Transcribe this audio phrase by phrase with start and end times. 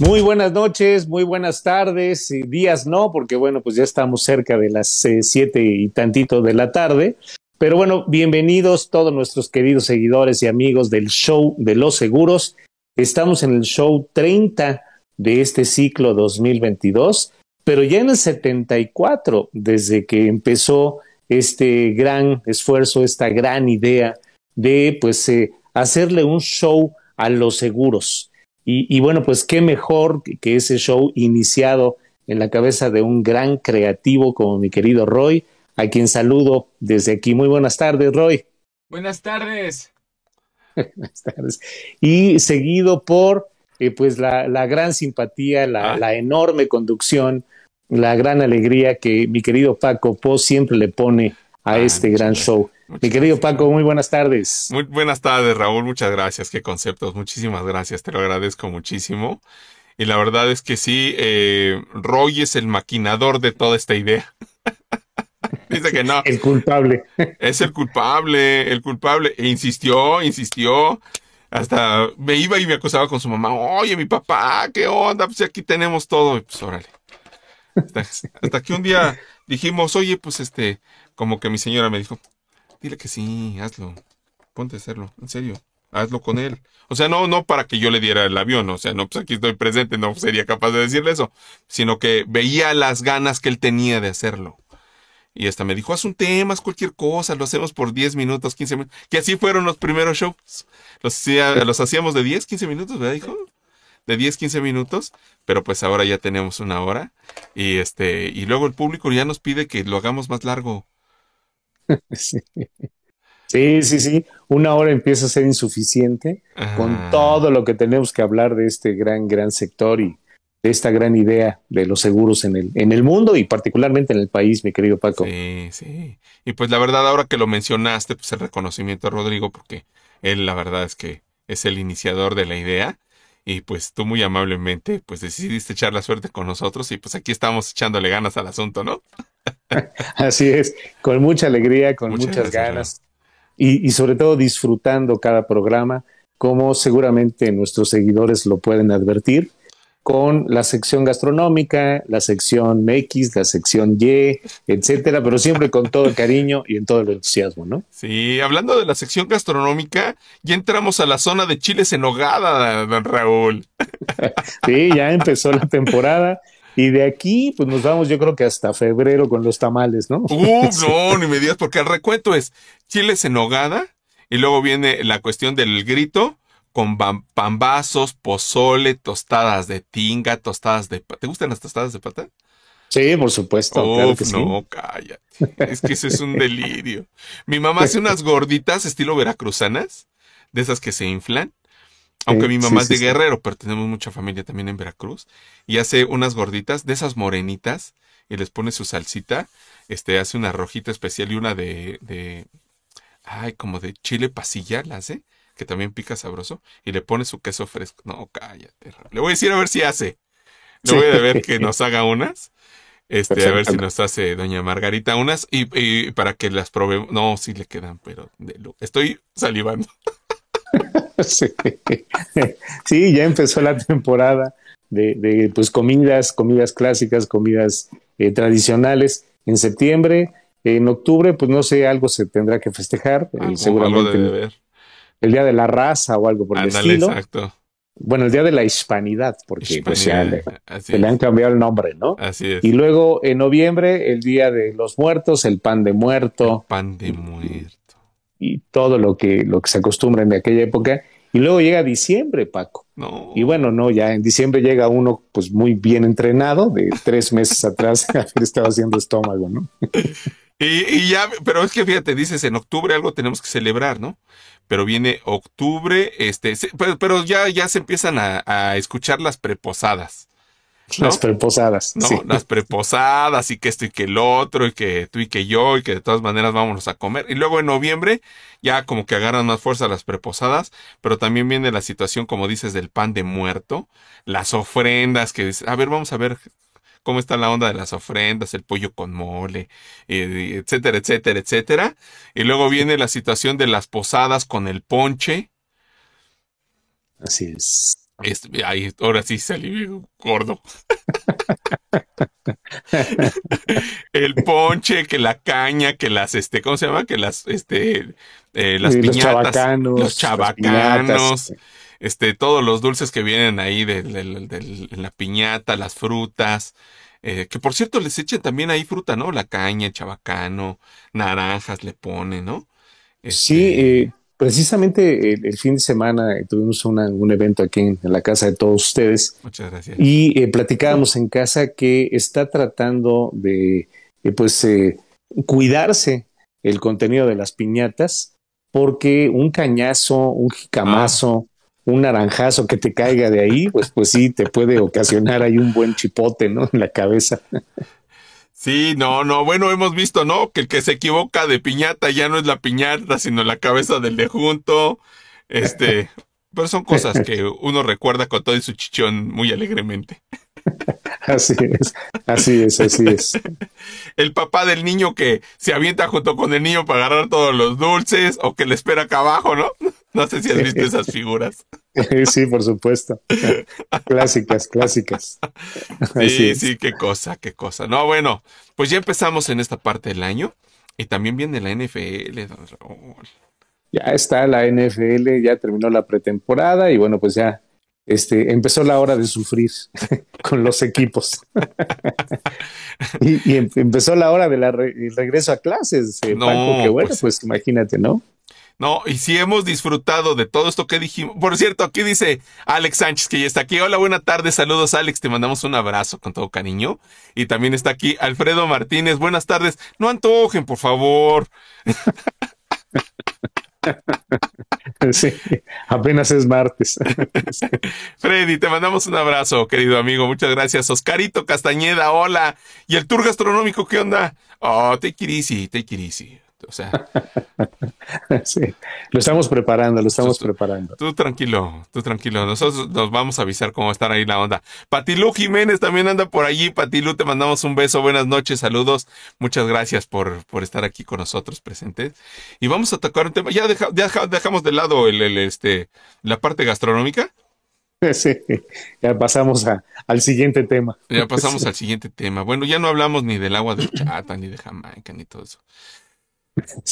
[0.00, 4.70] Muy buenas noches, muy buenas tardes, días no, porque bueno, pues ya estamos cerca de
[4.70, 7.16] las eh, siete y tantito de la tarde.
[7.58, 12.56] Pero bueno, bienvenidos todos nuestros queridos seguidores y amigos del show de los seguros.
[12.96, 14.80] Estamos en el show 30
[15.18, 23.04] de este ciclo 2022, pero ya en el 74, desde que empezó este gran esfuerzo,
[23.04, 24.14] esta gran idea
[24.54, 28.29] de pues eh, hacerle un show a los seguros.
[28.72, 33.56] Y, bueno, pues qué mejor que ese show iniciado en la cabeza de un gran
[33.56, 35.44] creativo como mi querido Roy,
[35.76, 37.34] a quien saludo desde aquí.
[37.34, 38.44] Muy buenas tardes, Roy.
[38.88, 39.92] Buenas tardes.
[40.76, 41.60] buenas tardes.
[42.00, 43.48] Y seguido por
[43.80, 45.98] eh, pues la, gran simpatía, la, ah.
[45.98, 47.44] la, enorme conducción,
[47.88, 52.34] la gran alegría que mi querido Paco Po siempre le pone a ah, este gran
[52.34, 52.70] show.
[52.90, 54.68] Mi querido Paco, muy buenas tardes.
[54.72, 55.84] Muy buenas tardes, Raúl.
[55.84, 56.50] Muchas gracias.
[56.50, 57.14] Qué conceptos.
[57.14, 58.02] Muchísimas gracias.
[58.02, 59.40] Te lo agradezco muchísimo.
[59.96, 64.34] Y la verdad es que sí, eh, Roy es el maquinador de toda esta idea.
[65.68, 66.22] Dice que no.
[66.24, 67.04] El culpable.
[67.38, 69.34] Es el culpable, el culpable.
[69.38, 71.00] E insistió, insistió.
[71.48, 73.54] Hasta me iba y me acusaba con su mamá.
[73.54, 75.26] Oye, mi papá, ¿qué onda?
[75.26, 76.38] Pues aquí tenemos todo.
[76.38, 76.86] Y pues órale.
[77.76, 80.80] Hasta, hasta que un día dijimos, oye, pues este,
[81.14, 82.18] como que mi señora me dijo,
[82.80, 83.94] Dile que sí, hazlo.
[84.54, 85.60] Ponte a hacerlo, en serio.
[85.92, 86.60] Hazlo con él.
[86.88, 89.22] O sea, no, no para que yo le diera el avión, o sea, no, pues
[89.22, 91.32] aquí estoy presente, no sería capaz de decirle eso,
[91.68, 94.58] sino que veía las ganas que él tenía de hacerlo.
[95.34, 98.54] Y hasta me dijo, haz un tema, haz cualquier cosa, lo hacemos por 10 minutos,
[98.56, 98.98] 15 minutos.
[99.08, 100.66] Que así fueron los primeros shows.
[101.02, 103.36] Los, hacíamos de 10, 15 minutos, ¿verdad, hijo?
[104.06, 105.12] De 10, 15 minutos,
[105.44, 107.12] pero pues ahora ya tenemos una hora.
[107.54, 110.86] Y este, y luego el público ya nos pide que lo hagamos más largo.
[113.52, 113.82] Sí.
[113.82, 116.42] sí, sí, Una hora empieza a ser insuficiente
[116.76, 120.16] con todo lo que tenemos que hablar de este gran, gran sector y
[120.62, 124.20] de esta gran idea de los seguros en el, en el mundo y particularmente en
[124.20, 125.24] el país, mi querido Paco.
[125.24, 126.18] Sí, sí.
[126.44, 129.84] Y pues la verdad, ahora que lo mencionaste, pues el reconocimiento a Rodrigo, porque
[130.22, 132.98] él la verdad es que es el iniciador de la idea.
[133.44, 137.32] Y pues tú muy amablemente, pues decidiste echar la suerte con nosotros y pues aquí
[137.32, 139.02] estamos echándole ganas al asunto, ¿no?
[140.16, 143.00] Así es, con mucha alegría, con muchas, ganas
[143.56, 146.04] y, sobre todo disfrutando cada programa,
[146.38, 149.50] como seguramente nuestros seguidores lo pueden advertir,
[150.02, 156.06] con la sección gastronómica, la sección X, la sección Y, etcétera, pero siempre con todo
[156.06, 157.82] el cariño y en todo el entusiasmo, ¿no?
[157.90, 162.86] Sí, hablando de la sección gastronómica, ya entramos a la zona de chiles en hogada,
[162.86, 163.66] don Raúl.
[164.66, 166.40] Sí, ya empezó la temporada
[166.76, 170.18] y de aquí, pues nos vamos, yo creo que hasta febrero con los tamales, ¿no?
[170.30, 172.52] Uh, no, ni me digas, porque el recuento es
[172.88, 173.86] chiles en hogada,
[174.28, 176.38] y luego viene la cuestión del grito,
[176.72, 176.96] con
[177.34, 182.28] pambazos, pozole, tostadas de tinga, tostadas de ¿Te gustan las tostadas de pata?
[182.88, 183.82] Sí, por supuesto.
[183.82, 185.20] claro que no, cállate.
[185.58, 187.06] Es que eso es un delirio.
[187.46, 190.08] Mi mamá hace unas gorditas estilo veracruzanas,
[190.52, 191.52] de esas que se inflan,
[192.26, 195.26] aunque mi mamá es de Guerrero, pero tenemos mucha familia también en Veracruz.
[195.66, 197.94] Y hace unas gorditas de esas morenitas
[198.28, 199.48] y les pone su salsita.
[199.88, 202.46] Este hace una rojita especial y una de, de
[203.24, 205.22] ay, como de chile pasilla la hace,
[205.56, 206.62] que también pica sabroso.
[206.84, 208.02] Y le pone su queso fresco.
[208.04, 208.92] No, cállate.
[209.10, 210.18] Le voy a decir a ver si hace.
[210.82, 212.52] Le voy a ver que nos haga unas.
[213.08, 217.10] Este, a ver si nos hace doña Margarita unas y, para que las probemos.
[217.10, 218.30] No, sí le quedan, pero
[218.78, 219.88] estoy salivando.
[222.84, 223.12] sí.
[223.12, 224.54] ya empezó la temporada
[224.88, 229.26] de, pues comidas, comidas clásicas, comidas eh, tradicionales.
[229.46, 230.32] En septiembre,
[230.64, 234.50] en octubre, pues no sé, algo se tendrá que festejar, eh, seguramente.
[235.20, 237.08] El, día de la raza o algo por el estilo.
[237.08, 237.52] Exacto.
[238.02, 240.42] Bueno, el día de la hispanidad, porque pues, ya le,
[240.88, 242.16] le, han cambiado el nombre, ¿no?
[242.18, 242.64] Así es.
[242.64, 246.64] Y luego en noviembre, el día de los muertos, el pan de muerto.
[246.66, 247.79] pan de muerto
[248.40, 251.02] y todo lo que, lo que se acostumbra en aquella época.
[251.32, 252.86] Y luego llega diciembre, Paco.
[252.96, 253.32] No.
[253.36, 257.64] Y bueno, no, ya en diciembre llega uno pues muy bien entrenado, de tres meses
[257.64, 259.68] atrás haber estado haciendo estómago, ¿no?
[260.58, 264.18] y, ya, pero es que fíjate, dices, en octubre algo tenemos que celebrar, ¿no?
[264.66, 266.54] Pero viene octubre, este,
[266.98, 270.29] pero, ya, ya se empiezan a, a escuchar las preposadas.
[270.98, 271.94] Las preposadas.
[271.96, 275.46] No, las preposadas y que esto y que el otro y que tú y que
[275.46, 277.26] yo y que de todas maneras vámonos a comer.
[277.28, 278.20] Y luego en noviembre
[278.62, 282.72] ya como que agarran más fuerza las preposadas, pero también viene la situación, como dices,
[282.72, 283.88] del pan de muerto,
[284.24, 286.38] las ofrendas que dices, a ver, vamos a ver
[287.02, 289.68] cómo está la onda de las ofrendas, el pollo con mole,
[290.08, 291.96] etcétera, etcétera, etcétera.
[292.34, 295.50] Y luego viene la situación de las posadas con el ponche.
[297.18, 297.99] Así es.
[298.64, 299.88] Ahí, ahora sí salí
[300.18, 300.60] gordo.
[304.12, 307.04] el ponche, que la caña, que las, este, ¿cómo se llama?
[307.04, 308.14] Que las, este,
[308.54, 311.52] eh, las piñatas, los chabacanos, los chabacanos
[312.00, 314.02] este, todos los dulces que vienen ahí de,
[314.96, 316.74] la piñata, las frutas.
[317.22, 319.30] Eh, que por cierto les echan también ahí fruta, ¿no?
[319.30, 320.80] La caña, el chabacano,
[321.12, 322.66] naranjas le ponen, ¿no?
[323.22, 328.22] Sí, este eh, precisamente el, fin de semana eh, tuvimos un evento aquí en, la
[328.22, 329.38] casa de todos ustedes.
[329.42, 329.96] Muchas gracias.
[330.00, 333.86] Y platicábamos en casa que está tratando de,
[334.34, 334.66] pues,
[335.44, 336.26] cuidarse
[336.62, 338.34] el contenido de las piñatas
[338.72, 341.46] porque un cañazo, un jicamazo,
[341.84, 345.74] un naranjazo que te caiga de ahí, pues, pues sí, te puede ocasionar ahí un
[345.74, 346.68] buen chipote, ¿no?
[346.72, 347.40] En la cabeza.
[348.60, 350.52] Sí, no, no, bueno, hemos visto, ¿no?
[350.52, 354.00] Que el que se equivoca de piñata ya no es la piñata, sino la cabeza
[354.00, 354.98] del de junto.
[355.48, 356.10] Este,
[356.54, 360.20] pero son cosas que uno recuerda con todo su chichón muy alegremente.
[361.22, 361.94] Así es,
[362.26, 363.40] así es, así es.
[364.16, 367.78] El papá del niño que se avienta junto con el niño para agarrar todos los
[367.78, 369.70] dulces o que le espera acá abajo, ¿no?
[370.12, 371.66] No sé si has visto esas figuras.
[372.26, 373.20] Sí, por supuesto.
[374.04, 375.38] Clásicas, clásicas.
[376.14, 377.86] Sí, sí, qué cosa, qué cosa.
[377.86, 378.42] No, bueno,
[378.76, 380.54] pues ya empezamos en esta parte del año
[380.96, 383.28] y también viene la NFL, don Raúl.
[383.92, 387.60] Ya está la NFL, ya terminó la pretemporada y bueno, pues ya
[388.06, 389.70] este, empezó la hora de sufrir
[390.42, 391.42] con los equipos.
[393.20, 397.44] y, em, empezó la hora del regreso a clases, eh, no, que bueno, pues, pues,
[397.44, 398.22] imagínate, ¿no?
[398.80, 401.36] No, y si hemos disfrutado de todo esto que dijimos.
[401.38, 403.78] Por cierto, aquí dice Alex Sánchez que ya está aquí.
[403.78, 406.98] Hola, buena tarde, saludos Alex, te mandamos un abrazo con todo cariño.
[407.34, 409.78] Y también está aquí Alfredo Martínez, buenas tardes.
[409.98, 411.46] No antojen, por favor.
[415.12, 415.32] Sí,
[415.88, 416.98] apenas es martes.
[418.18, 420.26] Freddy, te mandamos un abrazo, querido amigo.
[420.26, 420.90] Muchas gracias.
[420.90, 422.56] Oscarito Castañeda, hola.
[422.86, 424.34] ¿Y el tour gastronómico qué onda?
[424.58, 426.39] Oh, take it easy, take it easy.
[426.68, 426.90] O sea.
[428.44, 428.74] sí,
[429.10, 430.96] lo estamos preparando, lo estamos preparando.
[430.96, 432.46] Tú tranquilo, tú tranquilo.
[432.46, 434.62] Nosotros nos vamos a avisar cómo estar ahí la onda.
[434.88, 436.70] Patilú Jiménez también anda por allí.
[436.70, 438.02] Patilú, te mandamos un beso.
[438.02, 439.08] Buenas noches, saludos.
[439.38, 442.14] Muchas gracias por, por estar aquí con nosotros presentes.
[442.60, 443.50] Y vamos a tocar un tema.
[443.50, 443.66] Ya,
[444.28, 445.88] dejamos de lado el, este,
[446.22, 447.30] la parte gastronómica.
[448.14, 448.34] Sí,
[449.02, 449.66] ya pasamos
[450.06, 450.96] al siguiente tema.
[451.10, 452.42] Ya pasamos al siguiente tema.
[452.42, 455.58] Bueno, ya no hablamos ni del agua de chata, ni de Jamaica, ni todo eso.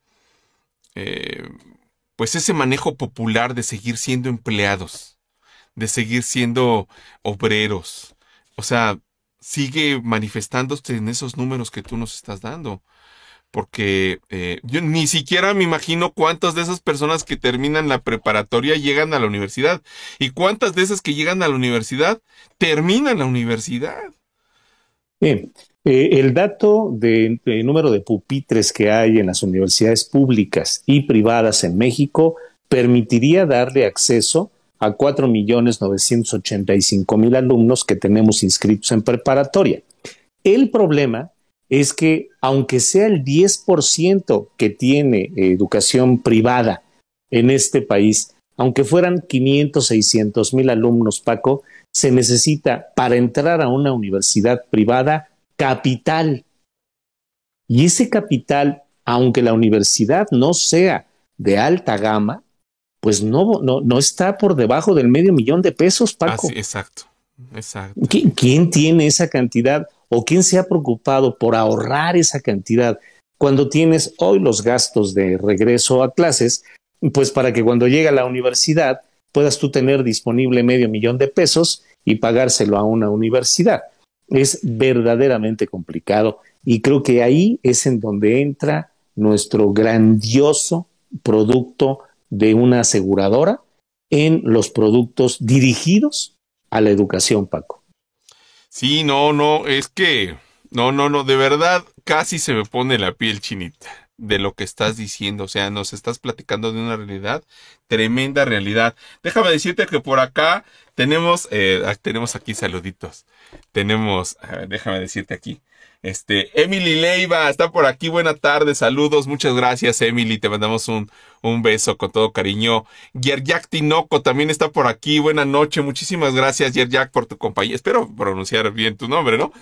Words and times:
eh, 0.94 1.48
pues 2.16 2.34
ese 2.34 2.52
manejo 2.52 2.96
popular 2.98 3.54
de 3.54 3.62
seguir 3.62 3.96
siendo 3.96 4.28
empleados, 4.28 5.18
de 5.74 5.88
seguir 5.88 6.22
siendo 6.22 6.86
obreros, 7.22 8.14
o 8.56 8.62
sea, 8.62 8.98
sigue 9.40 10.02
manifestándose 10.02 10.94
en 10.96 11.08
esos 11.08 11.38
números 11.38 11.70
que 11.70 11.82
tú 11.82 11.96
nos 11.96 12.14
estás 12.16 12.42
dando 12.42 12.82
porque 13.54 14.18
eh, 14.30 14.58
yo 14.64 14.80
ni 14.80 15.06
siquiera 15.06 15.54
me 15.54 15.62
imagino 15.62 16.12
cuántas 16.12 16.56
de 16.56 16.62
esas 16.62 16.80
personas 16.80 17.22
que 17.22 17.36
terminan 17.36 17.88
la 17.88 18.02
preparatoria 18.02 18.74
llegan 18.74 19.14
a 19.14 19.20
la 19.20 19.28
universidad 19.28 19.80
y 20.18 20.30
cuántas 20.30 20.74
de 20.74 20.82
esas 20.82 21.00
que 21.00 21.14
llegan 21.14 21.40
a 21.40 21.46
la 21.46 21.54
universidad 21.54 22.20
terminan 22.58 23.20
la 23.20 23.26
universidad. 23.26 24.02
Bien, 25.20 25.52
eh, 25.84 26.08
el 26.14 26.34
dato 26.34 26.90
de, 26.92 27.38
número 27.62 27.92
de 27.92 28.00
pupitres 28.00 28.72
que 28.72 28.90
hay 28.90 29.20
en 29.20 29.26
las 29.26 29.44
universidades 29.44 30.02
públicas 30.02 30.82
y 30.84 31.02
privadas 31.02 31.62
en 31.62 31.78
México 31.78 32.34
permitiría 32.68 33.46
darle 33.46 33.86
acceso 33.86 34.50
a 34.80 34.96
4.985.000 34.96 37.36
alumnos 37.36 37.84
que 37.84 37.94
tenemos 37.94 38.42
inscritos 38.42 38.90
en 38.90 39.02
preparatoria. 39.02 39.80
El 40.42 40.70
problema 40.70 41.30
es 41.80 41.92
que 41.92 42.28
aunque 42.40 42.80
sea 42.80 43.06
el 43.06 43.24
10% 43.24 44.48
que 44.56 44.70
tiene 44.70 45.32
educación 45.36 46.22
privada 46.22 46.82
en 47.30 47.50
este 47.50 47.82
país, 47.82 48.34
aunque 48.56 48.84
fueran 48.84 49.24
500, 49.26 49.86
600 49.86 50.54
mil 50.54 50.70
alumnos, 50.70 51.20
Paco, 51.20 51.62
se 51.92 52.10
necesita 52.10 52.88
para 52.94 53.16
entrar 53.16 53.60
a 53.62 53.68
una 53.68 53.92
universidad 53.92 54.64
privada 54.70 55.28
capital. 55.56 56.44
Y 57.66 57.86
ese 57.86 58.08
capital, 58.10 58.82
aunque 59.04 59.42
la 59.42 59.52
universidad 59.52 60.26
no 60.30 60.54
sea 60.54 61.06
de 61.38 61.58
alta 61.58 61.96
gama, 61.96 62.42
pues 63.00 63.22
no, 63.22 63.60
no, 63.62 63.80
no 63.80 63.98
está 63.98 64.38
por 64.38 64.54
debajo 64.54 64.94
del 64.94 65.08
medio 65.08 65.32
millón 65.32 65.62
de 65.62 65.72
pesos, 65.72 66.14
Paco. 66.14 66.48
exacto, 66.54 67.02
exacto. 67.54 68.00
¿Quién 68.34 68.70
tiene 68.70 69.06
esa 69.06 69.28
cantidad? 69.28 69.88
¿O 70.08 70.24
quién 70.24 70.42
se 70.42 70.58
ha 70.58 70.64
preocupado 70.64 71.38
por 71.38 71.54
ahorrar 71.54 72.16
esa 72.16 72.40
cantidad 72.40 72.98
cuando 73.38 73.68
tienes 73.68 74.14
hoy 74.18 74.38
los 74.38 74.62
gastos 74.62 75.14
de 75.14 75.38
regreso 75.38 76.02
a 76.02 76.12
clases? 76.12 76.64
Pues 77.12 77.30
para 77.30 77.52
que 77.52 77.64
cuando 77.64 77.88
llegue 77.88 78.08
a 78.08 78.12
la 78.12 78.24
universidad 78.24 79.00
puedas 79.32 79.58
tú 79.58 79.70
tener 79.70 80.04
disponible 80.04 80.62
medio 80.62 80.88
millón 80.88 81.18
de 81.18 81.28
pesos 81.28 81.82
y 82.04 82.16
pagárselo 82.16 82.78
a 82.78 82.84
una 82.84 83.10
universidad. 83.10 83.82
Es 84.28 84.60
verdaderamente 84.62 85.66
complicado 85.66 86.38
y 86.64 86.80
creo 86.80 87.02
que 87.02 87.22
ahí 87.22 87.58
es 87.62 87.86
en 87.86 88.00
donde 88.00 88.40
entra 88.40 88.92
nuestro 89.16 89.72
grandioso 89.72 90.86
producto 91.22 92.00
de 92.30 92.54
una 92.54 92.80
aseguradora 92.80 93.60
en 94.10 94.42
los 94.44 94.70
productos 94.70 95.38
dirigidos 95.40 96.36
a 96.70 96.80
la 96.80 96.90
educación, 96.90 97.46
Paco. 97.46 97.83
Sí, 98.74 99.04
no, 99.04 99.32
no, 99.32 99.68
es 99.68 99.86
que, 99.86 100.36
no, 100.70 100.90
no, 100.90 101.08
no, 101.08 101.22
de 101.22 101.36
verdad 101.36 101.84
casi 102.02 102.40
se 102.40 102.54
me 102.54 102.64
pone 102.64 102.98
la 102.98 103.12
piel 103.12 103.40
chinita 103.40 103.88
de 104.16 104.40
lo 104.40 104.54
que 104.54 104.64
estás 104.64 104.96
diciendo, 104.96 105.44
o 105.44 105.48
sea, 105.48 105.70
nos 105.70 105.92
estás 105.92 106.18
platicando 106.18 106.72
de 106.72 106.80
una 106.80 106.96
realidad, 106.96 107.44
tremenda 107.86 108.44
realidad. 108.44 108.96
Déjame 109.22 109.50
decirte 109.50 109.86
que 109.86 110.00
por 110.00 110.18
acá 110.18 110.64
tenemos, 110.96 111.46
eh, 111.52 111.84
tenemos 112.02 112.34
aquí 112.34 112.52
saluditos, 112.54 113.26
tenemos, 113.70 114.36
déjame 114.68 114.98
decirte 114.98 115.34
aquí, 115.34 115.60
este, 116.04 116.50
Emily 116.60 117.00
Leiva 117.00 117.48
está 117.48 117.70
por 117.72 117.86
aquí. 117.86 118.10
Buena 118.10 118.34
tarde, 118.34 118.74
saludos, 118.74 119.26
muchas 119.26 119.54
gracias, 119.54 120.02
Emily. 120.02 120.36
Te 120.36 120.50
mandamos 120.50 120.86
un, 120.88 121.10
Un 121.44 121.60
beso 121.60 121.98
con 121.98 122.10
todo 122.10 122.32
cariño. 122.32 122.86
Yerjak 123.12 123.68
Tinoco 123.68 124.22
también 124.22 124.48
está 124.48 124.70
por 124.70 124.86
aquí. 124.86 125.18
Buenas 125.18 125.46
noches. 125.46 125.84
Muchísimas 125.84 126.34
gracias, 126.34 126.72
Yerjak, 126.72 127.10
por 127.10 127.26
tu 127.26 127.36
compañía. 127.36 127.74
Espero 127.74 128.08
pronunciar 128.16 128.72
bien 128.72 128.96
tu 128.96 129.08
nombre, 129.08 129.36
¿no? 129.36 129.52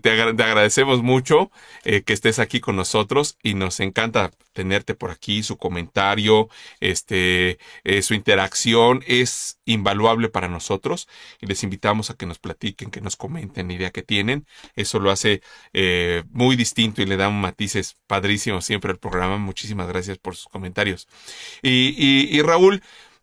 Te, 0.00 0.22
agradecemos 0.22 1.02
mucho 1.02 1.50
eh, 1.84 2.00
que 2.00 2.14
estés 2.14 2.38
aquí 2.38 2.60
con 2.60 2.74
nosotros 2.76 3.36
y 3.42 3.52
nos 3.52 3.80
encanta 3.80 4.30
tenerte 4.56 4.94
por 4.94 5.10
aquí. 5.10 5.42
Su 5.42 5.58
comentario, 5.58 6.48
este, 6.80 7.58
eh, 7.84 8.02
su 8.02 8.14
interacción 8.14 9.04
es 9.06 9.60
invaluable 9.66 10.28
para 10.30 10.48
nosotros 10.48 11.08
y 11.40 11.46
les 11.46 11.62
invitamos 11.62 12.10
a 12.10 12.14
que 12.14 12.26
nos 12.26 12.38
platiquen, 12.38 12.90
que 12.90 13.02
nos 13.02 13.16
comenten 13.16 13.68
la 13.68 13.74
idea 13.74 13.90
que 13.90 14.02
tienen. 14.02 14.46
Eso 14.74 14.98
lo 14.98 15.10
hace 15.10 15.42
eh, 15.74 16.24
muy 16.30 16.56
distinto 16.56 17.02
y 17.02 17.06
le 17.06 17.18
da 17.18 17.28
un 17.28 17.40
matices 17.40 17.96
padrísimos 18.06 18.64
siempre 18.64 18.90
al 18.90 18.98
programa. 18.98 19.36
Muchísimas 19.36 19.88
gracias 19.88 20.18
por 20.18 20.34
sus 20.34 20.48
comentarios. 20.48 21.06
Y, 21.62 22.40
Raúl, 22.42 22.82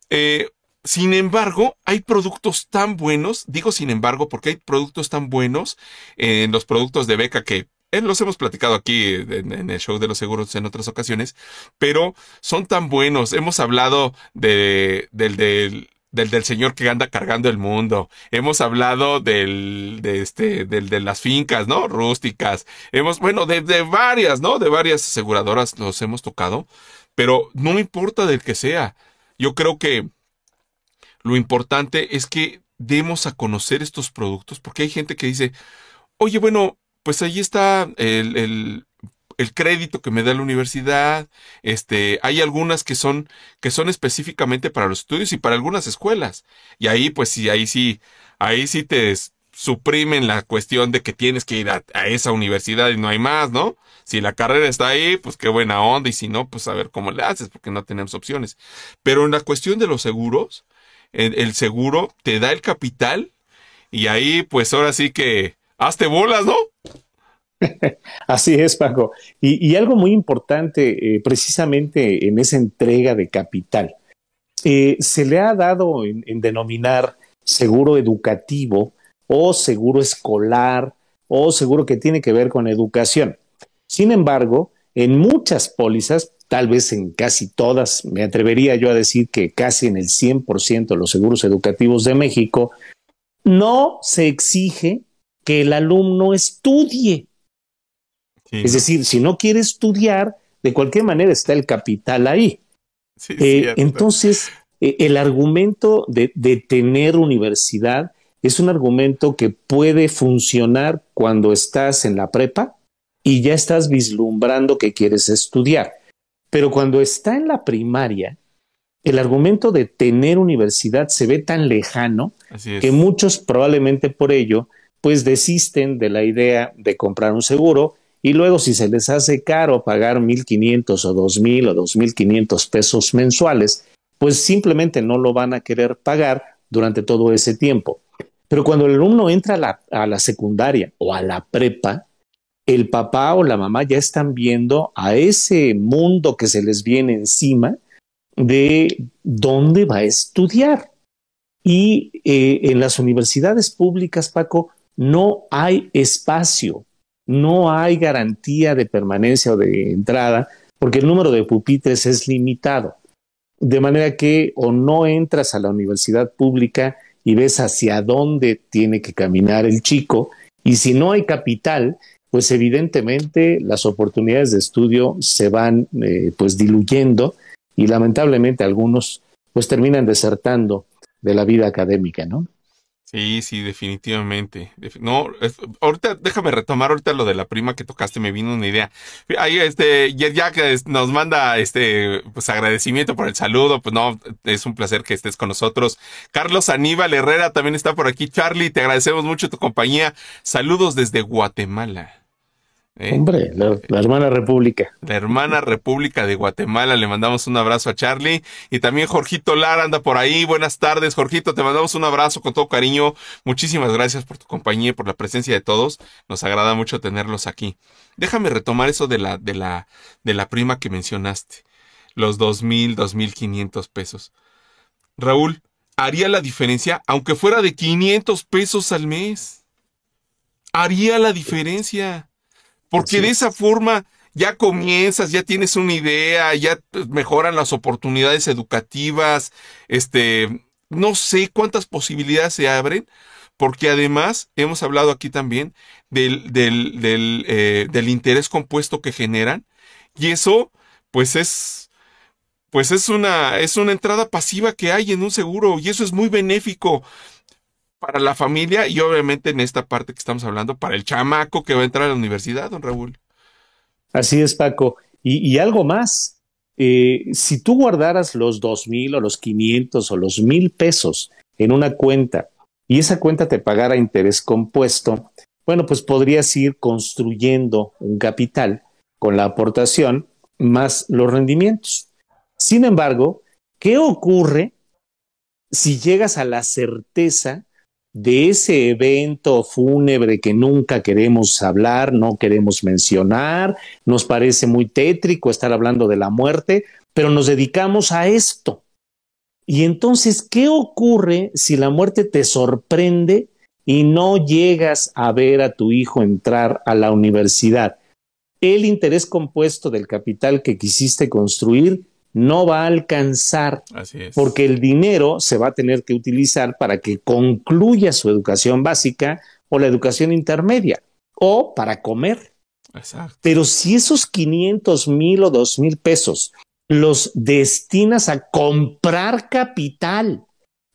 eh, 0.09 0.49
sin 0.83 1.13
embargo, 1.13 1.77
hay 1.85 2.01
productos 2.01 2.67
tan 2.69 2.95
buenos, 2.97 3.45
digo 3.47 3.71
sin 3.71 3.89
embargo, 3.89 4.29
porque 4.29 4.49
hay 4.49 4.55
productos 4.57 5.09
tan 5.09 5.29
buenos 5.29 5.77
en 6.15 6.51
los 6.51 6.65
productos 6.65 7.07
de 7.07 7.15
beca 7.15 7.43
que 7.43 7.67
los 8.01 8.19
hemos 8.21 8.37
platicado 8.37 8.75
aquí 8.75 9.15
en, 9.15 9.69
el 9.69 9.79
show 9.79 9.99
de 9.99 10.07
los 10.07 10.17
seguros 10.17 10.53
en 10.55 10.65
otras 10.65 10.87
ocasiones, 10.87 11.35
pero 11.77 12.15
son 12.41 12.65
tan 12.65 12.89
buenos. 12.89 13.33
Hemos 13.33 13.59
hablado 13.59 14.13
de, 14.33 15.09
del, 15.11 15.37
del, 15.37 15.89
del, 16.11 16.43
señor 16.43 16.75
que 16.75 16.89
anda 16.89 17.09
cargando 17.09 17.49
el 17.49 17.57
mundo. 17.57 18.09
Hemos 18.31 18.61
hablado 18.61 19.19
del, 19.19 19.99
de 20.01 20.21
este, 20.21 20.65
del, 20.65 20.89
de 20.89 20.99
las 20.99 21.21
fincas, 21.21 21.67
¿no? 21.67 21.87
Rústicas. 21.87 22.65
Hemos, 22.91 23.19
bueno, 23.19 23.45
de, 23.45 23.61
de 23.61 23.81
varias, 23.83 24.41
¿no? 24.41 24.59
De 24.59 24.69
varias 24.69 25.07
aseguradoras 25.07 25.77
los 25.79 26.01
hemos 26.01 26.21
tocado. 26.21 26.67
Pero 27.15 27.49
no 27.53 27.79
importa 27.79 28.25
del 28.25 28.41
que 28.41 28.55
sea. 28.55 28.95
Yo 29.37 29.55
creo 29.55 29.77
que 29.77 30.09
lo 31.23 31.35
importante 31.35 32.15
es 32.15 32.27
que 32.27 32.61
demos 32.77 33.27
a 33.27 33.31
conocer 33.33 33.81
estos 33.81 34.11
productos, 34.11 34.59
porque 34.59 34.83
hay 34.83 34.89
gente 34.89 35.15
que 35.15 35.27
dice, 35.27 35.53
oye, 36.17 36.39
bueno, 36.39 36.77
pues 37.03 37.21
ahí 37.21 37.39
está 37.39 37.89
el, 37.97 38.37
el, 38.37 38.85
el 39.37 39.53
crédito 39.53 40.01
que 40.01 40.11
me 40.11 40.23
da 40.23 40.33
la 40.33 40.41
universidad, 40.41 41.27
este, 41.61 42.19
hay 42.23 42.41
algunas 42.41 42.83
que 42.83 42.95
son, 42.95 43.29
que 43.59 43.71
son 43.71 43.89
específicamente 43.89 44.69
para 44.69 44.87
los 44.87 44.99
estudios 44.99 45.31
y 45.33 45.37
para 45.37 45.55
algunas 45.55 45.87
escuelas. 45.87 46.45
Y 46.79 46.87
ahí, 46.87 47.09
pues 47.09 47.29
sí, 47.29 47.49
ahí 47.49 47.67
sí, 47.67 48.01
ahí 48.39 48.67
sí 48.67 48.83
te 48.83 49.13
suprimen 49.53 50.27
la 50.27 50.41
cuestión 50.41 50.91
de 50.91 51.01
que 51.01 51.13
tienes 51.13 51.45
que 51.45 51.57
ir 51.57 51.69
a, 51.69 51.83
esa 52.07 52.31
universidad 52.31 52.89
y 52.89 52.97
no 52.97 53.07
hay 53.07 53.19
más, 53.19 53.51
¿no? 53.51 53.77
Si 54.03 54.19
la 54.21 54.33
carrera 54.33 54.67
está 54.67 54.87
ahí, 54.87 55.17
pues 55.17 55.37
qué 55.37 55.47
buena 55.49 55.81
onda, 55.81 56.09
y 56.09 56.13
si 56.13 56.27
no, 56.27 56.49
pues 56.49 56.67
a 56.67 56.73
ver 56.73 56.89
cómo 56.89 57.11
le 57.11 57.23
haces, 57.23 57.49
porque 57.49 57.71
no 57.71 57.83
tenemos 57.83 58.13
opciones. 58.15 58.57
Pero 59.03 59.25
en 59.25 59.31
la 59.31 59.41
cuestión 59.41 59.79
de 59.79 59.87
los 59.87 60.01
seguros, 60.01 60.65
el, 61.13 61.53
seguro 61.53 62.13
te 62.23 62.39
da 62.39 62.51
el 62.51 62.61
capital 62.61 63.31
y 63.91 64.07
ahí, 64.07 64.43
pues 64.43 64.73
ahora 64.73 64.93
sí 64.93 65.11
que 65.11 65.57
hazte 65.77 66.07
bolas, 66.07 66.45
¿no? 66.45 66.55
Así 68.27 68.55
es, 68.55 68.75
Paco. 68.75 69.11
Y, 69.41 69.75
algo 69.75 69.95
muy 69.95 70.11
importante, 70.11 71.15
eh, 71.15 71.21
precisamente 71.21 72.27
en 72.27 72.39
esa 72.39 72.57
entrega 72.57 73.15
de 73.15 73.29
capital, 73.29 73.95
eh, 74.63 74.97
se 74.99 75.25
le 75.25 75.39
ha 75.39 75.53
dado 75.55 76.05
en, 76.05 76.23
denominar 76.41 77.17
seguro 77.43 77.97
educativo 77.97 78.93
o 79.27 79.53
seguro 79.53 79.99
escolar 79.99 80.93
o 81.27 81.51
seguro 81.51 81.85
que 81.85 81.97
tiene 81.97 82.21
que 82.21 82.33
ver 82.33 82.49
con 82.49 82.67
educación. 82.67 83.37
Sin 83.89 84.11
embargo, 84.11 84.71
en 84.95 85.17
muchas 85.17 85.69
pólizas, 85.69 86.33
tal 86.47 86.67
vez 86.67 86.93
en 86.93 87.11
casi 87.11 87.49
todas, 87.49 88.05
me 88.05 88.23
atrevería 88.23 88.75
yo 88.75 88.89
a 88.89 88.93
decir 88.93 89.29
que 89.29 89.51
casi 89.51 89.87
en 89.87 89.97
el 89.97 90.05
100% 90.05 90.87
de 90.87 90.95
los 90.95 91.11
seguros 91.11 91.43
educativos 91.43 92.03
de 92.03 92.15
México, 92.15 92.71
no 93.43 93.99
se 94.01 94.27
exige 94.27 95.01
que 95.43 95.61
el 95.61 95.73
alumno 95.73 96.33
estudie. 96.33 97.27
Es 98.53 98.73
decir, 98.73 99.03
si 99.03 99.19
no 99.19 99.37
quiere 99.37 99.59
estudiar, 99.59 100.35
de 100.61 100.73
cualquier 100.73 101.03
manera 101.03 101.31
está 101.31 101.53
el 101.53 101.65
capital 101.65 102.27
ahí. 102.27 102.59
Eh, 103.29 103.73
entonces, 103.77 104.49
eh, 104.79 104.95
el 104.99 105.17
argumento 105.17 106.05
de, 106.07 106.29
tener 106.67 107.15
universidad 107.17 108.11
es 108.43 108.59
un 108.59 108.69
argumento 108.69 109.35
que 109.35 109.49
puede 109.49 110.07
funcionar 110.07 111.01
cuando 111.13 111.51
estás 111.51 112.05
en 112.05 112.15
la 112.15 112.29
prepa 112.29 112.75
y 113.23 113.41
ya 113.41 113.53
estás 113.53 113.89
vislumbrando 113.89 114.77
que 114.77 114.93
quieres 114.93 115.29
estudiar. 115.29 115.93
Pero 116.49 116.69
cuando 116.69 117.01
está 117.01 117.35
en 117.35 117.47
la 117.47 117.63
primaria, 117.63 118.37
el 119.03 119.17
argumento 119.17 119.71
de 119.71 119.85
tener 119.85 120.37
universidad 120.37 121.07
se 121.07 121.25
ve 121.25 121.39
tan 121.39 121.67
lejano 121.67 122.33
que 122.81 122.91
muchos 122.91 123.39
probablemente 123.39 124.09
por 124.09 124.31
ello 124.31 124.69
pues 125.01 125.25
desisten 125.25 125.97
de 125.97 126.09
la 126.09 126.23
idea 126.23 126.73
de 126.77 126.95
comprar 126.95 127.33
un 127.33 127.41
seguro 127.41 127.95
y 128.25 128.31
luego, 128.31 128.57
si 128.57 128.73
se 128.73 128.87
les 128.87 129.09
hace 129.09 129.43
caro 129.43 129.83
pagar 129.83 130.17
1.500 130.19 131.05
o 131.05 131.13
2.000 131.13 131.67
o 131.67 131.75
2.500 131.75 132.69
pesos 132.69 133.13
mensuales, 133.13 133.85
pues 134.17 134.41
simplemente 134.41 135.01
no 135.01 135.17
lo 135.17 135.33
van 135.33 135.53
a 135.53 135.59
querer 135.59 135.97
pagar 135.97 136.41
durante 136.69 137.03
todo 137.03 137.33
ese 137.33 137.57
tiempo. 137.57 137.99
Pero 138.47 138.63
cuando 138.63 138.85
el 138.85 138.93
alumno 138.93 139.29
entra 139.29 139.55
a 139.55 139.57
la, 139.57 139.79
a 139.91 140.07
la 140.07 140.19
secundaria 140.19 140.93
o 140.99 141.13
a 141.13 141.21
la 141.21 141.43
prepa, 141.43 142.07
el 142.65 142.89
papá 142.89 143.33
o 143.33 143.43
la 143.43 143.57
mamá 143.57 143.83
ya 143.83 143.97
están 143.97 144.33
viendo 144.33 144.93
a 144.95 145.15
ese 145.15 145.73
mundo 145.73 146.37
que 146.37 146.47
se 146.47 146.63
les 146.63 146.81
viene 146.81 147.15
encima 147.15 147.75
de 148.37 149.05
dónde 149.21 149.83
va 149.83 149.97
a 149.97 150.03
estudiar. 150.03 150.91
Y 151.61 152.21
eh, 152.23 152.71
en 152.71 152.79
las 152.79 152.99
universidades 152.99 153.69
públicas, 153.69 154.29
Paco, 154.29 154.69
no 154.95 155.43
hay 155.51 155.89
espacio 155.91 156.85
no 157.25 157.71
hay 157.71 157.97
garantía 157.97 158.75
de 158.75 158.85
permanencia 158.85 159.53
o 159.53 159.57
de 159.57 159.91
entrada 159.91 160.47
porque 160.79 160.99
el 160.99 161.07
número 161.07 161.31
de 161.31 161.45
pupitres 161.45 162.05
es 162.05 162.27
limitado. 162.27 162.95
De 163.59 163.79
manera 163.79 164.17
que 164.17 164.51
o 164.55 164.73
no 164.73 165.05
entras 165.05 165.55
a 165.55 165.59
la 165.59 165.69
universidad 165.69 166.33
pública 166.33 166.97
y 167.23 167.35
ves 167.35 167.61
hacia 167.61 168.01
dónde 168.01 168.59
tiene 168.69 169.01
que 169.01 169.13
caminar 169.13 169.65
el 169.65 169.81
chico, 169.81 170.31
y 170.63 170.75
si 170.75 170.93
no 170.93 171.11
hay 171.11 171.25
capital, 171.25 171.97
pues 172.29 172.51
evidentemente 172.51 173.59
las 173.61 173.85
oportunidades 173.85 174.51
de 174.51 174.59
estudio 174.59 175.17
se 175.19 175.49
van 175.49 175.87
eh, 176.01 176.31
pues 176.35 176.57
diluyendo 176.57 177.35
y 177.75 177.87
lamentablemente 177.87 178.63
algunos 178.63 179.21
pues 179.53 179.67
terminan 179.67 180.05
desertando 180.05 180.85
de 181.21 181.33
la 181.33 181.45
vida 181.45 181.67
académica, 181.67 182.25
¿no? 182.25 182.47
Sí, 183.13 183.43
sí, 183.43 183.61
definitivamente. 183.61 184.73
No, 184.99 185.27
ahorita 185.81 186.15
déjame 186.15 186.49
retomar 186.49 186.89
ahorita 186.89 187.13
lo 187.13 187.25
de 187.25 187.35
la 187.35 187.45
prima 187.45 187.75
que 187.75 187.83
tocaste, 187.83 188.19
me 188.19 188.31
vino 188.31 188.51
una 188.55 188.65
idea. 188.65 188.89
Ahí 189.37 189.59
este 189.59 190.15
ya 190.15 190.51
que 190.51 190.75
nos 190.87 191.09
manda 191.11 191.59
este 191.59 192.23
pues 192.33 192.49
agradecimiento 192.49 193.15
por 193.15 193.27
el 193.27 193.35
saludo, 193.35 193.83
pues 193.83 193.93
no, 193.93 194.19
es 194.45 194.65
un 194.65 194.73
placer 194.73 195.03
que 195.03 195.13
estés 195.13 195.37
con 195.37 195.49
nosotros. 195.49 195.99
Carlos 196.31 196.69
Aníbal 196.69 197.13
Herrera 197.13 197.51
también 197.53 197.75
está 197.75 197.93
por 197.93 198.07
aquí. 198.07 198.29
Charlie, 198.29 198.71
te 198.71 198.81
agradecemos 198.81 199.23
mucho 199.23 199.47
tu 199.47 199.59
compañía. 199.59 200.15
Saludos 200.41 200.95
desde 200.95 201.21
Guatemala. 201.21 202.22
¿Eh? 202.99 203.13
Hombre, 203.13 203.49
la, 203.55 203.79
hermana 203.99 204.29
república. 204.29 204.95
La 205.01 205.15
hermana 205.15 205.61
república 205.61 206.27
de 206.27 206.35
Guatemala. 206.35 206.95
Le 206.95 207.07
mandamos 207.07 207.47
un 207.47 207.57
abrazo 207.57 207.89
a 207.89 207.95
Charlie. 207.95 208.43
Y 208.69 208.79
también 208.79 209.07
Jorgito 209.07 209.55
Lara 209.55 209.83
anda 209.83 210.01
por 210.01 210.17
ahí. 210.17 210.45
Buenas 210.45 210.77
tardes, 210.77 211.15
Jorgito. 211.15 211.55
Te 211.55 211.63
mandamos 211.63 211.95
un 211.95 212.03
abrazo 212.03 212.41
con 212.41 212.53
todo 212.53 212.67
cariño. 212.67 213.15
Muchísimas 213.45 213.91
gracias 213.91 214.25
por 214.25 214.37
tu 214.37 214.45
compañía 214.45 214.91
y 214.91 214.93
por 214.93 215.07
la 215.07 215.15
presencia 215.15 215.53
de 215.55 215.61
todos. 215.61 215.97
Nos 216.29 216.43
agrada 216.43 216.75
mucho 216.75 217.01
tenerlos 217.01 217.47
aquí. 217.47 217.77
Déjame 218.15 218.49
retomar 218.49 218.89
eso 218.89 219.07
de 219.07 219.17
la, 219.17 219.39
de 219.39 219.55
la, 219.55 219.87
de 220.23 220.35
la 220.35 220.47
prima 220.47 220.79
que 220.79 220.91
mencionaste. 220.91 221.63
Los 222.13 222.37
dos 222.37 222.61
mil, 222.61 222.95
dos 222.95 223.15
mil 223.15 223.33
quinientos 223.33 223.87
pesos. 223.87 224.33
Raúl, 225.17 225.61
haría 225.97 226.29
la 226.29 226.41
diferencia 226.41 227.01
aunque 227.07 227.33
fuera 227.33 227.63
de 227.63 227.73
500 227.73 228.45
pesos 228.45 228.91
al 228.91 229.07
mes. 229.07 229.65
Haría 230.73 231.17
la 231.17 231.33
diferencia. 231.33 232.29
Porque 232.93 233.21
de 233.21 233.29
esa 233.29 233.51
forma 233.51 234.05
ya 234.35 234.55
comienzas, 234.55 235.31
ya 235.31 235.41
tienes 235.41 235.75
una 235.75 235.93
idea, 235.93 236.53
ya 236.53 236.79
pues, 236.91 237.07
mejoran 237.07 237.55
las 237.55 237.73
oportunidades 237.73 238.47
educativas, 238.47 239.51
este, 239.87 240.63
no 240.89 241.15
sé 241.15 241.49
cuántas 241.51 241.87
posibilidades 241.87 242.53
se 242.53 242.69
abren, 242.69 243.07
porque 243.57 243.89
además 243.89 244.51
hemos 244.55 244.83
hablado 244.83 245.09
aquí 245.09 245.31
también 245.31 245.73
del, 246.11 246.53
del, 246.53 247.01
del, 247.01 247.45
eh, 247.47 247.87
del 247.91 248.09
interés 248.09 248.47
compuesto 248.47 249.01
que 249.01 249.11
generan, 249.11 249.65
y 250.15 250.27
eso, 250.27 250.71
pues 251.09 251.35
es, 251.35 251.89
pues 252.69 252.91
es 252.91 253.09
una, 253.09 253.57
es 253.57 253.75
una 253.77 253.91
entrada 253.91 254.29
pasiva 254.29 254.73
que 254.73 254.91
hay 254.91 255.13
en 255.13 255.23
un 255.23 255.31
seguro, 255.31 255.79
y 255.79 255.89
eso 255.89 256.03
es 256.03 256.11
muy 256.11 256.29
benéfico 256.29 257.03
para 258.05 258.19
la 258.19 258.35
familia 258.35 258.85
y 258.85 258.99
obviamente 258.99 259.51
en 259.51 259.61
esta 259.61 259.85
parte 259.85 260.13
que 260.13 260.19
estamos 260.19 260.43
hablando, 260.43 260.75
para 260.75 260.95
el 260.95 261.05
chamaco 261.05 261.63
que 261.63 261.73
va 261.73 261.83
a 261.83 261.85
entrar 261.85 262.03
a 262.03 262.09
la 262.09 262.15
universidad, 262.15 262.69
don 262.69 262.81
Raúl. 262.81 263.17
Así 264.11 264.41
es, 264.41 264.55
Paco. 264.55 264.97
Y, 265.23 265.57
algo 265.57 265.85
más, 265.85 266.41
eh, 266.75 267.27
si 267.31 267.63
tú 267.63 267.77
guardaras 267.77 268.35
los 268.35 268.59
dos 268.59 268.89
mil 268.89 269.15
o 269.15 269.21
los 269.21 269.37
quinientos 269.37 270.11
o 270.11 270.17
los 270.17 270.41
mil 270.41 270.71
pesos 270.71 271.31
en 271.57 271.71
una 271.71 271.95
cuenta 271.95 272.49
y 272.89 272.99
esa 272.99 273.21
cuenta 273.21 273.47
te 273.47 273.59
pagara 273.59 273.95
interés 273.95 274.41
compuesto, 274.41 275.31
bueno, 275.65 275.85
pues 275.85 276.01
podrías 276.01 276.53
ir 276.57 276.77
construyendo 276.77 277.93
un 278.01 278.17
capital 278.19 278.83
con 279.17 279.37
la 279.37 279.45
aportación 279.45 280.27
más 280.57 281.05
los 281.07 281.31
rendimientos. 281.31 282.09
Sin 282.57 282.83
embargo, 282.83 283.43
¿qué 283.79 283.97
ocurre 283.97 284.73
si 285.71 285.99
llegas 285.99 286.37
a 286.37 286.43
la 286.43 286.63
certeza 286.63 287.65
de 288.13 288.49
ese 288.49 288.89
evento 288.89 289.63
fúnebre 289.63 290.39
que 290.39 290.53
nunca 290.53 291.01
queremos 291.01 291.61
hablar, 291.63 292.13
no 292.13 292.37
queremos 292.37 292.83
mencionar, 292.83 293.75
nos 294.05 294.23
parece 294.23 294.67
muy 294.67 294.85
tétrico 294.85 295.49
estar 295.49 295.73
hablando 295.73 296.07
de 296.07 296.17
la 296.17 296.29
muerte, 296.29 296.85
pero 297.13 297.31
nos 297.31 297.47
dedicamos 297.47 298.11
a 298.11 298.27
esto. 298.27 298.83
Y 299.65 299.83
entonces, 299.83 300.41
¿qué 300.41 300.67
ocurre 300.67 301.51
si 301.55 301.75
la 301.75 301.89
muerte 301.89 302.23
te 302.23 302.43
sorprende 302.43 303.47
y 303.85 304.03
no 304.03 304.37
llegas 304.37 305.11
a 305.15 305.31
ver 305.31 305.61
a 305.61 305.73
tu 305.73 305.91
hijo 305.91 306.21
entrar 306.21 306.81
a 306.85 306.93
la 306.93 307.11
universidad? 307.11 307.97
El 308.61 308.85
interés 308.85 309.25
compuesto 309.25 309.89
del 309.89 310.07
capital 310.07 310.61
que 310.61 310.77
quisiste 310.77 311.29
construir 311.29 312.03
no 312.33 312.65
va 312.65 312.83
a 312.83 312.87
alcanzar 312.87 313.83
porque 314.33 314.65
el 314.65 314.79
dinero 314.79 315.39
se 315.39 315.57
va 315.57 315.67
a 315.67 315.73
tener 315.73 316.03
que 316.03 316.13
utilizar 316.13 316.77
para 316.77 316.97
que 316.97 317.19
concluya 317.19 318.11
su 318.11 318.29
educación 318.29 318.83
básica 318.83 319.41
o 319.69 319.79
la 319.79 319.87
educación 319.87 320.31
intermedia 320.31 321.01
o 321.35 321.73
para 321.75 322.01
comer. 322.01 322.53
Pero 323.41 323.65
si 323.65 323.95
esos 323.95 324.25
500 324.25 325.07
mil 325.07 325.43
o 325.43 325.49
2 325.49 325.79
mil 325.79 325.97
pesos 325.97 326.53
los 326.89 327.31
destinas 327.33 328.29
a 328.29 328.49
comprar 328.49 329.49
capital 329.49 330.45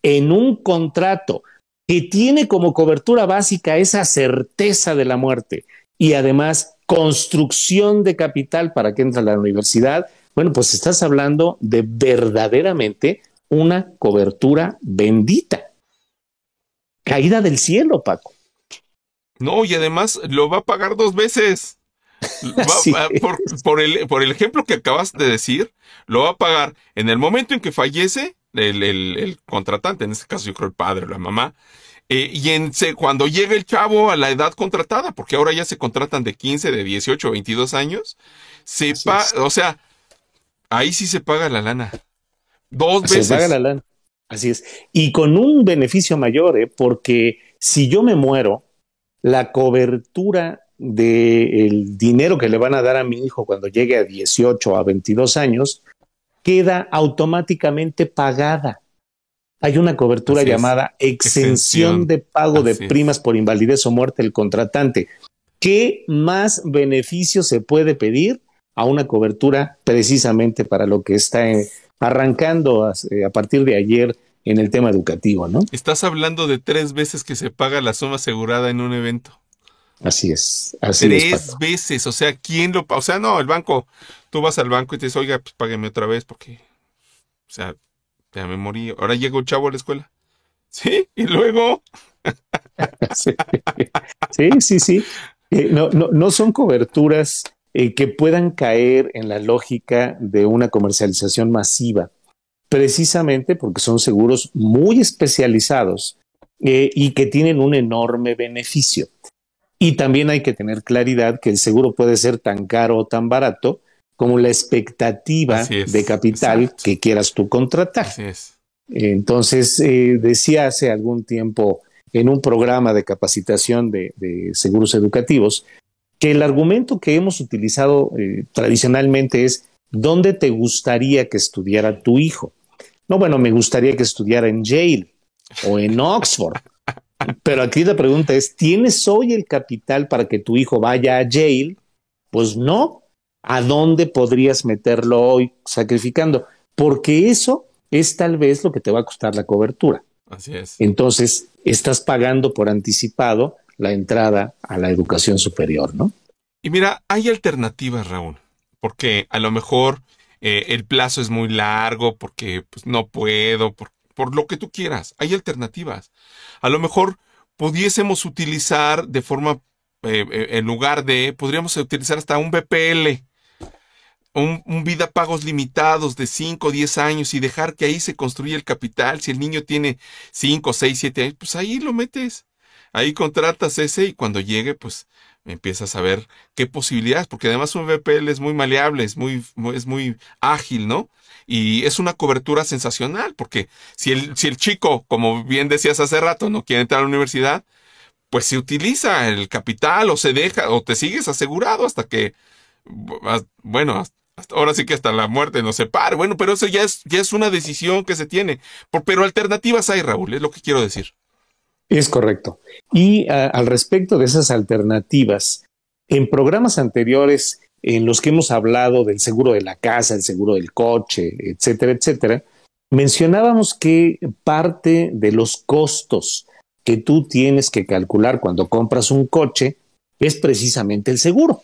en 0.03 0.33
un 0.33 0.57
contrato 0.57 1.43
que 1.89 2.03
tiene 2.03 2.47
como 2.47 2.75
cobertura 2.75 3.27
básica 3.27 3.79
esa 3.79 4.05
certeza 4.05 4.95
de 4.95 5.05
la 5.05 5.17
muerte 5.17 5.65
y 5.99 6.13
además 6.13 6.77
construcción 6.87 8.05
de 8.05 8.17
capital 8.17 8.73
para 8.73 8.95
que 8.95 9.03
entre 9.03 9.21
a 9.21 9.25
la 9.25 9.39
universidad, 9.39 10.07
bueno, 10.39 10.53
pues 10.53 10.73
estás 10.73 11.03
hablando 11.03 11.59
de 11.61 11.83
verdaderamente 11.85 13.23
una 13.49 13.91
cobertura 13.99 14.79
bendita. 14.81 15.73
Caída 17.03 17.41
del 17.41 17.59
cielo, 17.59 18.05
Paco. 18.05 18.33
No, 19.41 19.65
y 19.65 19.75
además 19.75 20.21
lo 20.29 20.49
va 20.49 20.59
a 20.59 20.65
pagar 20.65 20.95
dos 20.95 21.17
veces. 21.17 21.81
por, 23.65 23.81
el, 23.81 24.07
por 24.07 24.23
el 24.23 24.31
ejemplo 24.31 24.63
que 24.63 24.75
acabas 24.75 25.11
de 25.13 25.27
decir, 25.27 25.73
lo 26.07 26.23
va 26.23 26.31
a 26.31 26.37
pagar 26.37 26.77
en 26.95 27.09
el 27.09 27.19
momento 27.19 27.53
en 27.53 27.59
que 27.59 27.73
fallece 27.73 28.37
el, 28.53 28.85
el, 28.85 29.41
contratante, 29.45 30.05
en 30.05 30.13
este 30.13 30.29
caso 30.29 30.47
yo 30.47 30.55
creo 30.55 30.69
el 30.69 30.75
padre 30.75 31.07
o 31.07 31.09
la 31.09 31.19
mamá, 31.19 31.57
eh, 32.09 32.31
y 32.33 32.51
en, 32.51 32.71
cuando 32.95 33.27
llega 33.27 33.57
el 33.57 33.65
chavo 33.65 34.13
a 34.13 34.17
la 34.17 34.31
edad 34.31 34.53
contratada, 34.53 35.11
porque 35.11 35.35
ahora 35.35 35.53
ya 35.53 35.65
se 35.65 35.79
contratan 35.79 36.23
de 36.23 36.35
15, 36.35 36.71
de 36.71 36.85
18, 36.85 37.33
22 37.33 37.75
años, 37.75 38.17
se 38.63 38.95
o 39.37 39.51
sea, 39.51 39.79
Ahí 40.71 40.93
sí 40.93 41.07
se 41.07 41.21
paga 41.21 41.49
la 41.49 41.63
lana. 41.63 41.91
Dos 42.71 43.03
veces. 43.03 43.27
Se 43.27 43.35
paga 43.35 43.49
la 43.49 43.59
lana. 43.59 43.85
Así 44.29 44.51
es. 44.51 44.65
Y 44.93 45.13
con 45.13 45.39
un 45.39 45.65
beneficio 45.65 46.17
mayor, 46.17 46.59
¿eh? 46.59 46.67
porque 46.67 47.39
si 47.59 47.89
yo 47.89 48.03
me 48.03 48.15
muero, 48.15 48.65
la 49.23 49.53
cobertura 49.53 50.61
del 50.77 51.99
dinero 51.99 52.39
que 52.39 52.49
le 52.49 52.59
van 52.59 52.75
a 52.75 52.83
dar 52.83 52.97
a 52.97 53.05
mi 53.05 53.25
hijo 53.25 53.45
cuando 53.45 53.67
llegue 53.67 53.97
a 53.97 54.05
18 54.05 54.77
a 54.77 54.85
22 54.85 55.37
años 55.37 55.83
queda 56.43 56.89
automáticamente 56.93 58.07
pagada. 58.07 58.81
Hay 59.61 59.77
una 59.77 59.97
cobertura 59.97 60.45
llamada 60.45 60.95
exención, 61.01 62.07
de 62.07 62.19
pago 62.19 62.63
de 62.63 62.77
primas 62.77 63.19
por 63.19 63.37
invalidez 63.37 63.85
o 63.87 63.91
muerte 63.91 64.23
del 64.23 64.33
contratante. 64.33 65.09
¿Qué 65.59 66.05
más 66.07 66.63
beneficio 66.65 67.43
se 67.43 67.61
puede 67.61 67.97
pedir 67.97 68.41
a 68.79 68.85
una 68.85 69.09
cobertura 69.09 69.77
precisamente 69.83 70.65
para 70.65 70.87
lo 70.87 71.03
que 71.03 71.17
está 71.17 71.51
eh, 71.51 71.69
arrancando 71.99 72.93
eh, 73.11 73.25
a, 73.25 73.31
partir 73.31 73.65
de 73.65 73.75
ayer 73.75 74.17
en 74.45 74.59
el 74.59 74.71
tema 74.71 74.89
educativo, 74.89 75.49
¿no? 75.49 75.59
Estás 75.73 76.05
hablando 76.05 76.47
de 76.47 76.59
tres 76.59 76.93
veces 76.93 77.25
que 77.25 77.35
se 77.35 77.51
paga 77.51 77.81
la 77.81 77.93
suma 77.93 78.15
asegurada 78.15 78.71
en 78.71 78.81
un 78.81 78.93
evento. 78.93 79.37
Así 80.01 80.31
es, 80.31 80.77
así 80.81 81.09
Tres 81.09 81.57
veces, 81.59 82.07
o 82.07 82.13
sea, 82.13 82.37
¿quién 82.37 82.71
lo 82.71 82.87
O 82.89 83.03
sea, 83.03 83.19
no, 83.19 83.41
el 83.41 83.49
banco, 83.49 83.89
tú 84.31 84.43
vas 84.43 84.61
al 84.61 84.69
banco 84.69 84.95
y 84.95 84.99
te 84.99 85.07
dices, 85.07 85.17
oiga, 85.17 85.41
pues 85.41 85.55
págueme 85.57 85.89
otra 85.89 86.07
vez 86.07 86.25
porque, 86.25 86.61
o 87.49 87.51
sea, 87.51 87.75
ya 88.33 88.47
me 88.47 88.57
morí. 88.57 88.95
Ahora 88.97 89.17
llegó 89.17 89.41
el 89.41 89.45
chavo 89.45 89.67
a 89.67 89.71
la 89.73 89.77
escuela. 89.77 90.13
Sí, 90.69 91.09
y 91.17 91.25
luego. 91.25 91.83
sí, 93.13 93.35
sí, 94.61 94.79
sí. 94.79 95.05
Eh, 95.51 95.69
no, 95.73 95.89
no, 95.91 96.11
no 96.13 96.31
son 96.31 96.53
coberturas 96.53 97.43
eh, 97.75 97.95
que 97.95 98.09
puedan 98.09 98.51
caer 98.53 99.11
en 99.15 99.29
la 99.29 99.39
lógica 99.39 100.17
de 100.21 100.47
una 100.47 100.69
comercialización 100.69 101.51
masiva, 101.51 102.11
precisamente 102.71 103.57
porque 103.57 103.83
son 103.83 103.99
seguros 103.99 104.51
muy 104.55 105.01
especializados 105.01 106.19
eh, 106.61 106.91
y 106.95 107.13
que 107.13 107.27
tienen 107.27 107.61
un 107.61 107.75
enorme 107.75 108.35
beneficio. 108.35 109.09
Y 109.79 109.93
también 109.93 110.31
hay 110.31 110.43
que 110.43 110.55
tener 110.55 110.83
claridad 110.83 111.41
que 111.41 111.51
el 111.51 111.59
seguro 111.59 111.93
puede 111.93 112.17
ser 112.17 112.39
tan 112.39 112.67
caro 112.67 112.97
o 112.97 113.07
tan 113.07 113.29
barato 113.29 113.81
como 114.17 114.39
la 114.39 114.49
expectativa 114.49 115.65
de 115.65 116.05
capital 116.05 116.75
que 116.83 116.99
quieras 116.99 117.33
tú 117.33 117.49
contratar. 117.49 118.09
Entonces, 118.89 119.79
eh, 119.79 120.19
decía 120.21 120.67
hace 120.67 120.91
algún 120.91 121.23
tiempo 121.23 121.83
en 122.13 122.29
un 122.29 122.41
programa 122.41 122.95
de 122.95 123.05
capacitación 123.05 123.91
de 123.91 124.51
seguros 124.55 124.95
educativos 124.95 125.65
que 126.19 126.33
el 126.33 126.43
argumento 126.43 126.99
que 126.99 127.15
hemos 127.15 127.41
utilizado 127.41 128.11
eh, 128.19 128.45
tradicionalmente 128.53 129.45
es, 129.45 129.69
¿dónde 129.91 130.33
te 130.33 130.51
gustaría 130.51 131.29
que 131.29 131.37
estudiara 131.37 132.03
tu 132.03 132.19
hijo? 132.19 132.53
No, 133.07 133.19
bueno, 133.19 133.39
me 133.39 133.51
gustaría 133.51 133.97
que 133.97 134.03
estudiara 134.03 134.49
en 134.49 134.65
Yale 134.65 135.15
o 135.67 135.79
en 135.79 135.99
Oxford. 136.01 136.57
Pero 137.43 137.63
aquí 137.63 137.85
la 137.85 137.97
pregunta 137.97 138.35
es, 138.35 138.57
¿tienes 138.57 139.07
hoy 139.09 139.33
el 139.33 139.45
capital 139.45 140.09
para 140.09 140.29
que 140.29 140.39
tu 140.39 140.57
hijo 140.57 140.81
vaya 140.81 141.19
a 141.19 141.29
Yale? 141.29 141.77
Pues 142.31 142.57
no. 142.57 143.03
¿A 143.43 143.63
dónde 143.63 144.07
podrías 144.07 144.65
meterlo 144.65 145.21
hoy 145.23 145.53
sacrificando? 145.65 146.47
Porque 146.75 147.31
eso 147.31 147.67
es 147.91 148.17
tal 148.17 148.37
vez 148.37 148.63
lo 148.65 148.73
que 148.73 148.81
te 148.81 148.91
va 148.91 149.01
a 149.01 149.05
costar 149.05 149.35
la 149.35 149.45
cobertura. 149.45 150.03
Así 150.29 150.55
es. 150.55 150.77
Entonces, 150.79 151.49
estás 151.65 152.01
pagando 152.01 152.53
por 152.53 152.69
anticipado 152.69 153.57
la 153.79 153.93
entrada 153.93 154.55
a 154.63 154.77
la 154.77 154.91
educación 154.91 155.39
superior, 155.39 155.95
¿no? 155.95 156.13
Y 156.61 156.71
mira, 156.71 157.03
hay 157.09 157.29
alternativas, 157.29 158.09
Raúl, 158.09 158.37
porque 158.81 159.27
a 159.31 159.39
lo 159.39 159.51
mejor 159.51 160.03
eh, 160.41 160.67
el 160.69 160.85
plazo 160.85 161.21
es 161.21 161.31
muy 161.31 161.49
largo, 161.49 162.17
porque 162.17 162.65
pues, 162.69 162.87
no 162.87 163.09
puedo, 163.09 163.75
por, 163.75 164.35
lo 164.35 164.47
que 164.47 164.57
tú 164.57 164.71
quieras. 164.71 165.15
Hay 165.19 165.33
alternativas. 165.33 166.11
A 166.61 166.69
lo 166.69 166.81
mejor 166.81 167.19
pudiésemos 167.57 168.25
utilizar 168.25 169.07
de 169.09 169.23
forma, 169.23 169.61
eh, 170.03 170.27
eh, 170.31 170.49
en 170.53 170.67
lugar 170.67 171.05
de, 171.05 171.33
podríamos 171.33 171.77
utilizar 171.77 172.19
hasta 172.19 172.39
un 172.39 172.51
BPL, 172.51 173.25
un, 174.35 174.63
un, 174.67 174.85
vida 174.85 175.11
pagos 175.11 175.45
limitados 175.45 176.17
de 176.17 176.27
5 176.27 176.69
o 176.69 176.71
10 176.73 176.99
años 176.99 177.35
y 177.35 177.41
dejar 177.41 177.75
que 177.77 177.87
ahí 177.87 178.01
se 178.01 178.17
construya 178.17 178.57
el 178.57 178.65
capital. 178.65 179.21
Si 179.21 179.31
el 179.31 179.39
niño 179.39 179.63
tiene 179.63 179.99
5, 180.33 180.73
6, 180.73 180.99
7 180.99 181.23
años, 181.23 181.35
pues 181.39 181.55
ahí 181.57 181.79
lo 181.79 181.93
metes. 181.93 182.48
Ahí 182.93 183.13
contratas 183.13 183.79
ese 183.79 184.07
y 184.07 184.15
cuando 184.15 184.41
llegue, 184.41 184.75
pues 184.75 185.07
empiezas 185.45 185.97
a 185.97 186.01
ver 186.01 186.29
qué 186.55 186.67
posibilidades, 186.67 187.27
porque 187.27 187.49
además 187.49 187.75
un 187.75 187.87
VPL 187.87 188.29
es 188.29 188.41
muy 188.41 188.55
maleable, 188.55 189.05
es 189.05 189.17
muy, 189.17 189.45
es 189.75 189.87
muy 189.87 190.17
ágil, 190.41 190.89
¿no? 190.89 191.09
Y 191.47 191.85
es 191.87 191.99
una 191.99 192.13
cobertura 192.15 192.65
sensacional, 192.65 193.35
porque 193.35 193.69
si 193.97 194.13
el, 194.13 194.37
si 194.37 194.49
el 194.49 194.57
chico, 194.57 195.05
como 195.09 195.45
bien 195.45 195.69
decías 195.69 196.01
hace 196.01 196.21
rato, 196.21 196.51
no 196.51 196.65
quiere 196.65 196.83
entrar 196.83 196.99
a 197.01 197.03
la 197.03 197.09
universidad, 197.09 197.65
pues 198.31 198.47
se 198.47 198.59
utiliza 198.59 199.29
el 199.29 199.49
capital 199.49 200.11
o 200.11 200.17
se 200.17 200.33
deja 200.33 200.71
o 200.71 200.83
te 200.83 200.97
sigues 200.97 201.29
asegurado 201.29 201.87
hasta 201.87 202.05
que, 202.05 202.35
bueno, 203.63 204.05
ahora 204.51 204.75
sí 204.75 204.85
que 204.87 204.95
hasta 204.95 205.13
la 205.13 205.29
muerte 205.29 205.63
nos 205.63 205.77
separe. 205.77 206.17
Bueno, 206.17 206.37
pero 206.37 206.53
eso 206.53 206.67
ya 206.67 206.83
es, 206.83 207.03
ya 207.05 207.21
es 207.21 207.33
una 207.33 207.51
decisión 207.51 208.05
que 208.05 208.17
se 208.17 208.27
tiene. 208.27 208.61
pero 209.05 209.25
alternativas 209.25 209.91
hay, 209.91 210.03
Raúl, 210.03 210.35
es 210.35 210.43
lo 210.43 210.51
que 210.51 210.61
quiero 210.61 210.81
decir. 210.81 211.15
Es 211.89 212.09
correcto. 212.09 212.61
Y 212.93 213.29
al 213.29 213.67
respecto 213.67 214.19
de 214.19 214.27
esas 214.27 214.51
alternativas, 214.51 215.65
en 216.09 216.29
programas 216.29 216.79
anteriores 216.79 217.61
en 217.83 218.05
los 218.05 218.21
que 218.21 218.31
hemos 218.31 218.51
hablado 218.51 219.05
del 219.05 219.21
seguro 219.21 219.53
de 219.53 219.63
la 219.63 219.77
casa, 219.77 220.15
el 220.15 220.23
seguro 220.23 220.55
del 220.55 220.73
coche, 220.73 221.35
etcétera, 221.39 221.93
etcétera, 221.93 222.45
mencionábamos 222.91 223.75
que 223.75 224.19
parte 224.45 225.11
de 225.13 225.33
los 225.33 225.59
costos 225.59 226.47
que 226.85 226.97
tú 226.97 227.29
tienes 227.29 227.71
que 227.71 227.87
calcular 227.87 228.41
cuando 228.41 228.69
compras 228.69 229.11
un 229.11 229.27
coche 229.27 229.77
es 230.19 230.37
precisamente 230.37 231.11
el 231.11 231.19
seguro. 231.19 231.63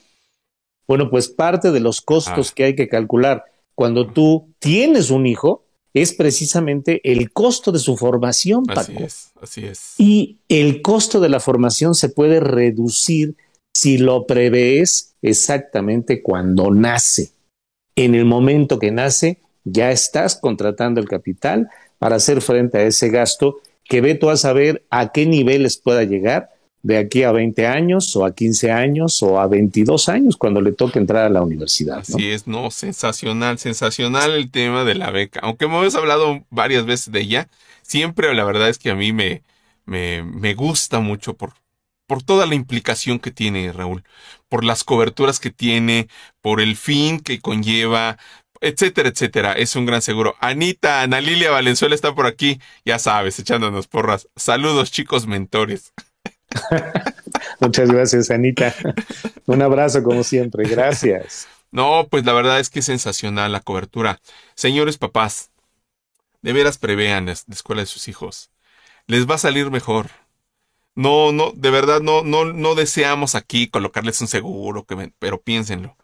Bueno, 0.86 1.10
pues 1.10 1.28
parte 1.28 1.70
de 1.70 1.80
los 1.80 2.00
costos 2.00 2.50
ah. 2.50 2.52
que 2.54 2.64
hay 2.64 2.76
que 2.76 2.88
calcular 2.88 3.44
cuando 3.74 4.06
tú 4.06 4.48
tienes 4.58 5.10
un 5.10 5.26
hijo 5.26 5.63
es 5.94 6.12
precisamente 6.12 7.00
el 7.10 7.32
costo 7.32 7.70
de 7.70 7.78
su 7.78 7.96
formación. 7.96 8.64
Paco. 8.64 8.80
Así 8.80 8.96
es, 8.98 9.32
así 9.40 9.64
es. 9.64 9.94
Y 9.96 10.38
el 10.48 10.82
costo 10.82 11.20
de 11.20 11.28
la 11.28 11.40
formación 11.40 11.94
se 11.94 12.08
puede 12.08 12.40
reducir 12.40 13.36
si 13.72 13.98
lo 13.98 14.26
prevés 14.26 15.14
exactamente 15.22 16.22
cuando 16.22 16.70
nace. 16.70 17.30
En 17.96 18.14
el 18.16 18.24
momento 18.24 18.80
que 18.80 18.90
nace, 18.90 19.38
ya 19.62 19.92
estás 19.92 20.36
contratando 20.36 21.00
el 21.00 21.08
capital 21.08 21.68
para 21.98 22.16
hacer 22.16 22.42
frente 22.42 22.78
a 22.78 22.82
ese 22.82 23.08
gasto 23.08 23.60
que 23.84 24.00
ve 24.00 24.14
tú 24.14 24.30
a 24.30 24.36
saber 24.36 24.84
a 24.90 25.12
qué 25.12 25.26
niveles 25.26 25.76
pueda 25.76 26.02
llegar 26.04 26.50
de 26.84 26.98
aquí 26.98 27.22
a 27.22 27.32
20 27.32 27.66
años 27.66 28.14
o 28.14 28.26
a 28.26 28.34
15 28.34 28.70
años 28.70 29.22
o 29.22 29.40
a 29.40 29.46
22 29.46 30.10
años 30.10 30.36
cuando 30.36 30.60
le 30.60 30.70
toque 30.70 30.98
entrar 30.98 31.24
a 31.24 31.30
la 31.30 31.40
universidad. 31.40 32.00
Así 32.00 32.30
es, 32.30 32.46
no, 32.46 32.70
sensacional, 32.70 33.58
sensacional 33.58 34.32
el 34.32 34.50
tema 34.50 34.84
de 34.84 34.94
la 34.94 35.10
beca. 35.10 35.40
Aunque 35.42 35.64
hemos 35.64 35.94
hablado 35.94 36.44
varias 36.50 36.84
veces 36.84 37.10
de 37.10 37.22
ella, 37.22 37.48
siempre 37.80 38.34
la 38.34 38.44
verdad 38.44 38.68
es 38.68 38.78
que 38.78 38.90
a 38.90 38.94
mí 38.94 39.14
me, 39.14 39.42
me, 39.86 40.22
me 40.24 40.52
gusta 40.52 41.00
mucho 41.00 41.32
por, 41.32 41.54
por 42.06 42.22
toda 42.22 42.44
la 42.44 42.54
implicación 42.54 43.18
que 43.18 43.30
tiene 43.30 43.72
Raúl, 43.72 44.04
por 44.50 44.62
las 44.62 44.84
coberturas 44.84 45.40
que 45.40 45.50
tiene, 45.50 46.08
por 46.42 46.60
el 46.60 46.76
fin 46.76 47.18
que 47.18 47.40
conlleva, 47.40 48.18
etcétera, 48.60 49.08
etcétera. 49.08 49.54
Es 49.54 49.74
un 49.74 49.86
gran 49.86 50.02
seguro. 50.02 50.34
Anita, 50.38 51.00
Ana 51.00 51.22
Lilia 51.22 51.50
Valenzuela 51.50 51.94
está 51.94 52.14
por 52.14 52.26
aquí, 52.26 52.60
ya 52.84 52.98
sabes, 52.98 53.38
echándonos 53.38 53.86
porras. 53.86 54.28
Saludos, 54.36 54.92
chicos 54.92 55.26
mentores. 55.26 55.94
Muchas 57.60 57.90
gracias, 57.90 58.30
Anita. 58.30 58.74
Un 59.46 59.62
abrazo 59.62 60.02
como 60.02 60.22
siempre. 60.22 60.68
Gracias. 60.68 61.48
No, 61.70 62.06
pues 62.08 62.24
la 62.24 62.32
verdad 62.32 62.60
es 62.60 62.70
que 62.70 62.80
es 62.80 62.84
sensacional 62.84 63.52
la 63.52 63.60
cobertura. 63.60 64.20
Señores 64.54 64.96
papás, 64.96 65.50
de 66.42 66.52
veras 66.52 66.78
prevean 66.78 67.26
la 67.26 67.32
escuela 67.32 67.82
de 67.82 67.86
sus 67.86 68.06
hijos. 68.08 68.50
Les 69.06 69.28
va 69.28 69.34
a 69.34 69.38
salir 69.38 69.70
mejor. 69.70 70.10
No, 70.94 71.32
no, 71.32 71.52
de 71.54 71.70
verdad 71.70 72.00
no, 72.00 72.22
no, 72.22 72.44
no 72.44 72.74
deseamos 72.74 73.34
aquí 73.34 73.68
colocarles 73.68 74.20
un 74.20 74.28
seguro, 74.28 74.86
pero 75.18 75.40
piénsenlo. 75.40 75.96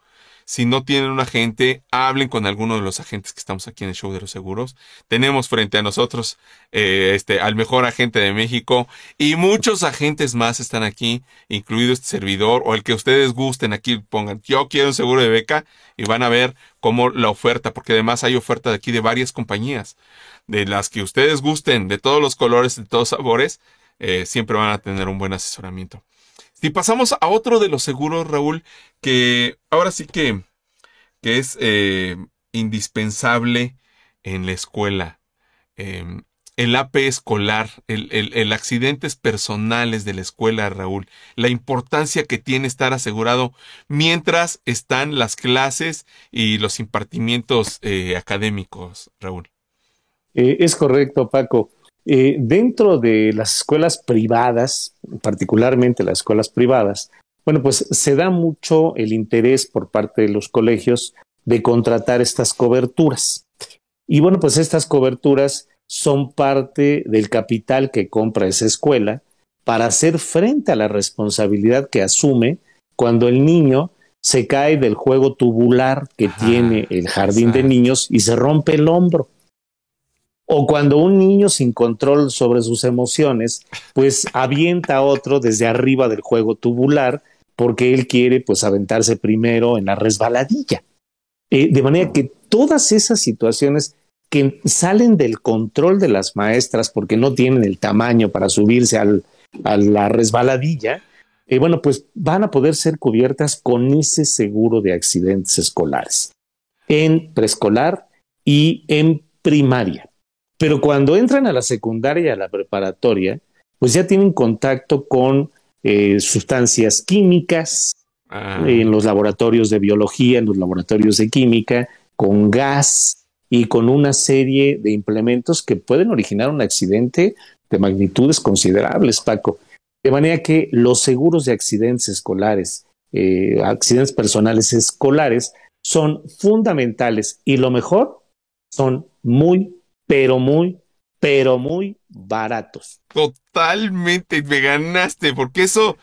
Si 0.51 0.65
no 0.65 0.83
tienen 0.83 1.11
un 1.11 1.21
agente, 1.21 1.81
hablen 1.91 2.27
con 2.27 2.45
alguno 2.45 2.75
de 2.75 2.81
los 2.81 2.99
agentes 2.99 3.31
que 3.31 3.39
estamos 3.39 3.69
aquí 3.69 3.85
en 3.85 3.91
el 3.91 3.95
show 3.95 4.11
de 4.11 4.19
los 4.19 4.31
seguros. 4.31 4.75
Tenemos 5.07 5.47
frente 5.47 5.77
a 5.77 5.81
nosotros 5.81 6.37
eh, 6.73 7.13
este, 7.15 7.39
al 7.39 7.55
mejor 7.55 7.85
agente 7.85 8.19
de 8.19 8.33
México 8.33 8.85
y 9.17 9.37
muchos 9.37 9.83
agentes 9.83 10.35
más 10.35 10.59
están 10.59 10.83
aquí, 10.83 11.23
incluido 11.47 11.93
este 11.93 12.07
servidor 12.07 12.63
o 12.65 12.75
el 12.75 12.83
que 12.83 12.93
ustedes 12.93 13.31
gusten. 13.31 13.71
Aquí 13.71 13.99
pongan, 13.99 14.41
yo 14.41 14.67
quiero 14.67 14.89
un 14.89 14.93
seguro 14.93 15.21
de 15.21 15.29
beca 15.29 15.63
y 15.95 16.03
van 16.03 16.21
a 16.21 16.27
ver 16.27 16.53
cómo 16.81 17.09
la 17.11 17.29
oferta, 17.29 17.73
porque 17.73 17.93
además 17.93 18.25
hay 18.25 18.35
oferta 18.35 18.71
de 18.71 18.75
aquí 18.75 18.91
de 18.91 18.99
varias 18.99 19.31
compañías, 19.31 19.95
de 20.47 20.65
las 20.65 20.89
que 20.89 21.01
ustedes 21.01 21.39
gusten, 21.41 21.87
de 21.87 21.97
todos 21.97 22.21
los 22.21 22.35
colores, 22.35 22.75
de 22.75 22.83
todos 22.83 23.07
sabores, 23.07 23.61
eh, 23.99 24.25
siempre 24.25 24.57
van 24.57 24.71
a 24.71 24.79
tener 24.79 25.07
un 25.07 25.17
buen 25.17 25.31
asesoramiento. 25.31 26.03
Si 26.61 26.69
pasamos 26.69 27.15
a 27.19 27.27
otro 27.27 27.57
de 27.57 27.69
los 27.69 27.81
seguros, 27.81 28.27
Raúl, 28.27 28.63
que 29.01 29.57
ahora 29.71 29.89
sí 29.89 30.05
que, 30.05 30.43
que 31.19 31.39
es 31.39 31.57
eh, 31.59 32.17
indispensable 32.51 33.77
en 34.21 34.45
la 34.45 34.51
escuela. 34.51 35.19
Em, 35.75 36.23
el 36.57 36.75
AP 36.75 37.07
escolar, 37.07 37.71
el, 37.87 38.09
el, 38.11 38.53
accidentes 38.53 39.15
personales 39.15 40.05
de 40.05 40.13
la 40.13 40.21
escuela, 40.21 40.69
Raúl, 40.69 41.07
la 41.35 41.47
importancia 41.47 42.25
que 42.25 42.37
tiene 42.37 42.67
estar 42.67 42.93
asegurado 42.93 43.53
mientras 43.87 44.61
están 44.65 45.17
las 45.17 45.35
clases 45.35 46.05
y 46.29 46.59
los 46.59 46.79
impartimientos 46.79 47.79
eh, 47.81 48.15
académicos, 48.17 49.09
Raúl. 49.19 49.49
Eh, 50.35 50.57
es 50.59 50.75
correcto, 50.75 51.27
Paco. 51.27 51.71
Eh, 52.05 52.37
dentro 52.39 52.97
de 52.97 53.31
las 53.33 53.57
escuelas 53.57 53.97
privadas, 53.99 54.95
particularmente 55.21 56.03
las 56.03 56.19
escuelas 56.19 56.49
privadas, 56.49 57.11
bueno, 57.45 57.61
pues 57.61 57.87
se 57.89 58.15
da 58.15 58.29
mucho 58.29 58.95
el 58.95 59.13
interés 59.13 59.65
por 59.65 59.89
parte 59.89 60.23
de 60.23 60.29
los 60.29 60.49
colegios 60.49 61.13
de 61.45 61.61
contratar 61.61 62.21
estas 62.21 62.53
coberturas. 62.53 63.45
Y 64.07 64.19
bueno, 64.19 64.39
pues 64.39 64.57
estas 64.57 64.85
coberturas 64.85 65.67
son 65.89 66.31
parte 66.31 67.03
del 67.05 67.29
capital 67.29 67.91
que 67.91 68.09
compra 68.09 68.47
esa 68.47 68.65
escuela 68.65 69.21
para 69.63 69.85
hacer 69.85 70.19
frente 70.19 70.71
a 70.71 70.75
la 70.75 70.87
responsabilidad 70.87 71.89
que 71.89 72.01
asume 72.01 72.57
cuando 72.95 73.27
el 73.27 73.45
niño 73.45 73.91
se 74.21 74.47
cae 74.47 74.77
del 74.77 74.93
juego 74.93 75.33
tubular 75.33 76.07
que 76.15 76.29
tiene 76.29 76.87
el 76.89 77.07
jardín 77.07 77.51
de 77.51 77.63
niños 77.63 78.07
y 78.09 78.19
se 78.19 78.35
rompe 78.35 78.75
el 78.75 78.87
hombro. 78.87 79.27
O 80.53 80.67
cuando 80.67 80.97
un 80.97 81.17
niño 81.17 81.47
sin 81.47 81.71
control 81.71 82.29
sobre 82.29 82.61
sus 82.61 82.83
emociones, 82.83 83.65
pues 83.93 84.27
avienta 84.33 84.97
a 84.97 85.01
otro 85.01 85.39
desde 85.39 85.65
arriba 85.65 86.09
del 86.09 86.19
juego 86.19 86.55
tubular 86.55 87.23
porque 87.55 87.93
él 87.93 88.05
quiere 88.05 88.41
pues 88.41 88.65
aventarse 88.65 89.15
primero 89.15 89.77
en 89.77 89.85
la 89.85 89.95
resbaladilla. 89.95 90.83
Eh, 91.49 91.69
de 91.71 91.81
manera 91.81 92.11
que 92.11 92.33
todas 92.49 92.91
esas 92.91 93.21
situaciones 93.21 93.95
que 94.29 94.59
salen 94.65 95.15
del 95.15 95.39
control 95.39 96.01
de 96.01 96.09
las 96.09 96.35
maestras 96.35 96.89
porque 96.89 97.15
no 97.15 97.33
tienen 97.33 97.63
el 97.63 97.77
tamaño 97.77 98.27
para 98.27 98.49
subirse 98.49 98.97
al, 98.97 99.23
a 99.63 99.77
la 99.77 100.09
resbaladilla, 100.09 101.01
eh, 101.47 101.59
bueno, 101.59 101.81
pues 101.81 102.07
van 102.13 102.43
a 102.43 102.51
poder 102.51 102.75
ser 102.75 102.99
cubiertas 102.99 103.55
con 103.55 103.93
ese 103.93 104.25
seguro 104.25 104.81
de 104.81 104.91
accidentes 104.91 105.57
escolares 105.59 106.33
en 106.89 107.33
preescolar 107.33 108.09
y 108.43 108.83
en 108.89 109.23
primaria. 109.41 110.10
Pero 110.61 110.79
cuando 110.79 111.15
entran 111.15 111.47
a 111.47 111.53
la 111.53 111.63
secundaria 111.63 112.23
y 112.23 112.29
a 112.29 112.35
la 112.35 112.47
preparatoria, 112.47 113.39
pues 113.79 113.93
ya 113.93 114.05
tienen 114.05 114.31
contacto 114.31 115.07
con 115.07 115.49
eh, 115.81 116.19
sustancias 116.19 117.01
químicas 117.01 117.93
ah. 118.29 118.63
en 118.67 118.91
los 118.91 119.05
laboratorios 119.05 119.71
de 119.71 119.79
biología, 119.79 120.37
en 120.37 120.45
los 120.45 120.57
laboratorios 120.57 121.17
de 121.17 121.29
química, 121.29 121.89
con 122.15 122.51
gas 122.51 123.25
y 123.49 123.65
con 123.65 123.89
una 123.89 124.13
serie 124.13 124.77
de 124.77 124.91
implementos 124.91 125.63
que 125.63 125.77
pueden 125.77 126.11
originar 126.11 126.51
un 126.51 126.61
accidente 126.61 127.33
de 127.71 127.79
magnitudes 127.79 128.39
considerables, 128.39 129.19
Paco. 129.19 129.57
De 130.03 130.11
manera 130.11 130.43
que 130.43 130.69
los 130.71 131.01
seguros 131.01 131.45
de 131.45 131.53
accidentes 131.53 132.07
escolares, 132.07 132.85
eh, 133.11 133.59
accidentes 133.63 134.13
personales 134.13 134.73
escolares, 134.73 135.53
son 135.83 136.21
fundamentales 136.29 137.39
y 137.45 137.57
lo 137.57 137.71
mejor, 137.71 138.19
son 138.71 139.07
muy 139.23 139.80
pero 140.11 140.39
muy, 140.39 140.77
pero 141.21 141.57
muy 141.57 141.97
baratos. 142.09 142.99
Totalmente, 143.13 144.43
me 144.43 144.59
ganaste, 144.59 145.33
porque 145.33 145.63
eso 145.63 145.97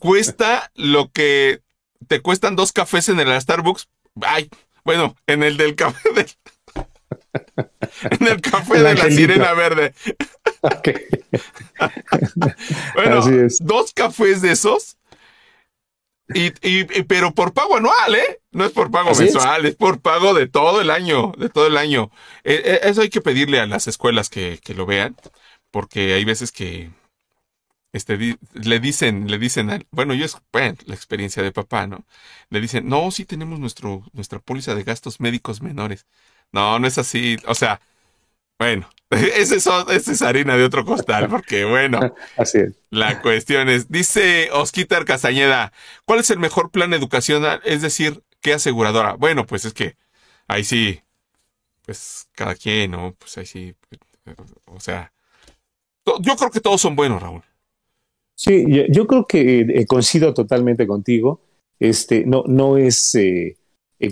cuesta 0.00 0.72
lo 0.74 1.12
que 1.12 1.60
te 2.08 2.20
cuestan 2.20 2.56
dos 2.56 2.72
cafés 2.72 3.08
en 3.10 3.20
el 3.20 3.40
Starbucks. 3.40 3.88
Ay, 4.22 4.50
bueno, 4.84 5.14
en 5.28 5.44
el 5.44 5.56
del 5.56 5.76
café 5.76 6.08
del... 6.14 6.26
en 8.18 8.26
el 8.26 8.40
café 8.40 8.82
de 8.82 8.94
la 8.96 9.08
sirena 9.08 9.52
verde. 9.52 9.94
bueno, 12.96 13.20
dos 13.60 13.92
cafés 13.92 14.42
de 14.42 14.50
esos 14.50 14.96
y, 16.34 16.52
y, 16.68 16.84
pero 17.04 17.32
por 17.32 17.52
pago 17.52 17.76
anual, 17.76 18.16
¿eh? 18.16 18.40
No 18.54 18.64
es 18.64 18.72
por 18.72 18.90
pago 18.90 19.14
mensual, 19.14 19.66
es? 19.66 19.74
por 19.74 20.00
pago 20.00 20.32
de 20.32 20.48
todo 20.48 20.80
el 20.80 20.90
año, 20.90 21.32
de 21.36 21.48
todo 21.48 21.66
el 21.66 21.76
año. 21.76 22.10
Eh, 22.44 22.62
eh, 22.64 22.80
eso 22.84 23.02
hay 23.02 23.10
que 23.10 23.20
pedirle 23.20 23.60
a 23.60 23.66
las 23.66 23.88
escuelas 23.88 24.30
que, 24.30 24.58
que 24.62 24.74
lo 24.74 24.86
vean, 24.86 25.16
porque 25.70 26.14
hay 26.14 26.24
veces 26.24 26.52
que 26.52 26.90
este, 27.94 28.36
le 28.54 28.80
dicen, 28.80 29.30
le 29.30 29.38
dicen, 29.38 29.86
bueno, 29.92 30.14
yo 30.14 30.24
es 30.24 30.36
bueno, 30.52 30.76
la 30.86 30.96
experiencia 30.96 31.44
de 31.44 31.52
papá, 31.52 31.86
¿no? 31.86 32.04
Le 32.50 32.60
dicen, 32.60 32.88
no, 32.88 33.12
sí 33.12 33.24
tenemos 33.24 33.60
nuestro, 33.60 34.02
nuestra 34.12 34.40
póliza 34.40 34.74
de 34.74 34.82
gastos 34.82 35.20
médicos 35.20 35.62
menores. 35.62 36.04
No, 36.50 36.80
no 36.80 36.88
es 36.88 36.98
así. 36.98 37.36
O 37.46 37.54
sea, 37.54 37.80
bueno, 38.58 38.90
ese 39.10 39.56
es, 39.56 40.22
harina 40.22 40.56
de 40.56 40.64
otro 40.64 40.84
costal, 40.84 41.28
porque 41.28 41.64
bueno, 41.64 42.00
así 42.36 42.58
es. 42.58 42.74
La 42.90 43.22
cuestión 43.22 43.68
es, 43.68 43.88
dice 43.88 44.50
Osquitar 44.52 45.04
Castañeda, 45.04 45.72
¿cuál 46.04 46.18
es 46.18 46.30
el 46.30 46.40
mejor 46.40 46.72
plan 46.72 46.94
educacional? 46.94 47.60
Es 47.64 47.80
decir, 47.80 48.23
¿qué 48.44 48.52
aseguradora? 48.52 49.14
Bueno, 49.14 49.44
pues 49.46 49.64
es 49.64 49.72
que 49.72 49.96
ahí 50.46 50.62
sí, 50.62 51.00
pues 51.84 52.28
cada 52.32 52.54
quien, 52.54 52.92
¿no? 52.92 53.16
Pues 53.18 53.36
ahí 53.38 53.46
sí, 53.46 53.74
o 54.66 54.78
sea, 54.78 55.12
yo 56.20 56.36
creo 56.36 56.50
que 56.52 56.60
todos 56.60 56.80
son 56.80 56.94
buenos, 56.94 57.20
Raúl. 57.20 57.42
Sí, 58.36 58.64
yo, 58.92 59.06
creo 59.06 59.26
que 59.26 59.60
eh, 59.60 59.86
coincido 59.86 60.34
totalmente 60.34 60.86
contigo. 60.86 61.40
Este, 61.80 62.24
no, 62.24 62.44
no 62.46 62.76
es 62.76 63.14
eh, 63.14 63.56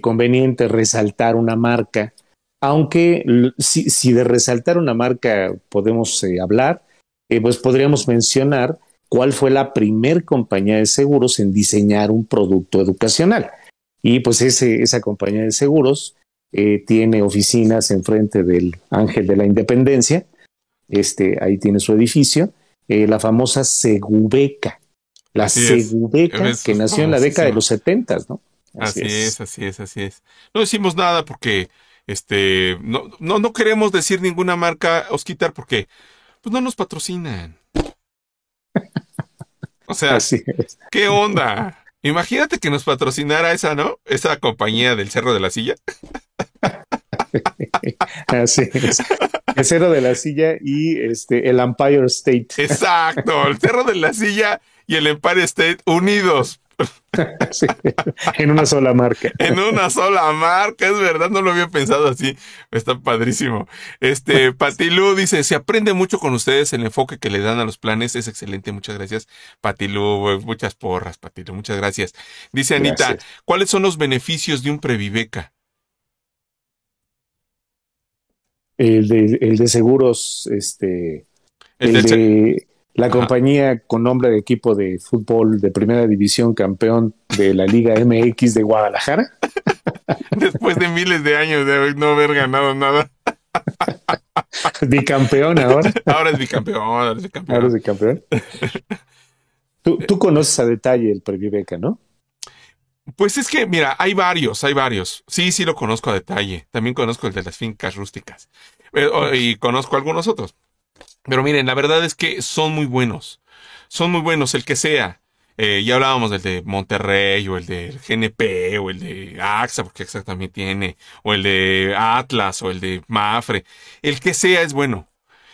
conveniente 0.00 0.66
resaltar 0.66 1.36
una 1.36 1.54
marca 1.54 2.12
aunque 2.62 3.24
si, 3.58 4.12
de 4.12 4.22
resaltar 4.22 4.78
una 4.78 4.94
marca 4.94 5.52
podemos 5.68 6.22
eh, 6.22 6.40
hablar, 6.40 6.86
eh, 7.28 7.40
pues 7.40 7.58
podríamos 7.58 8.06
mencionar 8.06 8.78
cuál 9.08 9.32
fue 9.32 9.50
la 9.50 9.74
primer 9.74 10.24
compañía 10.24 10.76
de 10.76 10.86
seguros 10.86 11.40
en 11.40 11.52
diseñar 11.52 12.12
un 12.12 12.24
producto 12.24 12.80
educacional. 12.80 13.50
Y 14.02 14.20
pues 14.20 14.42
ese, 14.42 14.82
esa 14.82 15.00
compañía 15.00 15.42
de 15.42 15.52
seguros 15.52 16.16
eh, 16.52 16.82
tiene 16.86 17.22
oficinas 17.22 17.90
enfrente 17.90 18.42
del 18.42 18.76
Ángel 18.90 19.26
de 19.26 19.36
la 19.36 19.46
Independencia, 19.46 20.26
este, 20.88 21.38
ahí 21.42 21.56
tiene 21.56 21.80
su 21.80 21.92
edificio, 21.92 22.52
eh, 22.88 23.06
la 23.06 23.20
famosa 23.20 23.64
Segubeca, 23.64 24.80
la 25.32 25.48
Segubeca 25.48 26.52
que 26.62 26.74
nació 26.74 27.04
en 27.04 27.12
la 27.12 27.20
década 27.20 27.48
de 27.48 27.54
los 27.54 27.66
setentas, 27.66 28.28
¿no? 28.28 28.40
Así, 28.78 29.02
es. 29.02 29.40
así 29.40 29.64
es, 29.64 29.80
así 29.80 30.02
es. 30.02 30.22
No 30.52 30.60
decimos 30.60 30.96
nada 30.96 31.24
porque 31.24 31.68
este 32.06 32.76
no, 32.82 33.10
no, 33.20 33.38
no 33.38 33.52
queremos 33.52 33.92
decir 33.92 34.20
ninguna 34.20 34.56
marca, 34.56 35.06
Osquitar, 35.10 35.52
porque 35.52 35.88
pues 36.40 36.52
no 36.52 36.60
nos 36.60 36.74
patrocinan. 36.74 37.56
O 39.86 39.94
sea, 39.94 40.16
¿qué 40.90 41.08
onda? 41.08 41.81
Imagínate 42.02 42.58
que 42.58 42.70
nos 42.70 42.84
patrocinara 42.84 43.52
esa, 43.52 43.74
¿no? 43.74 43.98
Esa 44.04 44.36
compañía 44.38 44.96
del 44.96 45.10
Cerro 45.10 45.32
de 45.34 45.40
la 45.40 45.50
Silla. 45.50 45.76
Así 48.26 48.68
es. 48.72 48.98
El 49.54 49.64
Cerro 49.64 49.90
de 49.90 50.00
la 50.00 50.14
Silla 50.14 50.56
y 50.60 50.98
este 51.00 51.48
el 51.48 51.60
Empire 51.60 52.06
State. 52.06 52.48
Exacto, 52.56 53.46
el 53.46 53.58
Cerro 53.58 53.84
de 53.84 53.94
la 53.94 54.12
Silla 54.12 54.60
y 54.86 54.96
el 54.96 55.06
Empire 55.06 55.44
State 55.44 55.78
unidos 55.86 56.60
en 58.38 58.50
una 58.50 58.66
sola 58.66 58.94
marca. 58.94 59.32
En 59.38 59.58
una 59.58 59.90
sola 59.90 60.32
marca, 60.32 60.86
es 60.86 60.98
verdad, 60.98 61.30
no 61.30 61.42
lo 61.42 61.50
había 61.50 61.68
pensado 61.68 62.08
así. 62.08 62.36
Está 62.70 62.98
padrísimo. 62.98 63.68
Este, 64.00 64.52
Patilú 64.54 65.14
dice, 65.14 65.42
se 65.44 65.54
aprende 65.54 65.92
mucho 65.92 66.18
con 66.18 66.32
ustedes, 66.32 66.72
el 66.72 66.84
enfoque 66.84 67.18
que 67.18 67.30
le 67.30 67.40
dan 67.40 67.58
a 67.58 67.64
los 67.64 67.78
planes 67.78 68.16
es 68.16 68.28
excelente, 68.28 68.72
muchas 68.72 68.96
gracias. 68.96 69.28
Patilú, 69.60 70.40
muchas 70.44 70.74
porras, 70.74 71.18
Patilú, 71.18 71.54
muchas 71.54 71.76
gracias. 71.76 72.14
Dice 72.52 72.76
Anita, 72.76 73.16
¿cuáles 73.44 73.70
son 73.70 73.82
los 73.82 73.98
beneficios 73.98 74.62
de 74.62 74.70
un 74.70 74.78
Previveca? 74.78 75.52
El 78.78 79.06
de, 79.08 79.38
el 79.40 79.58
de 79.58 79.68
seguros, 79.68 80.48
este, 80.50 81.26
el, 81.78 82.02
de, 82.02 82.66
la 82.94 83.08
compañía 83.08 83.80
con 83.80 84.02
nombre 84.02 84.30
de 84.30 84.38
equipo 84.38 84.74
de 84.74 84.98
fútbol 84.98 85.60
de 85.60 85.70
primera 85.70 86.06
división, 86.06 86.54
campeón 86.54 87.14
de 87.36 87.54
la 87.54 87.66
Liga 87.66 87.94
MX 87.94 88.54
de 88.54 88.62
Guadalajara. 88.62 89.30
Después 90.36 90.76
de 90.76 90.88
miles 90.88 91.24
de 91.24 91.36
años 91.36 91.66
de 91.66 91.94
no 91.94 92.10
haber 92.12 92.34
ganado 92.34 92.74
nada. 92.74 93.10
Bicampeón 94.82 95.58
ahora. 95.58 95.92
Ahora 96.06 96.30
es 96.30 96.38
bicampeón, 96.38 96.82
ahora 96.82 97.12
es 97.12 97.22
bicampeón. 97.22 97.56
Ahora 97.56 97.68
es 97.68 97.74
bicampeón. 97.74 98.24
Tú, 99.82 99.98
tú 99.98 100.18
conoces 100.18 100.58
a 100.58 100.66
detalle 100.66 101.10
el 101.10 101.22
Previveca, 101.22 101.76
¿no? 101.76 101.98
Pues 103.16 103.36
es 103.36 103.48
que, 103.48 103.66
mira, 103.66 103.96
hay 103.98 104.14
varios, 104.14 104.62
hay 104.64 104.74
varios. 104.74 105.24
Sí, 105.26 105.50
sí 105.52 105.64
lo 105.64 105.74
conozco 105.74 106.10
a 106.10 106.14
detalle. 106.14 106.66
También 106.70 106.94
conozco 106.94 107.26
el 107.26 107.34
de 107.34 107.42
las 107.42 107.56
fincas 107.56 107.96
rústicas. 107.96 108.48
Eh, 108.92 109.08
y 109.34 109.56
conozco 109.56 109.96
algunos 109.96 110.28
otros. 110.28 110.54
Pero 111.24 111.42
miren, 111.42 111.66
la 111.66 111.74
verdad 111.74 112.04
es 112.04 112.14
que 112.14 112.42
son 112.42 112.72
muy 112.72 112.86
buenos. 112.86 113.40
Son 113.88 114.10
muy 114.10 114.20
buenos, 114.20 114.54
el 114.54 114.64
que 114.64 114.76
sea. 114.76 115.20
Eh, 115.58 115.84
ya 115.84 115.94
hablábamos 115.96 116.30
del 116.30 116.42
de 116.42 116.62
Monterrey, 116.64 117.46
o 117.48 117.56
el 117.56 117.66
del 117.66 117.98
GNP, 118.00 118.78
o 118.78 118.90
el 118.90 118.98
de 119.00 119.38
AXA, 119.40 119.84
porque 119.84 120.02
AXA 120.04 120.22
también 120.24 120.50
tiene, 120.50 120.96
o 121.22 121.34
el 121.34 121.42
de 121.42 121.94
Atlas, 121.96 122.62
o 122.62 122.70
el 122.70 122.80
de 122.80 123.02
Mafre. 123.06 123.64
El 124.02 124.20
que 124.20 124.34
sea 124.34 124.62
es 124.62 124.72
bueno. 124.72 125.08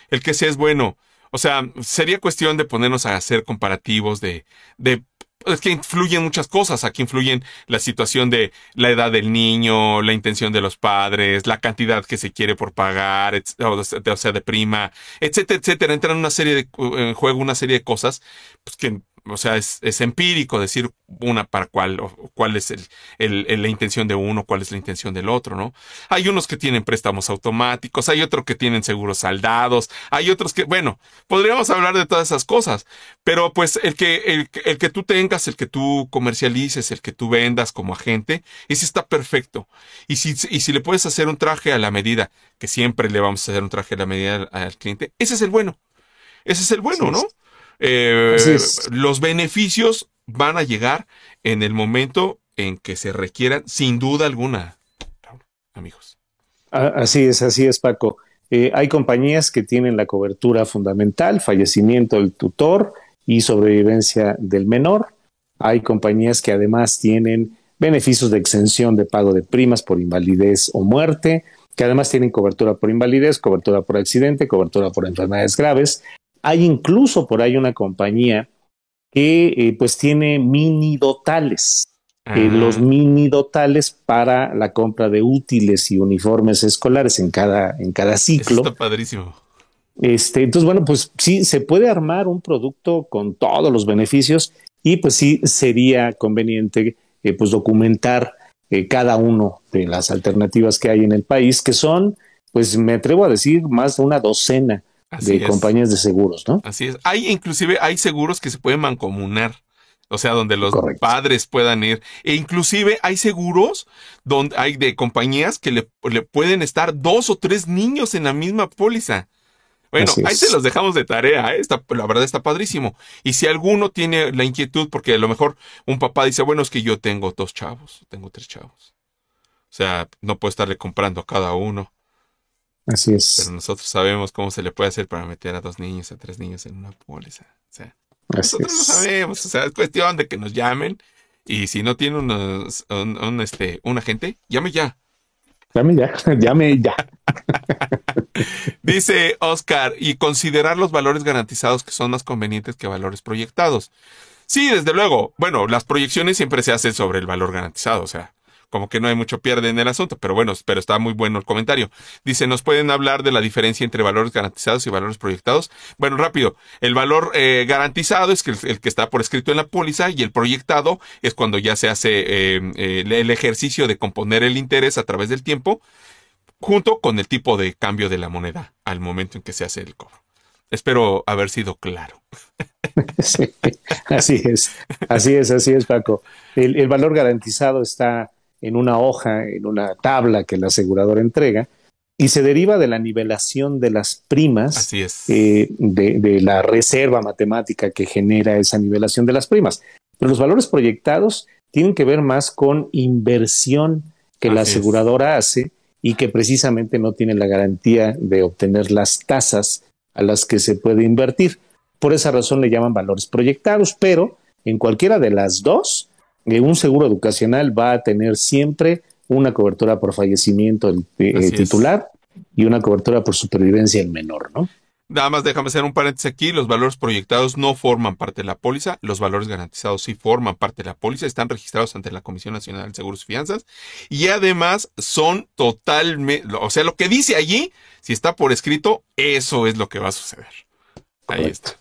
El 0.09 0.21
que 0.23 0.33
sea 0.33 0.49
es 0.49 0.57
bueno. 0.57 0.97
O 1.31 1.37
sea, 1.37 1.63
sería 1.81 2.19
cuestión 2.19 2.57
de 2.57 2.65
ponernos 2.65 3.05
a 3.05 3.15
hacer 3.15 3.43
comparativos 3.43 4.21
de, 4.21 4.45
de 4.77 5.03
es 5.45 5.61
que 5.61 5.69
influyen 5.69 6.23
muchas 6.23 6.47
cosas. 6.47 6.83
Aquí 6.83 7.01
influyen 7.01 7.43
la 7.67 7.79
situación 7.79 8.29
de 8.29 8.51
la 8.73 8.89
edad 8.89 9.11
del 9.11 9.31
niño, 9.31 10.01
la 10.01 10.13
intención 10.13 10.51
de 10.53 10.61
los 10.61 10.77
padres, 10.77 11.47
la 11.47 11.59
cantidad 11.59 12.05
que 12.05 12.17
se 12.17 12.31
quiere 12.31 12.55
por 12.55 12.73
pagar, 12.73 13.41
o 13.59 13.83
sea, 14.17 14.31
de 14.31 14.41
prima, 14.41 14.91
etcétera, 15.19 15.59
etcétera. 15.59 15.93
Entran 15.93 16.17
una 16.17 16.29
serie 16.29 16.55
de, 16.55 16.69
en 16.77 17.13
juego 17.13 17.39
una 17.39 17.55
serie 17.55 17.77
de 17.79 17.83
cosas 17.83 18.21
pues, 18.63 18.75
que 18.75 19.01
o 19.31 19.37
sea, 19.37 19.57
es, 19.57 19.79
empírico 20.01 20.59
decir 20.59 20.91
una 21.07 21.43
para 21.45 21.65
cuál, 21.65 21.99
o 21.99 22.09
cuál 22.33 22.55
es 22.55 22.71
el, 22.71 23.61
la 23.61 23.67
intención 23.67 24.07
de 24.07 24.15
uno, 24.15 24.45
cuál 24.45 24.61
es 24.61 24.71
la 24.71 24.77
intención 24.77 25.13
del 25.13 25.29
otro, 25.29 25.55
¿no? 25.55 25.73
Hay 26.09 26.27
unos 26.27 26.47
que 26.47 26.57
tienen 26.57 26.83
préstamos 26.83 27.29
automáticos, 27.29 28.09
hay 28.09 28.21
otros 28.21 28.45
que 28.45 28.55
tienen 28.55 28.83
seguros 28.83 29.19
saldados, 29.19 29.89
hay 30.11 30.29
otros 30.29 30.53
que, 30.53 30.63
bueno, 30.63 30.99
podríamos 31.27 31.69
hablar 31.69 31.95
de 31.95 32.05
todas 32.05 32.27
esas 32.29 32.45
cosas, 32.45 32.85
pero 33.23 33.53
pues 33.53 33.79
el 33.83 33.95
que, 33.95 34.17
el, 34.25 34.49
el 34.65 34.77
que 34.77 34.89
tú 34.89 35.03
tengas, 35.03 35.47
el 35.47 35.55
que 35.55 35.67
tú 35.67 36.07
comercialices, 36.11 36.91
el 36.91 37.01
que 37.01 37.11
tú 37.11 37.29
vendas 37.29 37.71
como 37.71 37.93
agente, 37.93 38.43
ese 38.67 38.85
está 38.85 39.07
perfecto. 39.07 39.67
Y 40.07 40.17
si, 40.17 40.35
y 40.49 40.61
si 40.61 40.73
le 40.73 40.81
puedes 40.81 41.05
hacer 41.05 41.27
un 41.27 41.37
traje 41.37 41.73
a 41.73 41.79
la 41.79 41.91
medida, 41.91 42.31
que 42.57 42.67
siempre 42.67 43.09
le 43.09 43.19
vamos 43.19 43.47
a 43.47 43.51
hacer 43.51 43.63
un 43.63 43.69
traje 43.69 43.95
a 43.95 43.97
la 43.97 44.05
medida 44.05 44.35
al, 44.35 44.49
al 44.51 44.77
cliente, 44.77 45.13
ese 45.19 45.35
es 45.35 45.41
el 45.41 45.49
bueno. 45.49 45.77
Ese 46.45 46.63
es 46.63 46.71
el 46.71 46.81
bueno, 46.81 47.11
¿no? 47.11 47.27
Eh, 47.79 48.37
los 48.91 49.19
beneficios 49.21 50.09
van 50.27 50.57
a 50.57 50.63
llegar 50.63 51.07
en 51.43 51.63
el 51.63 51.73
momento 51.73 52.39
en 52.55 52.77
que 52.77 52.95
se 52.95 53.13
requieran, 53.13 53.63
sin 53.65 53.99
duda 53.99 54.25
alguna, 54.25 54.77
amigos. 55.73 56.17
Así 56.71 57.23
es, 57.23 57.41
así 57.41 57.65
es, 57.65 57.79
Paco. 57.79 58.17
Eh, 58.51 58.71
hay 58.73 58.87
compañías 58.87 59.51
que 59.51 59.63
tienen 59.63 59.95
la 59.95 60.05
cobertura 60.05 60.65
fundamental, 60.65 61.39
fallecimiento 61.39 62.17
del 62.17 62.33
tutor 62.33 62.93
y 63.25 63.41
sobrevivencia 63.41 64.35
del 64.39 64.65
menor. 64.65 65.07
Hay 65.59 65.81
compañías 65.81 66.41
que 66.41 66.51
además 66.51 66.99
tienen 66.99 67.57
beneficios 67.77 68.29
de 68.31 68.37
exención 68.37 68.95
de 68.95 69.05
pago 69.05 69.33
de 69.33 69.43
primas 69.43 69.83
por 69.83 70.01
invalidez 70.01 70.69
o 70.73 70.83
muerte, 70.83 71.45
que 71.75 71.83
además 71.85 72.09
tienen 72.09 72.29
cobertura 72.29 72.73
por 72.75 72.89
invalidez, 72.89 73.39
cobertura 73.39 73.81
por 73.83 73.97
accidente, 73.97 74.47
cobertura 74.47 74.89
por 74.89 75.07
enfermedades 75.07 75.55
graves, 75.55 76.03
hay 76.41 76.65
incluso 76.65 77.27
por 77.27 77.41
ahí 77.41 77.57
una 77.57 77.73
compañía 77.73 78.49
que 79.11 79.47
eh, 79.57 79.75
pues 79.77 79.97
tiene 79.97 80.39
mini 80.39 80.97
dotales. 80.97 81.85
Eh, 82.35 82.47
los 82.51 82.77
mini 82.77 83.27
dotales 83.27 83.89
para 83.89 84.53
la 84.53 84.71
compra 84.71 85.09
de 85.09 85.23
útiles 85.23 85.89
y 85.89 85.97
uniformes 85.97 86.63
escolares 86.63 87.17
en 87.17 87.31
cada, 87.31 87.75
en 87.79 87.91
cada 87.91 88.17
ciclo. 88.17 88.57
está 88.57 88.75
padrísimo. 88.75 89.33
Este, 89.99 90.43
entonces, 90.43 90.63
bueno, 90.63 90.85
pues 90.85 91.11
sí, 91.17 91.43
se 91.43 91.59
puede 91.59 91.89
armar 91.89 92.27
un 92.27 92.39
producto 92.39 93.07
con 93.09 93.33
todos 93.33 93.73
los 93.73 93.87
beneficios 93.87 94.53
y 94.83 94.97
pues 94.97 95.15
sí 95.15 95.41
sería 95.43 96.13
conveniente 96.13 96.97
eh, 97.23 97.33
pues 97.33 97.49
documentar 97.49 98.33
cada 98.87 99.15
uno 99.17 99.61
de 99.71 99.87
las 99.87 100.11
alternativas 100.11 100.77
que 100.77 100.91
hay 100.91 100.99
en 100.99 101.11
el 101.11 101.23
país, 101.23 101.63
que 101.63 101.73
son, 101.73 102.15
pues 102.51 102.77
me 102.77 102.93
atrevo 102.93 103.25
a 103.25 103.29
decir, 103.29 103.63
más 103.63 103.97
de 103.97 104.03
una 104.03 104.19
docena 104.19 104.83
de 105.19 105.43
compañías 105.43 105.89
de 105.89 105.97
seguros, 105.97 106.43
¿no? 106.47 106.61
Así 106.63 106.87
es. 106.87 106.97
Hay 107.03 107.27
inclusive 107.27 107.77
hay 107.81 107.97
seguros 107.97 108.39
que 108.39 108.49
se 108.49 108.57
pueden 108.57 108.79
mancomunar. 108.79 109.55
O 110.11 110.17
sea, 110.17 110.31
donde 110.31 110.57
los 110.57 110.73
padres 110.99 111.45
puedan 111.45 111.83
ir. 111.83 112.01
E 112.23 112.33
inclusive 112.33 112.97
hay 113.03 113.15
seguros 113.15 113.87
donde 114.23 114.57
hay 114.57 114.75
de 114.75 114.95
compañías 114.95 115.59
que 115.59 115.71
le, 115.71 115.83
pueden 116.23 116.63
estar 116.63 116.99
dos 116.99 117.29
o 117.29 117.35
tres 117.35 117.67
niños 117.67 118.15
en 118.15 118.23
la 118.23 118.33
misma 118.33 118.71
póliza. 118.71 119.27
Bueno, 119.91 120.11
ahí 120.25 120.35
se 120.35 120.51
los 120.51 120.63
dejamos 120.63 120.95
de 120.95 121.05
tarea, 121.05 121.55
¿eh? 121.55 121.61
la 121.69 122.07
verdad 122.07 122.23
está 122.23 122.41
padrísimo. 122.41 122.95
Y 123.23 123.33
si 123.33 123.47
alguno 123.47 123.89
tiene 123.89 124.31
la 124.31 124.43
inquietud, 124.43 124.89
porque 124.89 125.13
a 125.13 125.17
lo 125.17 125.27
mejor 125.27 125.57
un 125.85 125.99
papá 125.99 126.25
dice, 126.25 126.41
bueno, 126.41 126.61
es 126.63 126.69
que 126.71 126.81
yo 126.81 126.99
tengo 126.99 127.31
dos 127.35 127.53
chavos, 127.53 128.01
tengo 128.09 128.29
tres 128.31 128.47
chavos. 128.47 128.95
O 129.63 129.73
sea, 129.73 130.07
no 130.21 130.37
puedo 130.37 130.49
estarle 130.49 130.77
comprando 130.77 131.21
a 131.21 131.25
cada 131.25 131.53
uno. 131.53 131.91
Así 132.91 133.13
es. 133.13 133.35
Pero 133.37 133.51
nosotros 133.51 133.87
sabemos 133.87 134.31
cómo 134.31 134.49
se 134.49 134.63
le 134.63 134.71
puede 134.71 134.89
hacer 134.89 135.07
para 135.07 135.25
meter 135.25 135.55
a 135.55 135.61
dos 135.61 135.79
niños, 135.79 136.11
a 136.11 136.17
tres 136.17 136.39
niños 136.39 136.65
en 136.65 136.77
una 136.77 136.91
póliza. 136.91 137.45
O 137.45 137.73
sea, 137.73 137.95
nosotros 138.29 138.71
lo 138.71 138.83
sabemos. 138.83 139.45
O 139.45 139.49
sea, 139.49 139.65
es 139.65 139.71
cuestión 139.73 140.17
de 140.17 140.27
que 140.27 140.37
nos 140.37 140.53
llamen. 140.53 140.97
Y 141.45 141.67
si 141.67 141.83
no 141.83 141.95
tiene 141.95 142.17
unos, 142.17 142.85
un, 142.89 143.41
este, 143.41 143.79
un 143.83 143.97
agente, 143.97 144.37
llame 144.49 144.71
ya. 144.71 144.97
Llame 145.73 145.95
ya, 145.95 146.13
llame 146.39 146.79
ya. 146.79 146.95
Dice 148.81 149.37
Oscar, 149.39 149.93
y 149.99 150.15
considerar 150.15 150.77
los 150.77 150.91
valores 150.91 151.23
garantizados 151.23 151.83
que 151.83 151.91
son 151.91 152.11
más 152.11 152.23
convenientes 152.23 152.75
que 152.75 152.87
valores 152.87 153.21
proyectados. 153.21 153.91
Sí, 154.47 154.69
desde 154.69 154.93
luego. 154.93 155.33
Bueno, 155.37 155.67
las 155.67 155.83
proyecciones 155.83 156.37
siempre 156.37 156.63
se 156.63 156.71
hacen 156.71 156.93
sobre 156.93 157.19
el 157.19 157.27
valor 157.27 157.51
garantizado. 157.51 158.01
O 158.01 158.07
sea, 158.07 158.33
como 158.69 158.87
que 158.87 158.99
no 158.99 159.07
hay 159.07 159.15
mucho 159.15 159.39
pierde 159.39 159.69
en 159.69 159.79
el 159.79 159.87
asunto, 159.87 160.17
pero 160.17 160.33
bueno, 160.33 160.53
pero 160.65 160.79
está 160.79 160.99
muy 160.99 161.13
bueno 161.13 161.39
el 161.39 161.45
comentario. 161.45 161.89
Dice, 162.23 162.47
¿nos 162.47 162.61
pueden 162.61 162.91
hablar 162.91 163.23
de 163.23 163.31
la 163.31 163.41
diferencia 163.41 163.83
entre 163.83 164.03
valores 164.03 164.31
garantizados 164.31 164.85
y 164.85 164.89
valores 164.89 165.17
proyectados? 165.17 165.71
Bueno, 165.97 166.17
rápido, 166.17 166.55
el 166.81 166.93
valor 166.93 167.31
eh, 167.33 167.65
garantizado 167.67 168.31
es 168.31 168.45
el, 168.47 168.79
que 168.79 168.89
está 168.89 169.09
por 169.09 169.21
escrito 169.21 169.51
en 169.51 169.57
la 169.57 169.67
póliza 169.67 170.09
y 170.09 170.21
el 170.21 170.31
proyectado 170.31 170.99
es 171.21 171.33
cuando 171.33 171.57
ya 171.57 171.75
se 171.75 171.89
hace 171.89 172.55
em, 172.55 172.73
el 172.75 173.31
ejercicio 173.31 173.87
de 173.87 173.97
componer 173.97 174.43
el 174.43 174.57
interés 174.57 174.97
a 174.97 175.03
través 175.03 175.29
del 175.29 175.43
tiempo 175.43 175.81
junto 176.61 176.99
con 176.99 177.19
el 177.19 177.27
tipo 177.27 177.57
de 177.57 177.73
cambio 177.73 178.09
de 178.09 178.17
la 178.17 178.29
moneda 178.29 178.73
al 178.85 178.99
momento 178.99 179.37
en 179.37 179.43
que 179.43 179.53
se 179.53 179.65
hace 179.65 179.81
el 179.81 179.95
cobro. 179.95 180.15
Espero 180.69 181.23
haber 181.25 181.49
sido 181.49 181.75
claro. 181.75 182.21
así 184.05 184.41
es, 184.43 184.71
así 185.07 185.35
es, 185.35 185.49
así 185.49 185.71
es, 185.71 185.85
Paco. 185.85 186.21
el 186.55 186.87
valor 186.87 187.15
garantizado 187.15 187.81
está 187.81 188.31
en 188.61 188.75
una 188.75 188.99
hoja, 188.99 189.47
en 189.47 189.65
una 189.65 189.95
tabla 189.95 190.43
que 190.43 190.57
la 190.57 190.67
aseguradora 190.67 191.21
entrega, 191.21 191.69
y 192.17 192.27
se 192.27 192.41
deriva 192.41 192.77
de 192.77 192.87
la 192.87 192.99
nivelación 192.99 193.79
de 193.79 193.91
las 193.91 194.23
primas 194.27 194.93
eh, 194.93 195.67
de, 195.69 196.19
de, 196.19 196.41
la 196.41 196.61
reserva 196.61 197.21
matemática 197.21 197.91
que 197.91 198.05
genera 198.05 198.57
esa 198.57 198.77
nivelación 198.77 199.25
de 199.25 199.33
las 199.33 199.47
primas. 199.47 199.81
Pero 200.17 200.29
los 200.29 200.39
valores 200.39 200.67
proyectados 200.67 201.47
tienen 201.71 201.95
que 201.95 202.03
ver 202.03 202.21
más 202.21 202.51
con 202.51 202.89
inversión 202.91 204.03
que 204.39 204.49
la 204.49 204.61
aseguradora 204.61 205.37
hace 205.37 205.71
y 206.01 206.15
que 206.15 206.29
precisamente 206.29 206.99
no 206.99 207.13
tiene 207.13 207.35
la 207.35 207.47
garantía 207.47 208.15
de 208.19 208.43
obtener 208.43 208.91
las 208.91 209.19
tasas 209.19 209.83
a 210.13 210.21
las 210.21 210.45
que 210.45 210.59
se 210.59 210.75
puede 210.75 211.03
invertir. 211.03 211.59
Por 211.99 212.13
esa 212.13 212.31
razón 212.31 212.61
le 212.61 212.69
llaman 212.69 212.93
valores 212.93 213.25
proyectados, 213.25 213.95
pero 213.99 214.37
en 214.65 214.77
cualquiera 214.77 215.19
de 215.19 215.31
las 215.31 215.61
dos, 215.61 216.08
un 216.45 216.75
seguro 216.75 217.07
educacional 217.07 217.77
va 217.77 217.93
a 217.93 218.01
tener 218.01 218.37
siempre 218.37 219.03
una 219.27 219.53
cobertura 219.53 219.99
por 219.99 220.13
fallecimiento 220.13 220.91
del 220.91 221.05
eh, 221.19 221.51
titular 221.51 222.09
y 222.55 222.65
una 222.65 222.81
cobertura 222.81 223.23
por 223.23 223.35
supervivencia 223.35 224.01
del 224.01 224.11
menor, 224.11 224.51
¿no? 224.53 224.67
Nada 225.11 225.31
más 225.31 225.43
déjame 225.43 225.69
hacer 225.69 225.83
un 225.83 225.93
paréntesis 225.93 226.31
aquí, 226.31 226.51
los 226.51 226.67
valores 226.67 226.95
proyectados 226.95 227.57
no 227.57 227.73
forman 227.73 228.15
parte 228.15 228.43
de 228.43 228.45
la 228.45 228.55
póliza, 228.55 228.99
los 229.01 229.19
valores 229.19 229.47
garantizados 229.47 230.03
sí 230.03 230.13
forman 230.13 230.55
parte 230.55 230.83
de 230.83 230.89
la 230.89 230.93
póliza, 230.93 231.25
están 231.25 231.49
registrados 231.49 231.95
ante 231.95 232.11
la 232.11 232.21
Comisión 232.21 232.53
Nacional 232.53 232.87
de 232.87 232.93
Seguros 232.93 233.23
y 233.23 233.25
Fianzas 233.25 233.65
y 234.07 234.27
además 234.27 234.91
son 234.97 235.47
totalmente, 235.55 236.47
o 236.61 236.69
sea, 236.69 236.83
lo 236.83 236.95
que 236.95 237.09
dice 237.09 237.35
allí, 237.35 237.73
si 238.01 238.13
está 238.13 238.35
por 238.35 238.51
escrito, 238.51 239.03
eso 239.15 239.65
es 239.65 239.77
lo 239.77 239.89
que 239.89 239.97
va 239.97 240.09
a 240.09 240.11
suceder. 240.11 240.45
Ahí 241.25 241.45
está. 241.45 241.78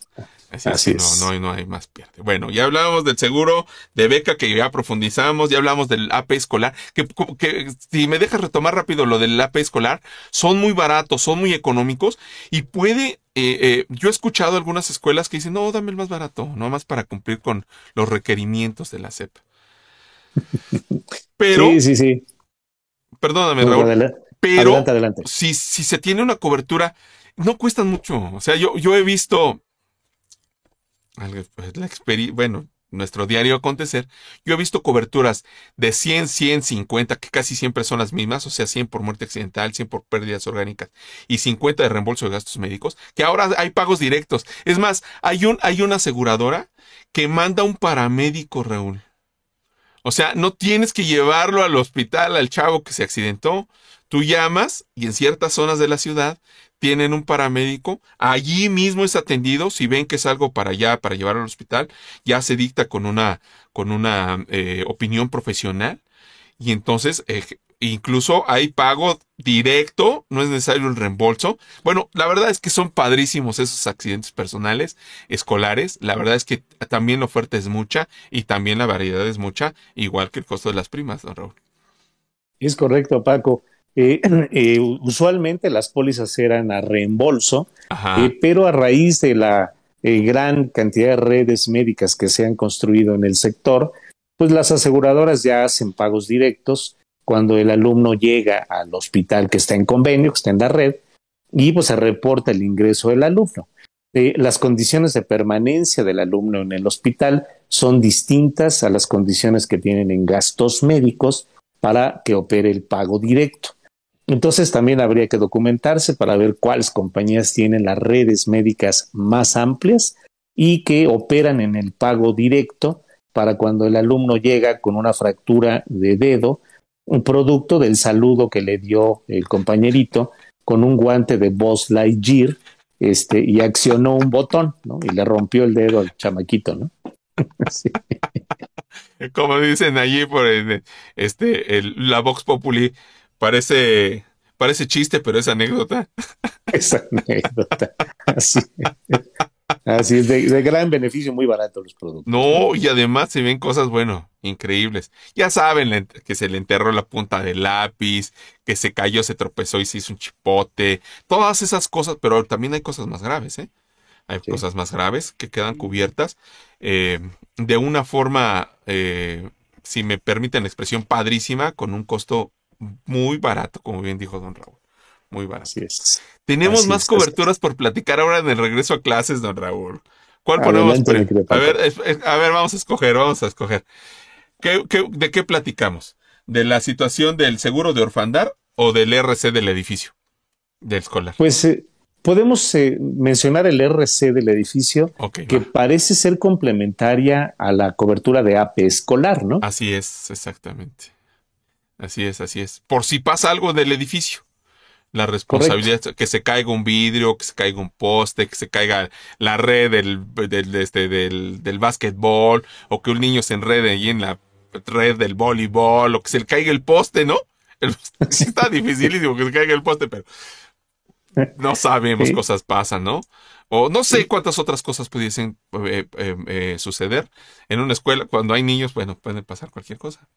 Así, 0.51 0.93
es, 0.93 1.21
No, 1.21 1.39
no, 1.39 1.53
hay 1.53 1.67
más 1.67 1.89
pierde. 1.89 2.23
Bueno, 2.23 2.51
ya 2.51 2.65
hablábamos 2.65 3.05
del 3.05 3.19
seguro 3.19 3.67
de 3.95 4.09
beca 4.09 4.37
que 4.37 4.55
ya 4.55 4.71
profundizamos, 4.71 5.51
ya 5.51 5.59
hablamos 5.59 5.89
del 5.89 6.11
AP 6.11 6.33
escolar, 6.33 6.75
que, 6.95 7.07
que 7.39 7.71
si 7.91 8.09
me 8.09 8.19
dejas 8.19 8.41
retomar 8.41 8.75
rápido 8.75 9.05
lo 9.05 9.19
del 9.19 9.39
AP 9.39 9.57
escolar, 9.57 10.01
son 10.31 10.59
muy 10.59 10.73
baratos, 10.73 11.21
son 11.21 11.41
muy 11.41 11.53
económicos 11.53 12.19
y 12.51 12.63
puede, 12.63 13.21
eh, 13.35 13.59
eh, 13.61 13.87
yo 13.91 14.09
he 14.09 14.11
escuchado 14.11 14.57
algunas 14.57 14.89
escuelas 14.89 15.29
que 15.29 15.37
dicen, 15.37 15.53
no, 15.53 15.71
dame 15.71 15.91
el 15.91 15.97
más 15.97 16.09
barato, 16.09 16.51
no 16.57 16.71
más 16.71 16.87
para 16.87 17.05
cumplir 17.05 17.41
con 17.41 17.67
los 17.95 18.09
requerimientos 18.09 18.91
de 18.91 18.99
la 19.01 19.11
SEP. 19.11 19.31
Pero, 21.37 21.69
sí, 21.73 21.81
sí, 21.83 21.97
sí. 21.97 22.27
Perdóname, 23.21 23.65
Raúl. 23.65 24.15
pero 24.41 24.85
Si, 25.25 25.55
si 25.55 25.85
se 25.85 25.99
tiene 25.99 26.23
una 26.23 26.37
cobertura, 26.37 26.95
no 27.37 27.57
cuestan 27.57 27.89
mucho. 27.89 28.31
O 28.33 28.41
sea, 28.41 28.57
yo, 28.57 28.77
yo 28.77 28.95
he 28.95 29.03
visto 29.03 29.61
la 31.19 31.89
bueno, 32.33 32.69
nuestro 32.91 33.27
diario 33.27 33.57
acontecer, 33.57 34.09
yo 34.45 34.55
he 34.55 34.57
visto 34.57 34.83
coberturas 34.83 35.45
de 35.77 35.93
100, 35.93 36.29
100, 36.29 36.63
50, 36.63 37.17
que 37.17 37.29
casi 37.29 37.55
siempre 37.55 37.85
son 37.85 37.99
las 37.99 38.13
mismas, 38.13 38.47
o 38.47 38.51
sea, 38.51 38.67
100 38.67 38.87
por 38.87 39.03
muerte 39.03 39.25
accidental, 39.25 39.75
100 39.75 39.89
por 39.89 40.05
pérdidas 40.05 40.47
orgánicas 40.47 40.91
y 41.27 41.39
50 41.39 41.83
de 41.83 41.89
reembolso 41.89 42.27
de 42.27 42.33
gastos 42.33 42.59
médicos, 42.59 42.97
que 43.15 43.25
ahora 43.25 43.51
hay 43.59 43.71
pagos 43.71 43.99
directos. 43.99 44.47
Es 44.65 44.79
más, 44.79 45.03
hay, 45.23 45.45
un, 45.45 45.59
hay 45.63 45.83
una 45.83 45.97
aseguradora 45.97 46.71
que 47.13 47.29
manda 47.29 47.63
un 47.63 47.77
paramédico, 47.77 48.63
Raúl. 48.63 49.03
O 50.03 50.11
sea, 50.11 50.33
no 50.35 50.53
tienes 50.53 50.93
que 50.93 51.05
llevarlo 51.05 51.63
al 51.65 51.77
hospital 51.77 52.37
al 52.37 52.49
chavo 52.49 52.83
que 52.83 52.93
se 52.93 53.03
accidentó. 53.03 53.69
Tú 54.09 54.23
llamas 54.23 54.87
y 54.95 55.05
en 55.05 55.13
ciertas 55.13 55.53
zonas 55.53 55.79
de 55.79 55.89
la 55.89 55.99
ciudad 55.99 56.39
tienen 56.79 57.13
un 57.13 57.25
paramédico, 57.25 58.01
allí 58.19 58.69
mismo 58.69 59.05
es 59.05 59.17
atendido, 59.17 59.71
si 59.71 59.87
ven 59.87 60.07
que 60.07 60.17
es 60.17 60.27
algo 60.27 60.53
para 60.53 60.71
allá, 60.71 61.01
para 61.01 61.17
llevar 61.17 61.37
al 61.37 61.45
hospital, 61.45 61.89
ya 62.25 62.43
se 62.43 62.57
dicta 62.57 62.89
con 62.89 63.07
una, 63.07 63.41
con 63.73 63.93
una 63.93 64.45
eh, 64.49 64.85
opinión 64.87 65.29
profesional 65.31 66.01
y 66.59 66.73
entonces 66.73 67.25
eh, 67.29 67.43
incluso 67.81 68.45
hay 68.51 68.69
pago 68.69 69.19
directo, 69.37 70.27
no 70.31 70.43
es 70.43 70.49
necesario 70.49 70.89
el 70.89 70.97
reembolso. 70.97 71.59
Bueno, 71.85 72.11
la 72.13 72.27
verdad 72.27 72.51
es 72.51 72.61
que 72.61 72.71
son 72.71 72.91
padrísimos 72.91 73.59
esos 73.59 73.87
accidentes 73.87 74.33
personales, 74.33 74.97
escolares, 75.29 75.99
la 76.01 76.17
verdad 76.17 76.35
es 76.35 76.45
que 76.45 76.59
también 76.89 77.21
la 77.21 77.27
oferta 77.27 77.57
es 77.57 77.69
mucha 77.69 78.09
y 78.31 78.43
también 78.45 78.79
la 78.79 78.87
variedad 78.87 79.27
es 79.27 79.39
mucha, 79.39 79.75
igual 79.95 80.31
que 80.31 80.41
el 80.41 80.47
costo 80.47 80.69
de 80.69 80.75
las 80.75 80.89
primas, 80.89 81.23
don 81.23 81.37
Raúl. 81.37 81.55
Es 82.61 82.75
correcto, 82.75 83.23
Paco. 83.23 83.63
Eh, 84.01 84.21
eh, 84.53 84.79
usualmente 84.79 85.71
las 85.71 85.89
pólizas 85.89 86.39
eran 86.39 86.71
a 86.71 86.81
reembolso, 86.81 87.67
eh, 88.19 88.39
pero 88.41 88.69
a 88.69 88.73
raíz 88.73 89.21
de 89.21 89.35
la 89.35 89.75
gran 90.01 90.69
cantidad 90.69 91.09
de 91.09 91.17
redes 91.17 91.69
médicas 91.69 92.15
que 92.15 92.29
se 92.29 92.47
han 92.47 92.55
construido 92.55 93.17
en 93.17 93.25
el 93.25 93.35
sector, 93.35 93.93
pues 94.37 94.53
las 94.53 94.71
aseguradoras 94.71 95.43
ya 95.43 95.65
hacen 95.65 95.93
pagos 95.93 96.29
directos 96.29 96.97
cuando 97.25 97.59
el 97.59 97.69
alumno 97.69 98.15
llega 98.15 98.59
al 98.59 98.95
hospital 98.95 99.51
que 99.51 99.57
está 99.57 99.75
en 99.75 99.85
convenio, 99.85 100.31
que 100.31 100.37
está 100.37 100.51
en 100.51 100.59
la 100.59 100.69
red, 100.69 100.95
y 101.51 101.73
pues 101.73 101.87
se 101.87 101.97
reporta 101.97 102.53
el 102.53 102.63
ingreso 102.63 103.09
del 103.09 103.25
alumno. 103.25 103.67
las 104.13 104.59
condiciones 104.59 105.13
de 105.15 105.23
permanencia 105.23 106.05
del 106.05 106.21
alumno 106.21 106.63
en 106.63 106.71
el 106.71 106.87
hospital 106.87 107.49
son 107.67 108.01
distintas 108.01 108.85
a 108.85 108.91
las 108.91 109.09
condiciones 109.09 109.67
que 109.67 109.79
tienen 109.79 110.13
en 110.13 110.25
gastos 110.25 110.85
médicos 110.85 111.49
para 111.81 112.23
que 112.25 112.37
opere 112.37 112.71
el 112.71 112.85
pago 112.85 113.19
directo. 113.19 113.71
Entonces 114.29 114.71
también 114.71 115.01
habría 115.01 115.27
que 115.27 115.39
documentarse 115.39 116.15
para 116.15 116.37
ver 116.37 116.59
cuáles 116.61 116.91
compañías 116.91 117.55
tienen 117.55 117.85
las 117.85 117.99
redes 117.99 118.47
médicas 118.47 119.09
más 119.15 119.57
amplias 119.57 120.17
y 120.55 120.85
que 120.85 121.07
operan 121.07 121.63
en 121.63 121.77
el 121.77 121.93
pago 121.93 122.35
directo 122.35 123.03
para 123.33 123.57
cuando 123.57 123.87
el 123.87 123.97
alumno 123.97 124.37
llega 124.37 124.81
con 124.81 124.97
una 124.97 125.15
fractura 125.15 125.83
de 125.87 126.17
dedo, 126.17 126.61
un 127.07 127.23
producto 127.23 127.79
del 127.79 127.97
saludo 127.97 128.51
que 128.51 128.61
le 128.61 128.77
dio 128.77 129.23
el 129.29 129.49
compañerito 129.49 130.33
con 130.63 130.85
un 130.85 130.99
guante 130.99 131.39
de 131.39 131.49
Boss 131.49 131.89
Lightyear 131.91 132.59
este, 132.99 133.43
y 133.43 133.61
accionó 133.61 134.17
un 134.17 134.29
botón, 134.29 134.75
¿no? 134.85 135.01
Y 135.03 135.15
le 135.15 135.25
rompió 135.25 135.65
el 135.65 135.73
dedo 135.73 136.01
al 136.01 136.15
chamaquito, 136.17 136.75
¿no? 136.75 136.91
Como 139.33 139.59
dicen 139.61 139.97
allí 139.97 140.27
por 140.27 140.47
este, 141.17 141.79
el, 141.79 141.95
la 141.97 142.21
Vox 142.21 142.45
Populi, 142.45 142.93
Parece, 143.39 144.25
parece 144.57 144.87
chiste, 144.87 145.21
pero 145.21 145.39
es 145.39 145.49
anécdota. 145.49 146.09
Es 146.71 146.93
anécdota. 146.93 147.95
Así, 148.27 148.61
así 149.87 150.19
es, 150.19 150.29
de, 150.29 150.63
gran 150.63 150.91
beneficio, 150.91 151.33
muy 151.33 151.47
barato 151.47 151.83
los 151.83 151.95
productos. 151.95 152.31
No, 152.31 152.75
y 152.75 152.89
además 152.89 153.31
se 153.31 153.41
ven 153.41 153.59
cosas, 153.59 153.89
bueno, 153.89 154.29
increíbles. 154.43 155.11
Ya 155.35 155.49
saben 155.49 156.07
que 156.27 156.35
se 156.35 156.51
le 156.51 156.59
enterró 156.59 156.93
la 156.93 157.07
punta 157.07 157.43
del 157.43 157.63
lápiz, 157.63 158.35
que 158.67 158.77
se 158.77 158.93
cayó, 158.93 159.23
se 159.23 159.35
tropezó 159.35 159.81
y 159.81 159.87
se 159.87 159.97
hizo 159.97 160.13
un 160.13 160.19
chipote. 160.19 161.01
Todas 161.27 161.63
esas 161.63 161.89
cosas, 161.89 162.19
pero 162.21 162.45
también 162.45 162.75
hay 162.75 162.83
cosas 162.83 163.07
más 163.07 163.23
graves, 163.23 163.59
¿eh? 163.59 163.71
Hay 164.27 164.41
cosas 164.41 164.75
más 164.75 164.93
graves 164.93 165.33
que 165.33 165.49
quedan 165.49 165.75
cubiertas 165.75 166.37
eh, 166.81 167.19
de 167.57 167.77
una 167.77 168.05
forma, 168.05 168.71
eh, 168.87 169.51
si 169.83 170.03
me 170.03 170.19
permiten 170.19 170.63
la 170.63 170.69
expresión, 170.69 171.03
padrísima, 171.03 171.73
con 171.73 171.95
un 171.95 172.05
costo 172.05 172.53
muy 173.05 173.39
barato, 173.39 173.81
como 173.81 174.03
bien 174.03 174.19
dijo 174.19 174.41
don 174.41 174.55
Raúl. 174.55 174.79
Muy 175.31 175.47
barato. 175.47 175.71
es. 175.77 176.23
Tenemos 176.45 176.87
más 176.87 177.07
coberturas 177.07 177.59
por 177.59 177.77
platicar 177.77 178.21
ahora 178.21 178.39
en 178.39 178.49
el 178.49 178.57
regreso 178.57 178.95
a 178.95 179.03
clases, 179.03 179.43
don 179.43 179.57
Raúl. 179.57 180.01
¿Cuál 180.43 180.63
ponemos? 180.63 181.01
A 181.51 181.57
ver, 181.57 181.77
a 182.25 182.37
ver, 182.37 182.53
vamos 182.53 182.73
a 182.73 182.77
escoger, 182.77 183.15
vamos 183.15 183.43
a 183.43 183.47
escoger. 183.47 183.85
¿Qué, 184.61 184.83
de 185.11 185.31
qué 185.31 185.45
platicamos? 185.45 186.17
¿De 186.47 186.65
la 186.65 186.81
situación 186.81 187.37
del 187.37 187.59
seguro 187.59 187.93
de 187.93 188.03
orfandad 188.03 188.49
o 188.75 188.93
del 188.93 189.13
RC 189.13 189.53
del 189.53 189.69
edificio? 189.69 190.13
Del 190.81 191.01
escolar. 191.01 191.35
Pues 191.37 191.63
eh, 191.67 191.85
podemos 192.23 192.75
eh, 192.75 192.97
mencionar 192.99 193.67
el 193.67 193.81
RC 193.81 194.33
del 194.33 194.49
edificio, 194.49 195.13
que 195.33 195.61
parece 195.61 196.15
ser 196.15 196.39
complementaria 196.39 197.55
a 197.59 197.73
la 197.73 197.93
cobertura 197.93 198.43
de 198.43 198.57
AP 198.57 198.79
escolar, 198.79 199.45
¿no? 199.45 199.61
Así 199.63 199.93
es, 199.93 200.31
exactamente. 200.31 201.18
Así 201.99 202.25
es, 202.25 202.41
así 202.41 202.61
es. 202.61 202.81
Por 202.87 203.05
si 203.05 203.19
pasa 203.19 203.51
algo 203.51 203.73
del 203.73 203.93
edificio. 203.93 204.43
La 205.11 205.27
responsabilidad 205.27 206.01
que 206.15 206.27
se 206.27 206.43
caiga 206.43 206.71
un 206.71 206.85
vidrio, 206.85 207.39
que 207.39 207.45
se 207.45 207.55
caiga 207.55 207.81
un 207.81 207.91
poste, 207.91 208.47
que 208.47 208.55
se 208.55 208.69
caiga 208.69 209.09
la 209.39 209.57
red 209.57 209.91
del, 209.91 210.23
del, 210.35 210.75
este, 210.75 211.09
del, 211.09 211.63
del 211.63 211.79
básquetbol, 211.79 212.67
o 212.91 213.01
que 213.03 213.11
un 213.11 213.21
niño 213.21 213.43
se 213.43 213.55
enrede 213.55 213.91
ahí 213.91 214.11
en 214.11 214.21
la 214.21 214.39
red 214.85 215.17
del 215.17 215.35
voleibol, 215.35 216.15
o 216.15 216.23
que 216.23 216.31
se 216.31 216.41
le 216.41 216.47
caiga 216.47 216.71
el 216.71 216.83
poste, 216.83 217.25
¿no? 217.25 217.39
está 218.21 218.69
dificilísimo 218.69 219.35
que 219.35 219.47
se 219.47 219.53
caiga 219.53 219.73
el 219.73 219.83
poste, 219.83 220.09
pero 220.09 220.25
no 221.57 221.75
sabemos, 221.75 222.31
cosas 222.31 222.63
pasan, 222.63 223.05
¿no? 223.05 223.23
O 223.69 223.89
no 223.89 224.05
sé 224.05 224.27
cuántas 224.27 224.59
otras 224.59 224.83
cosas 224.83 225.09
pudiesen 225.09 225.59
eh, 225.85 226.07
eh, 226.19 226.37
eh, 226.47 226.77
suceder 226.79 227.31
en 227.69 227.81
una 227.81 227.95
escuela. 227.95 228.27
Cuando 228.27 228.53
hay 228.53 228.63
niños, 228.63 228.93
bueno, 228.93 229.19
pueden 229.19 229.45
pasar 229.45 229.71
cualquier 229.71 229.99
cosa 229.99 230.29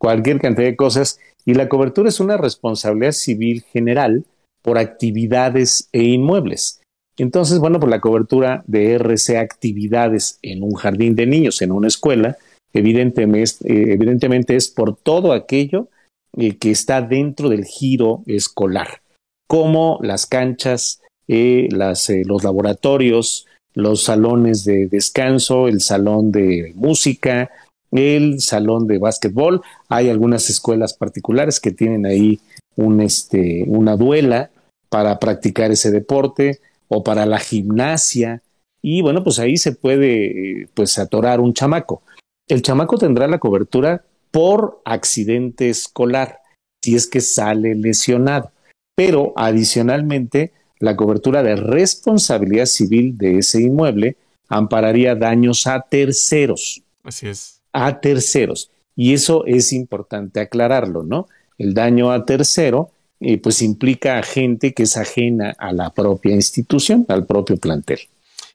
cualquier 0.00 0.40
cantidad 0.40 0.66
de 0.66 0.76
cosas, 0.76 1.20
y 1.44 1.54
la 1.54 1.68
cobertura 1.68 2.08
es 2.08 2.20
una 2.20 2.38
responsabilidad 2.38 3.12
civil 3.12 3.62
general 3.70 4.24
por 4.62 4.78
actividades 4.78 5.88
e 5.92 6.02
inmuebles. 6.02 6.80
Entonces, 7.18 7.58
bueno, 7.58 7.78
por 7.80 7.90
la 7.90 8.00
cobertura 8.00 8.64
de 8.66 8.94
RC 8.94 9.36
actividades 9.36 10.38
en 10.40 10.62
un 10.62 10.72
jardín 10.72 11.16
de 11.16 11.26
niños, 11.26 11.60
en 11.60 11.70
una 11.70 11.88
escuela, 11.88 12.38
evidentemente, 12.72 13.56
eh, 13.64 13.92
evidentemente 13.92 14.56
es 14.56 14.68
por 14.68 14.96
todo 14.96 15.34
aquello 15.34 15.88
eh, 16.36 16.56
que 16.56 16.70
está 16.70 17.02
dentro 17.02 17.50
del 17.50 17.66
giro 17.66 18.22
escolar, 18.26 19.02
como 19.46 19.98
las 20.02 20.24
canchas, 20.24 21.02
eh, 21.28 21.68
las, 21.70 22.10
los 22.24 22.42
laboratorios, 22.42 23.46
los 23.74 24.02
salones 24.04 24.64
de 24.64 24.86
descanso, 24.86 25.68
el 25.68 25.82
salón 25.82 26.32
de 26.32 26.72
música, 26.74 27.50
el 27.90 28.40
salón 28.40 28.86
de 28.86 28.98
básquetbol. 28.98 29.62
Hay 29.88 30.08
algunas 30.08 30.48
escuelas 30.50 30.94
particulares 30.94 31.60
que 31.60 31.72
tienen 31.72 32.06
ahí 32.06 32.40
un, 32.76 33.00
este, 33.00 33.64
una 33.66 33.96
duela 33.96 34.50
para 34.88 35.18
practicar 35.18 35.70
ese 35.70 35.90
deporte 35.90 36.60
o 36.88 37.02
para 37.02 37.26
la 37.26 37.38
gimnasia. 37.38 38.42
Y 38.82 39.02
bueno, 39.02 39.22
pues 39.22 39.38
ahí 39.38 39.56
se 39.56 39.72
puede 39.72 40.68
pues 40.74 40.98
atorar 40.98 41.40
un 41.40 41.54
chamaco. 41.54 42.02
El 42.48 42.62
chamaco 42.62 42.98
tendrá 42.98 43.28
la 43.28 43.38
cobertura 43.38 44.04
por 44.30 44.80
accidente 44.84 45.70
escolar, 45.70 46.40
si 46.82 46.94
es 46.94 47.06
que 47.06 47.20
sale 47.20 47.74
lesionado. 47.74 48.52
Pero 48.96 49.32
adicionalmente, 49.36 50.52
la 50.78 50.96
cobertura 50.96 51.42
de 51.42 51.56
responsabilidad 51.56 52.66
civil 52.66 53.16
de 53.16 53.38
ese 53.38 53.62
inmueble 53.62 54.16
ampararía 54.48 55.14
daños 55.14 55.66
a 55.66 55.80
terceros. 55.80 56.82
Así 57.04 57.28
es. 57.28 57.59
A 57.72 58.00
terceros. 58.00 58.70
Y 58.96 59.14
eso 59.14 59.44
es 59.46 59.72
importante 59.72 60.40
aclararlo, 60.40 61.02
¿no? 61.02 61.28
El 61.58 61.74
daño 61.74 62.10
a 62.10 62.24
tercero, 62.24 62.90
eh, 63.20 63.38
pues 63.38 63.62
implica 63.62 64.18
a 64.18 64.22
gente 64.22 64.74
que 64.74 64.84
es 64.84 64.96
ajena 64.96 65.54
a 65.58 65.72
la 65.72 65.90
propia 65.90 66.34
institución, 66.34 67.06
al 67.08 67.26
propio 67.26 67.56
plantel. 67.56 68.00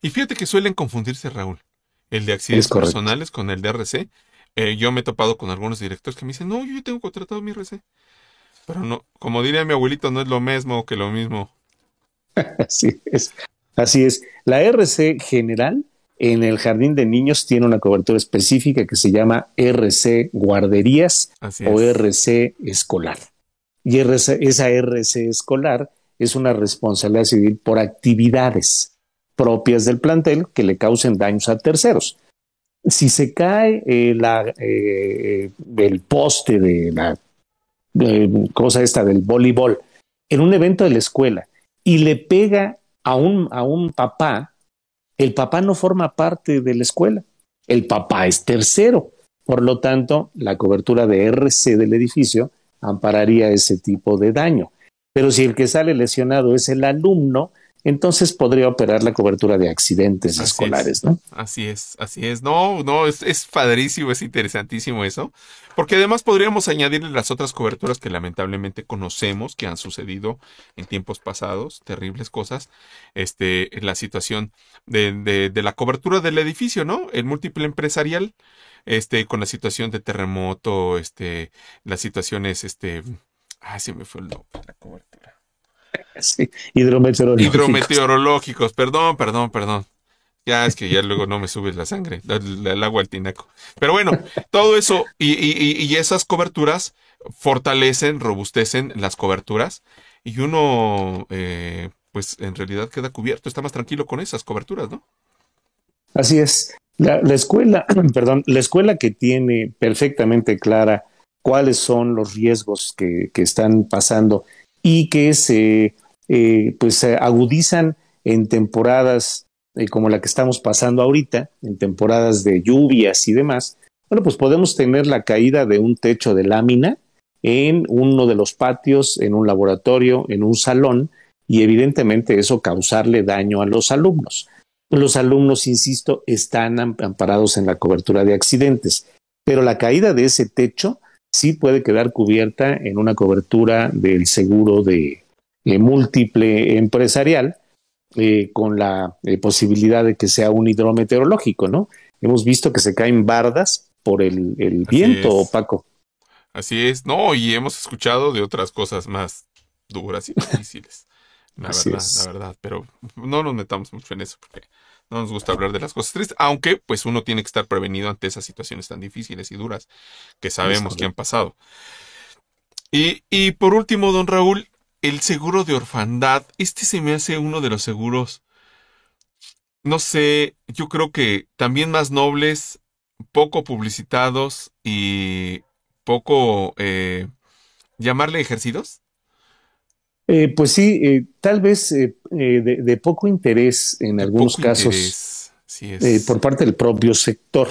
Y 0.01 0.09
fíjate 0.09 0.36
que 0.36 0.45
suelen 0.45 0.74
confundirse, 0.74 1.30
Raúl, 1.30 1.59
el 2.09 2.26
de 2.26 2.34
accidentes 2.34 2.68
personales 2.68 3.32
con 3.32 3.49
el 3.49 3.61
de 3.61 3.70
RC. 3.70 4.09
Eh, 4.55 4.78
yo 4.78 4.91
me 4.91 5.01
he 5.01 5.03
topado 5.03 5.38
con 5.38 5.49
algunos 5.49 5.80
directores 5.80 6.18
que 6.18 6.26
me 6.26 6.32
dicen, 6.32 6.47
no, 6.47 6.66
yo 6.66 6.82
tengo 6.84 6.99
contratado 6.99 7.41
mi 7.41 7.51
RC. 7.51 7.82
Pero 8.66 8.82
no, 8.82 9.05
como 9.20 9.43
diría 9.43 9.66
mi 9.66 9.74
abuelito, 9.74 10.11
no 10.11 10.22
es 10.22 10.28
lo 10.28 10.39
mismo 10.39 10.86
que 10.86 10.95
lo 10.95 11.11
mismo. 11.11 11.51
Así 12.59 13.01
es. 13.05 13.34
Así 13.76 14.03
es. 14.03 14.22
La 14.45 14.61
RC 14.61 15.18
general 15.20 15.86
en 16.18 16.43
el 16.43 16.57
jardín 16.57 16.95
de 16.95 17.05
niños 17.05 17.45
tiene 17.45 17.66
una 17.66 17.80
cobertura 17.80 18.18
específica 18.18 18.86
que 18.86 18.95
se 18.95 19.11
llama 19.11 19.47
RC 19.57 20.30
guarderías 20.34 21.32
o 21.66 21.80
RC 21.82 22.55
escolar. 22.63 23.18
Y 23.84 23.99
esa 23.99 24.70
RC 24.70 25.28
escolar 25.28 25.89
es 26.18 26.36
una 26.36 26.53
responsabilidad 26.53 27.26
civil 27.26 27.57
por 27.57 27.80
actividades 27.80 28.93
propias 29.36 29.86
del 29.86 29.99
plantel 29.99 30.47
que 30.53 30.63
le 30.63 30.78
causen 30.78 31.18
daños 31.18 31.49
a 31.49 31.57
terceros 31.57 32.18
si 32.88 33.09
se 33.09 33.34
cae 33.34 33.84
eh, 33.86 34.13
la, 34.16 34.53
eh, 34.59 35.49
el 35.78 35.99
poste 36.01 36.59
de 36.59 36.91
la 36.91 37.18
cosa 38.53 38.84
esta 38.84 39.03
del 39.03 39.22
voleibol 39.22 39.80
en 40.30 40.41
un 40.41 40.53
evento 40.53 40.84
de 40.84 40.89
la 40.89 40.97
escuela 40.97 41.47
y 41.84 41.99
le 41.99 42.16
pega 42.16 42.80
a 43.03 43.16
un, 43.16 43.47
a 43.51 43.63
un 43.63 43.93
papá, 43.93 44.53
el 45.18 45.34
papá 45.34 45.61
no 45.61 45.76
forma 45.76 46.16
parte 46.16 46.61
de 46.61 46.76
la 46.76 46.84
escuela, 46.84 47.24
el 47.68 47.88
papá 47.88 48.28
es 48.28 48.45
tercero. 48.45 49.11
Por 49.43 49.61
lo 49.61 49.80
tanto, 49.80 50.32
la 50.34 50.57
cobertura 50.57 51.05
de 51.05 51.26
RC 51.26 51.78
del 51.78 51.93
edificio 51.93 52.51
ampararía 52.82 53.49
ese 53.49 53.78
tipo 53.78 54.18
de 54.18 54.32
daño. 54.32 54.72
Pero 55.13 55.32
si 55.32 55.45
el 55.45 55.55
que 55.55 55.68
sale 55.68 55.93
lesionado 55.93 56.55
es 56.55 56.68
el 56.68 56.84
alumno, 56.84 57.51
entonces 57.86 58.33
podría 58.33 58.67
operar 58.67 59.03
la 59.03 59.13
cobertura 59.13 59.59
de 59.59 59.69
accidentes 59.69 60.39
escolares, 60.39 61.03
¿no? 61.03 61.19
Así 61.29 61.67
es, 61.67 61.95
así 61.99 62.25
es. 62.25 62.41
No, 62.41 62.83
no, 62.83 63.05
es, 63.05 63.21
es 63.21 63.45
padrísimo, 63.45 64.11
es 64.11 64.23
interesantísimo 64.23 65.05
eso. 65.05 65.31
Porque 65.75 65.95
además 65.95 66.23
podríamos 66.23 66.67
añadirle 66.67 67.11
las 67.11 67.29
otras 67.29 67.53
coberturas 67.53 67.99
que 67.99 68.09
lamentablemente 68.09 68.86
conocemos 68.86 69.55
que 69.55 69.67
han 69.67 69.77
sucedido 69.77 70.39
en 70.75 70.86
tiempos 70.86 71.19
pasados, 71.19 71.81
terribles 71.86 72.31
cosas. 72.31 72.69
Este, 73.13 73.69
la 73.81 73.93
situación 73.93 74.51
de, 74.88 75.13
de, 75.13 75.51
de 75.51 75.61
la 75.61 75.73
cobertura 75.73 76.21
del 76.21 76.39
edificio, 76.39 76.86
¿no? 76.86 77.07
El 77.13 77.25
múltiple 77.25 77.65
empresarial, 77.65 78.33
este, 78.86 79.27
con 79.27 79.39
la 79.39 79.45
situación 79.45 79.91
de 79.91 79.99
terremoto, 79.99 80.97
este, 80.97 81.51
las 81.83 82.01
situaciones, 82.01 82.63
este, 82.63 83.03
ah, 83.61 83.79
se 83.79 83.93
me 83.93 84.05
fue 84.05 84.21
el 84.21 84.29
nombre, 84.29 84.61
la 84.65 84.73
cobertura 84.73 85.34
Sí, 86.20 86.50
hidrometeorológicos. 86.74 87.56
Hidrometeorológicos, 87.56 88.74
perdón, 88.74 89.18
perdón, 89.18 89.52
perdón. 89.52 89.86
Ya 90.46 90.68
es 90.68 90.76
que 90.76 90.89
ya 90.89 91.02
luego 91.02 91.26
no 91.26 91.39
me 91.39 91.48
subes 91.48 91.76
la 91.76 91.88
sangre, 91.88 92.22
el, 92.28 92.84
agua 92.84 93.02
al 93.02 93.10
tinaco. 93.10 93.48
Pero 93.80 93.93
bueno, 93.93 94.12
todo 94.52 94.78
eso 94.78 95.06
y, 95.18 95.34
y, 95.34 95.96
esas 95.96 96.24
coberturas 96.24 96.93
fortalecen, 97.36 98.20
robustecen 98.20 98.93
las 98.96 99.16
coberturas 99.16 99.82
y 100.24 100.39
uno, 100.39 101.26
eh, 101.32 101.89
pues 102.12 102.38
en 102.39 102.54
realidad 102.54 102.89
queda 102.89 103.10
cubierto, 103.10 103.50
está 103.50 103.64
más 103.64 103.72
tranquilo 103.72 104.06
con 104.06 104.20
esas 104.20 104.43
coberturas, 104.43 104.91
¿no? 104.91 105.04
Así 106.14 106.38
es. 106.38 106.76
La, 106.98 107.22
la 107.24 107.34
escuela, 107.34 107.88
perdón, 108.14 108.43
la 108.46 108.60
escuela 108.60 108.98
que 108.98 109.10
tiene 109.10 109.74
perfectamente 109.80 110.60
clara 110.60 111.06
cuáles 111.41 111.78
son 111.78 112.16
los 112.16 112.36
riesgos 112.36 112.93
que, 112.96 113.32
que 113.34 113.41
están 113.41 113.88
pasando 113.88 114.46
y 114.86 115.09
que 115.09 115.33
se 115.33 115.95
eh, 116.27 116.75
pues 116.79 117.03
agudizan 117.03 117.97
en 118.23 118.47
temporadas 118.47 119.47
eh, 119.75 119.88
como 119.88 120.09
la 120.09 120.21
que 120.21 120.27
estamos 120.27 120.59
pasando 120.59 121.01
ahorita, 121.01 121.49
en 121.63 121.79
temporadas 121.79 122.43
de 122.43 122.61
lluvias 122.61 123.27
y 123.27 123.33
demás, 123.33 123.79
bueno, 124.11 124.21
pues 124.21 124.38
podemos 124.38 124.75
tener 124.75 125.07
la 125.07 125.23
caída 125.23 125.65
de 125.65 125.79
un 125.79 125.95
techo 125.95 126.36
de 126.36 126.43
lámina 126.43 126.99
en 127.41 127.86
uno 127.89 128.27
de 128.27 128.36
los 128.36 128.53
patios, 128.53 129.19
en 129.19 129.33
un 129.33 129.47
laboratorio, 129.47 130.27
en 130.29 130.43
un 130.43 130.53
salón, 130.53 131.09
y 131.47 131.63
evidentemente 131.63 132.38
eso 132.38 132.61
causarle 132.61 133.23
daño 133.23 133.63
a 133.63 133.65
los 133.65 133.91
alumnos. 133.91 134.47
Los 134.91 135.15
alumnos, 135.15 135.65
insisto, 135.65 136.23
están 136.27 136.79
amparados 136.79 137.57
en 137.57 137.65
la 137.65 137.79
cobertura 137.79 138.23
de 138.23 138.36
accidentes, 138.36 139.07
pero 139.43 139.63
la 139.63 139.79
caída 139.79 140.13
de 140.13 140.25
ese 140.25 140.47
techo 140.47 140.99
sí 141.36 141.53
puede 141.53 141.83
quedar 141.83 142.13
cubierta 142.13 142.73
en 142.73 142.97
una 142.97 143.13
cobertura 143.13 143.89
del 143.91 144.25
seguro 144.25 144.83
de 144.83 145.23
múltiple 145.65 146.77
empresarial 146.77 147.57
eh, 148.17 148.51
con 148.53 148.79
la 148.79 149.17
eh, 149.23 149.38
posibilidad 149.38 150.05
de 150.05 150.15
que 150.15 150.29
sea 150.29 150.49
un 150.49 150.69
hidrometeorológico, 150.69 151.67
¿no? 151.67 151.89
Hemos 152.21 152.45
visto 152.45 152.71
que 152.71 152.79
se 152.79 152.95
caen 152.95 153.25
bardas 153.25 153.91
por 154.03 154.21
el, 154.21 154.55
viento 154.89 155.31
opaco. 155.31 155.86
Así 156.53 156.88
es, 156.88 157.05
no, 157.05 157.36
y 157.36 157.53
hemos 157.53 157.77
escuchado 157.77 158.31
de 158.31 158.41
otras 158.41 158.71
cosas 158.71 159.07
más 159.09 159.47
duras 159.89 160.29
y 160.29 160.33
difíciles. 160.33 161.07
La 161.57 161.69
verdad, 161.69 162.03
la 162.17 162.31
verdad, 162.31 162.55
pero 162.61 162.88
no 163.17 163.43
nos 163.43 163.53
metamos 163.53 163.91
mucho 163.91 164.13
en 164.13 164.21
eso 164.21 164.38
porque 164.39 164.65
no 165.10 165.22
nos 165.22 165.32
gusta 165.32 165.51
hablar 165.53 165.72
de 165.72 165.80
las 165.80 165.93
cosas 165.93 166.14
tristes, 166.14 166.36
aunque 166.39 166.78
pues 166.78 167.06
uno 167.06 167.24
tiene 167.24 167.41
que 167.43 167.47
estar 167.47 167.68
prevenido 167.68 168.10
ante 168.10 168.28
esas 168.28 168.45
situaciones 168.45 168.88
tan 168.88 168.99
difíciles 168.99 169.51
y 169.51 169.56
duras 169.56 169.88
que 170.39 170.49
sabemos 170.49 170.95
que 170.95 171.06
han 171.06 171.14
pasado. 171.14 171.56
Y, 172.91 173.24
y 173.30 173.51
por 173.51 173.74
último, 173.74 174.12
don 174.12 174.28
Raúl, 174.28 174.70
el 175.01 175.20
seguro 175.22 175.64
de 175.64 175.74
orfandad, 175.76 176.45
este 176.58 176.86
se 176.86 177.01
me 177.01 177.14
hace 177.14 177.38
uno 177.38 177.62
de 177.62 177.70
los 177.70 177.84
seguros, 177.84 178.41
no 179.84 179.99
sé, 179.99 180.56
yo 180.68 180.89
creo 180.89 181.12
que 181.12 181.47
también 181.58 181.91
más 181.91 182.10
nobles, 182.10 182.80
poco 183.32 183.64
publicitados 183.64 184.72
y 184.84 185.64
poco, 186.03 186.74
eh, 186.78 187.28
llamarle 187.97 188.41
ejercidos. 188.41 189.01
Eh, 190.28 190.53
pues 190.55 190.71
sí, 190.71 191.01
eh, 191.03 191.26
tal 191.39 191.61
vez 191.61 191.91
eh, 191.91 192.15
de, 192.32 192.97
poco 192.97 193.28
interés 193.28 193.97
en 193.99 194.19
algunos 194.19 194.57
casos 194.57 195.51
por 196.26 196.41
parte 196.41 196.65
del 196.65 196.76
propio 196.76 197.13
sector. 197.13 197.67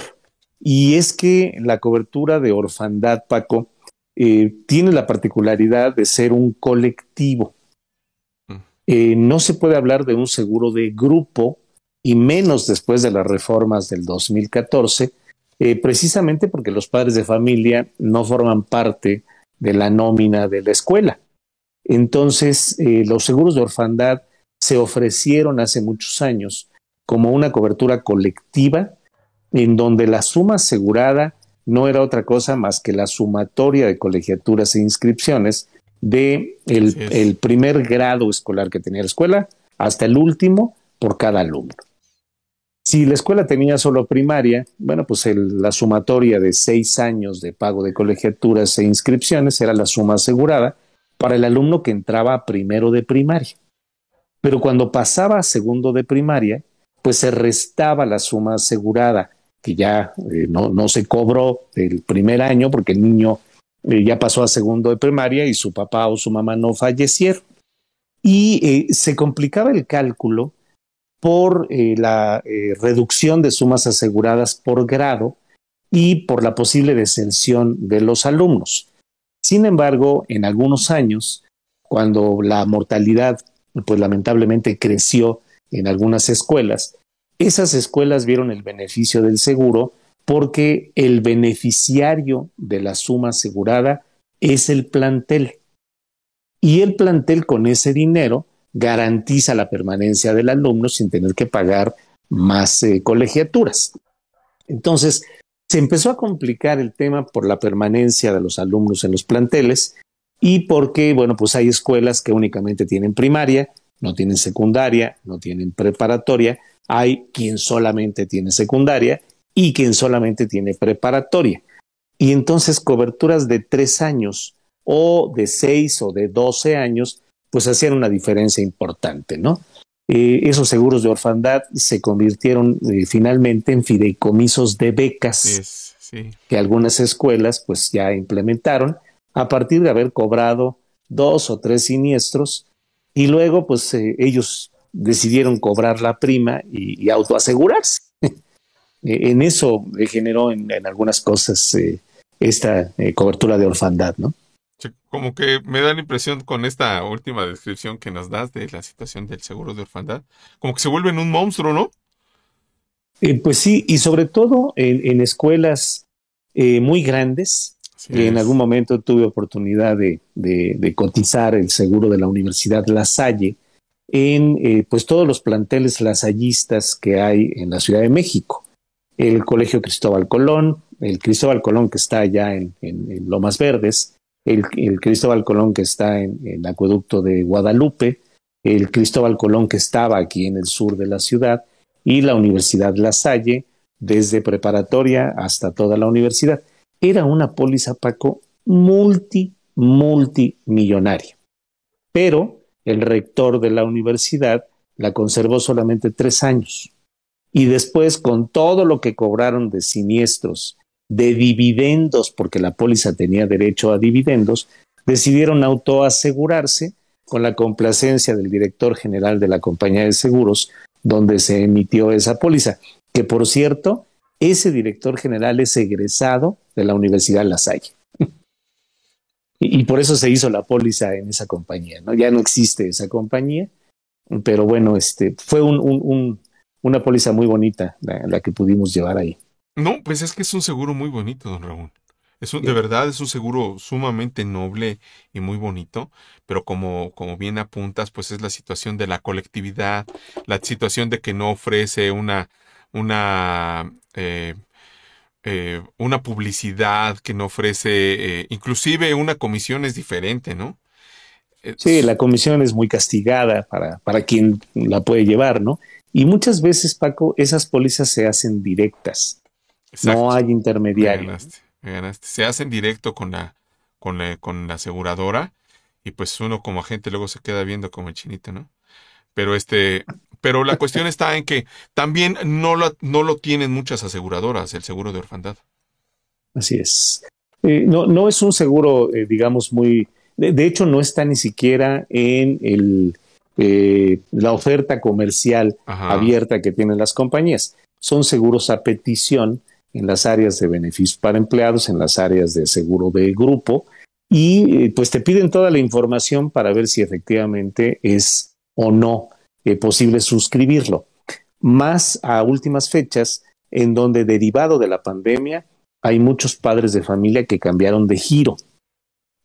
Y 0.59 0.95
es 0.95 1.11
que 1.11 1.57
la 1.59 1.79
cobertura 1.79 2.39
de 2.39 2.51
orfandad, 2.51 3.25
Paco, 3.27 3.67
tiene 4.15 4.93
la 4.93 5.05
particularidad 5.05 5.93
de 5.93 6.05
ser 6.05 6.31
un 6.31 6.53
colectivo. 6.53 7.53
Mm. 8.47 9.27
no 9.27 9.39
se 9.39 9.55
puede 9.55 9.75
hablar 9.75 10.05
de 10.05 10.13
un 10.13 10.27
seguro 10.27 10.71
de 10.71 10.91
grupo, 10.91 11.59
y 12.01 12.15
menos 12.15 12.67
después 12.67 13.01
de 13.01 13.11
las 13.11 13.25
reformas 13.27 13.89
del 13.89 14.05
2014, 14.05 15.11
precisamente 15.81 16.47
porque 16.47 16.71
los 16.71 16.87
padres 16.87 17.15
de 17.15 17.25
familia 17.25 17.87
no 17.97 18.23
forman 18.23 18.63
parte 18.63 19.23
de 19.59 19.73
la 19.73 19.89
nómina 19.89 20.47
de 20.47 20.61
la 20.61 20.71
escuela. 20.71 21.19
Entonces, 21.85 22.77
eh, 22.79 23.03
los 23.05 23.23
seguros 23.23 23.55
de 23.55 23.61
orfandad 23.61 24.23
se 24.59 24.77
ofrecieron 24.77 25.59
hace 25.59 25.81
muchos 25.81 26.21
años 26.21 26.69
como 27.05 27.31
una 27.31 27.51
cobertura 27.51 28.01
colectiva 28.01 28.95
en 29.51 29.75
donde 29.75 30.07
la 30.07 30.23
suma 30.23 30.55
asegurada 30.55 31.35
no 31.65 31.87
era 31.87 32.01
otra 32.01 32.25
cosa 32.25 32.55
más 32.55 32.79
que 32.79 32.91
la 32.91 33.07
sumatoria 33.07 33.85
de 33.85 33.97
colegiaturas 33.97 34.75
e 34.75 34.81
inscripciones 34.81 35.69
de 36.01 36.57
el, 36.65 37.35
primer 37.35 37.83
grado 37.83 38.29
escolar 38.29 38.69
que 38.69 38.79
tenía 38.79 39.01
la 39.01 39.07
escuela 39.07 39.49
hasta 39.77 40.05
el 40.05 40.17
último 40.17 40.75
por 40.99 41.17
cada 41.17 41.39
alumno. 41.39 41.73
Si 42.83 43.05
la 43.05 43.15
escuela 43.15 43.47
tenía 43.47 43.79
solo 43.79 44.05
primaria, 44.05 44.65
bueno, 44.77 45.07
pues 45.07 45.25
la 45.25 45.71
sumatoria 45.71 46.39
de 46.39 46.53
seis 46.53 46.99
años 46.99 47.41
de 47.41 47.53
pago 47.53 47.83
de 47.83 47.93
colegiaturas 47.93 48.77
e 48.77 48.83
inscripciones 48.83 49.59
era 49.61 49.73
la 49.73 49.87
suma 49.87 50.15
asegurada 50.15 50.75
para 51.17 51.35
el 51.35 51.43
alumno 51.43 51.83
que 51.83 51.91
entraba 51.91 52.45
primero 52.45 52.91
de 52.91 53.03
primaria. 53.03 53.55
Pero 54.41 54.59
cuando 54.59 54.91
pasaba 54.91 55.39
a 55.39 55.43
segundo 55.43 55.91
de 55.91 56.03
primaria, 56.03 56.63
pues 57.01 57.17
se 57.17 57.31
restaba 57.31 58.05
la 58.05 58.19
suma 58.19 58.55
asegurada, 58.55 59.31
que 59.61 59.75
ya 59.75 60.13
eh, 60.31 60.47
no, 60.49 60.69
no, 60.69 60.87
se 60.87 61.05
cobró 61.05 61.61
el 61.75 62.01
primer 62.01 62.41
año 62.41 62.69
porque 62.69 62.91
el 62.91 63.01
niño 63.01 63.39
eh, 63.83 64.03
ya 64.03 64.19
pasó 64.19 64.43
a 64.43 64.47
segundo 64.47 64.89
de 64.89 64.97
primaria 64.97 65.45
y 65.45 65.53
su 65.53 65.71
papá 65.71 66.07
o 66.07 66.17
su 66.17 66.29
mamá 66.31 66.55
no 66.55 66.73
fallecieron. 66.73 67.43
Y 68.21 68.59
eh, 68.63 68.93
se 68.93 69.15
complicaba 69.15 69.71
el 69.71 69.85
cálculo 69.85 70.53
por 71.19 71.67
la 71.71 72.43
reducción 72.79 73.41
de 73.41 73.49
sumas 73.49 73.87
aseguradas 73.87 74.53
por 74.53 74.85
grado 74.85 75.37
y 75.89 76.27
por 76.27 76.43
la 76.43 76.53
posible 76.53 76.93
deserción 76.93 77.87
de 77.87 78.01
los 78.01 78.27
alumnos. 78.27 78.89
Sin 79.45 79.67
embargo, 79.67 80.25
en 80.27 80.43
algunos 80.43 80.89
años, 80.89 81.43
cuando 81.83 82.39
la 82.41 82.65
mortalidad 82.65 83.39
pues 83.85 83.99
lamentablemente 83.99 84.79
creció 84.79 85.41
en 85.69 85.87
algunas 85.87 86.29
escuelas. 86.29 86.97
Esas 87.37 87.75
escuelas 87.75 88.25
vieron 88.25 88.49
el 88.49 88.63
beneficio 88.63 89.21
del 89.21 89.37
seguro 89.37 89.93
porque 90.25 90.91
el 90.95 91.21
beneficiario 91.21 92.49
de 92.57 92.81
la 92.81 92.95
suma 92.95 93.29
asegurada 93.29 94.03
es 94.39 94.71
el 94.71 94.87
plantel. 94.87 95.59
Y 96.59 96.81
el 96.81 96.95
plantel 96.95 97.45
con 97.45 97.67
ese 97.67 97.93
dinero 97.93 98.47
garantiza 98.73 99.53
la 99.53 99.69
permanencia 99.69 100.33
del 100.33 100.49
alumno 100.49 100.89
sin 100.89 101.11
tener 101.11 101.35
que 101.35 101.45
pagar 101.45 101.93
más 102.29 102.81
eh, 102.81 103.03
colegiaturas. 103.03 103.91
Entonces, 104.67 105.23
se 105.69 105.79
empezó 105.79 106.09
a 106.09 106.17
complicar 106.17 106.79
el 106.79 106.93
tema 106.93 107.25
por 107.25 107.47
la 107.47 107.59
permanencia 107.59 108.33
de 108.33 108.41
los 108.41 108.59
alumnos 108.59 109.03
en 109.03 109.11
los 109.11 109.23
planteles 109.23 109.95
y 110.39 110.61
porque, 110.61 111.13
bueno, 111.13 111.35
pues 111.35 111.55
hay 111.55 111.67
escuelas 111.67 112.21
que 112.21 112.31
únicamente 112.31 112.85
tienen 112.85 113.13
primaria, 113.13 113.69
no 113.99 114.13
tienen 114.13 114.37
secundaria, 114.37 115.17
no 115.23 115.39
tienen 115.39 115.71
preparatoria, 115.71 116.59
hay 116.87 117.25
quien 117.33 117.57
solamente 117.57 118.25
tiene 118.25 118.51
secundaria 118.51 119.21
y 119.53 119.73
quien 119.73 119.93
solamente 119.93 120.45
tiene 120.45 120.75
preparatoria. 120.75 121.63
Y 122.17 122.31
entonces 122.31 122.79
coberturas 122.79 123.47
de 123.47 123.59
tres 123.59 124.01
años 124.01 124.55
o 124.83 125.33
de 125.35 125.47
seis 125.47 126.01
o 126.01 126.11
de 126.11 126.27
doce 126.27 126.77
años, 126.77 127.21
pues 127.49 127.67
hacían 127.67 127.93
una 127.93 128.09
diferencia 128.09 128.63
importante, 128.63 129.37
¿no? 129.37 129.61
Eh, 130.07 130.41
esos 130.43 130.69
seguros 130.69 131.01
de 131.01 131.09
orfandad 131.09 131.63
se 131.73 131.99
convirtieron 131.99 132.77
eh, 132.91 133.07
finalmente 133.07 133.71
en 133.71 133.83
fideicomisos 133.83 134.77
de 134.77 134.91
becas 134.91 135.95
que 136.47 136.57
algunas 136.57 136.99
escuelas 136.99 137.63
pues 137.65 137.91
ya 137.91 138.13
implementaron 138.13 138.97
a 139.33 139.49
partir 139.49 139.81
de 139.81 139.89
haber 139.89 140.13
cobrado 140.13 140.77
dos 141.09 141.49
o 141.49 141.59
tres 141.59 141.85
siniestros 141.85 142.67
y 143.15 143.27
luego 143.27 143.65
pues 143.65 143.91
eh, 143.95 144.15
ellos 144.19 144.71
decidieron 144.93 145.59
cobrar 145.59 146.01
la 146.01 146.19
prima 146.19 146.61
y, 146.71 147.09
autoasegurarse. 147.09 148.01
E, 149.07 149.29
en 149.29 149.43
eso 149.43 149.85
generó 150.09 150.51
en, 150.51 150.67
algunas 150.87 151.21
cosas 151.21 151.77
esta 152.39 152.91
cobertura 153.13 153.59
de 153.59 153.67
orfandad, 153.67 154.15
¿no? 154.17 154.33
Como 155.15 155.33
que 155.33 155.59
me 155.65 155.81
da 155.81 155.93
la 155.93 156.01
impresión 156.01 156.41
con 156.41 156.65
esta 156.65 157.03
última 157.03 157.45
descripción 157.45 157.97
que 157.97 158.11
nos 158.11 158.29
das 158.29 158.51
de 158.53 158.67
la 158.69 158.81
situación 158.81 159.27
del 159.27 159.41
seguro 159.41 159.73
de 159.73 159.83
orfandad, 159.83 160.23
como 160.59 160.73
que 160.73 160.81
se 160.81 160.89
vuelven 160.89 161.19
un 161.19 161.31
monstruo, 161.31 161.73
¿no? 161.73 161.91
pues 163.43 163.57
sí, 163.57 163.85
y 163.87 163.97
sobre 163.99 164.25
todo 164.25 164.73
en, 164.75 165.21
escuelas 165.21 166.05
muy 166.53 167.01
grandes, 167.01 167.77
en 168.09 168.37
algún 168.37 168.57
momento 168.57 168.99
tuve 168.99 169.23
oportunidad 169.23 169.97
de, 169.97 170.93
cotizar 170.95 171.55
el 171.55 171.69
seguro 171.69 172.09
de 172.09 172.17
la 172.17 172.27
Universidad 172.27 172.85
La 172.87 173.05
Salle 173.05 173.55
en 174.07 174.57
eh, 174.61 174.85
pues 174.87 175.05
todos 175.05 175.27
los 175.27 175.41
planteles 175.41 176.01
lasallistas 176.01 176.95
que 176.95 177.21
hay 177.21 177.51
en 177.55 177.71
la 177.71 177.79
Ciudad 177.79 178.01
de 178.01 178.09
México. 178.09 178.63
El 179.17 179.45
Colegio 179.45 179.81
Cristóbal 179.81 180.27
Colón, 180.27 180.83
el 180.99 181.19
Cristóbal 181.19 181.61
Colón 181.61 181.89
que 181.89 181.97
está 181.97 182.19
allá 182.19 182.53
en, 182.53 182.75
Lomas 183.27 183.57
Verdes, 183.57 184.14
el, 184.45 184.63
Cristóbal 185.01 185.43
Colón 185.43 185.73
que 185.73 185.81
está 185.81 186.21
en, 186.21 186.39
el 186.45 186.65
acueducto 186.65 187.21
de 187.21 187.43
Guadalupe, 187.43 188.21
el 188.63 188.91
Cristóbal 188.91 189.37
Colón 189.37 189.67
que 189.67 189.77
estaba 189.77 190.17
aquí 190.17 190.45
en 190.45 190.57
el 190.57 190.65
sur 190.65 190.97
de 190.97 191.07
la 191.07 191.19
ciudad 191.19 191.65
y 192.03 192.21
la 192.21 192.35
Universidad 192.35 192.95
La 192.95 193.11
Salle, 193.11 193.65
desde 193.99 194.41
preparatoria 194.41 195.33
hasta 195.37 195.71
toda 195.71 195.97
la 195.97 196.07
universidad 196.07 196.61
era 197.01 197.25
una 197.25 197.53
póliza, 197.53 197.93
Paco, 197.93 198.41
multi, 198.65 199.53
multimillonaria. 199.75 201.37
Pero 202.11 202.61
el 202.85 203.01
rector 203.01 203.59
de 203.59 203.71
la 203.71 203.83
universidad 203.83 204.65
la 204.97 205.11
conservó 205.11 205.59
solamente 205.59 206.11
tres 206.11 206.43
años. 206.43 206.91
Y 207.51 207.65
después, 207.65 208.17
con 208.17 208.47
todo 208.47 208.85
lo 208.85 209.01
que 209.01 209.15
cobraron 209.15 209.69
de 209.69 209.81
siniestros, 209.81 210.77
de 211.09 211.33
dividendos, 211.35 212.31
porque 212.31 212.59
la 212.59 212.71
póliza 212.71 213.15
tenía 213.15 213.47
derecho 213.47 213.91
a 213.91 213.99
dividendos, 213.99 214.67
decidieron 215.05 215.63
autoasegurarse 215.63 216.93
con 217.25 217.41
la 217.43 217.55
complacencia 217.55 218.35
del 218.35 218.49
director 218.49 218.95
general 218.95 219.39
de 219.39 219.47
la 219.47 219.59
compañía 219.59 220.05
de 220.05 220.13
seguros, 220.13 220.71
donde 221.03 221.39
se 221.39 221.63
emitió 221.63 222.11
esa 222.11 222.39
póliza, 222.39 222.79
que 223.13 223.23
por 223.23 223.45
cierto 223.47 224.05
ese 224.39 224.71
director 224.71 225.17
general 225.17 225.59
es 225.59 225.75
egresado 225.77 226.57
de 226.75 226.83
la 226.83 226.93
Universidad 226.93 227.45
La 227.45 227.57
Salle. 227.57 227.93
y, 229.59 229.83
por 229.85 229.99
eso 229.99 230.15
se 230.15 230.29
hizo 230.29 230.49
la 230.49 230.63
póliza 230.63 231.15
en 231.15 231.29
esa 231.29 231.45
compañía, 231.45 232.01
¿no? 232.01 232.13
Ya 232.13 232.31
no 232.31 232.39
existe 232.39 232.87
esa 232.87 233.07
compañía, 233.07 233.69
pero 234.43 234.65
bueno, 234.65 234.97
este, 234.97 235.35
fue 235.37 235.61
un, 235.61 236.39
una 236.81 237.03
póliza 237.03 237.31
muy 237.31 237.47
bonita 237.47 237.97
la, 238.01 238.39
que 238.41 238.51
pudimos 238.51 238.93
llevar 238.93 239.17
ahí. 239.17 239.37
No, 239.75 240.01
pues 240.03 240.21
es 240.21 240.33
que 240.33 240.43
es 240.43 240.53
un 240.53 240.61
seguro 240.61 240.93
muy 240.93 241.09
bonito, 241.09 241.49
don 241.49 241.63
Raúl. 241.63 241.91
Es 242.41 242.51
de 242.51 242.73
verdad 242.73 243.07
es 243.07 243.19
un 243.21 243.27
seguro 243.27 243.77
sumamente 243.79 244.43
noble 244.45 244.99
y 245.33 245.39
muy 245.39 245.57
bonito, 245.57 246.11
pero 246.45 246.65
como, 246.65 247.11
como 247.11 247.37
bien 247.37 247.57
apuntas, 247.57 248.11
pues 248.11 248.31
es 248.31 248.41
la 248.41 248.49
situación 248.49 248.97
de 248.97 249.07
la 249.07 249.19
colectividad, 249.19 250.05
la 250.45 250.59
situación 250.61 251.09
de 251.09 251.21
que 251.21 251.33
no 251.33 251.49
ofrece 251.51 252.11
una, 252.11 252.49
una 252.91 253.91
eh, 254.15 254.55
eh, 255.43 255.81
una 255.97 256.23
publicidad 256.23 257.19
que 257.19 257.33
no 257.33 257.45
ofrece, 257.45 257.89
eh, 258.41 258.47
inclusive 258.49 259.13
una 259.13 259.35
comisión 259.35 259.85
es 259.85 259.95
diferente, 259.95 260.55
¿no? 260.55 260.77
Sí, 261.77 262.01
la 262.01 262.17
comisión 262.17 262.61
es 262.61 262.73
muy 262.73 262.87
castigada 262.87 263.63
para, 263.63 263.97
para 263.99 264.23
quien 264.23 264.59
la 264.73 265.01
puede 265.01 265.25
llevar, 265.25 265.61
¿no? 265.61 265.79
Y 266.13 266.25
muchas 266.25 266.61
veces, 266.61 266.95
Paco, 266.95 267.33
esas 267.37 267.65
pólizas 267.65 268.09
se 268.09 268.27
hacen 268.27 268.61
directas. 268.61 269.41
No 270.03 270.31
hay 270.31 270.45
intermediario. 270.51 271.37
Se 272.21 272.45
hacen 272.45 272.69
directo 272.69 273.13
con 273.13 273.31
la, 273.31 273.55
con 273.99 274.17
la, 274.17 274.37
con 274.37 274.67
la 274.67 274.75
aseguradora 274.75 275.53
y 276.03 276.11
pues 276.11 276.39
uno 276.39 276.61
como 276.61 276.79
agente 276.79 277.11
luego 277.11 277.27
se 277.27 277.39
queda 277.39 277.63
viendo 277.63 277.91
como 277.91 278.09
el 278.09 278.15
chinito, 278.15 278.51
¿no? 278.51 278.69
Pero 279.33 279.55
este, 279.55 280.05
pero 280.45 280.63
la 280.63 280.77
cuestión 280.77 281.07
está 281.07 281.35
en 281.37 281.43
que 281.43 281.65
también 281.95 282.37
no 282.45 282.75
lo, 282.75 282.95
no 283.01 283.23
lo 283.23 283.37
tienen 283.37 283.71
muchas 283.71 284.03
aseguradoras, 284.03 284.73
el 284.75 284.83
seguro 284.83 285.11
de 285.11 285.19
orfandad. 285.19 285.57
Así 286.53 286.75
es. 286.77 287.25
Eh, 287.63 287.83
no, 287.87 288.05
no 288.05 288.29
es 288.29 288.41
un 288.43 288.53
seguro, 288.53 289.13
eh, 289.13 289.25
digamos, 289.25 289.73
muy... 289.73 290.07
De, 290.37 290.65
hecho, 290.65 290.85
no 290.85 290.99
está 290.99 291.25
ni 291.25 291.35
siquiera 291.35 292.05
en 292.09 292.59
el, 292.61 293.17
eh, 293.57 294.19
la 294.31 294.51
oferta 294.51 295.01
comercial 295.01 295.77
abierta 295.85 296.61
que 296.61 296.71
tienen 296.71 296.97
las 296.97 297.13
compañías. 297.13 297.75
Son 297.99 298.23
seguros 298.23 298.69
a 298.69 298.83
petición 298.83 299.61
en 299.95 300.05
las 300.05 300.25
áreas 300.25 300.59
de 300.59 300.67
beneficios 300.67 301.17
para 301.17 301.37
empleados, 301.37 301.89
en 301.89 301.97
las 301.97 302.19
áreas 302.19 302.53
de 302.53 302.67
seguro 302.67 303.09
de 303.09 303.31
grupo, 303.31 303.85
y 304.29 304.89
pues 304.89 305.09
te 305.09 305.21
piden 305.21 305.49
toda 305.49 305.71
la 305.71 305.79
información 305.79 306.51
para 306.51 306.73
ver 306.73 306.87
si 306.87 307.01
efectivamente 307.01 307.99
es 308.03 308.55
o 308.75 308.91
no 308.91 309.29
posible 309.79 310.19
suscribirlo. 310.19 311.05
Más 311.59 312.19
a 312.21 312.43
últimas 312.43 312.89
fechas, 312.89 313.43
en 313.71 313.93
donde 313.93 314.25
derivado 314.25 314.77
de 314.77 314.87
la 314.87 315.01
pandemia 315.01 315.65
hay 316.03 316.19
muchos 316.19 316.55
padres 316.55 316.93
de 316.93 317.01
familia 317.01 317.45
que 317.45 317.59
cambiaron 317.59 318.05
de 318.07 318.17
giro. 318.17 318.57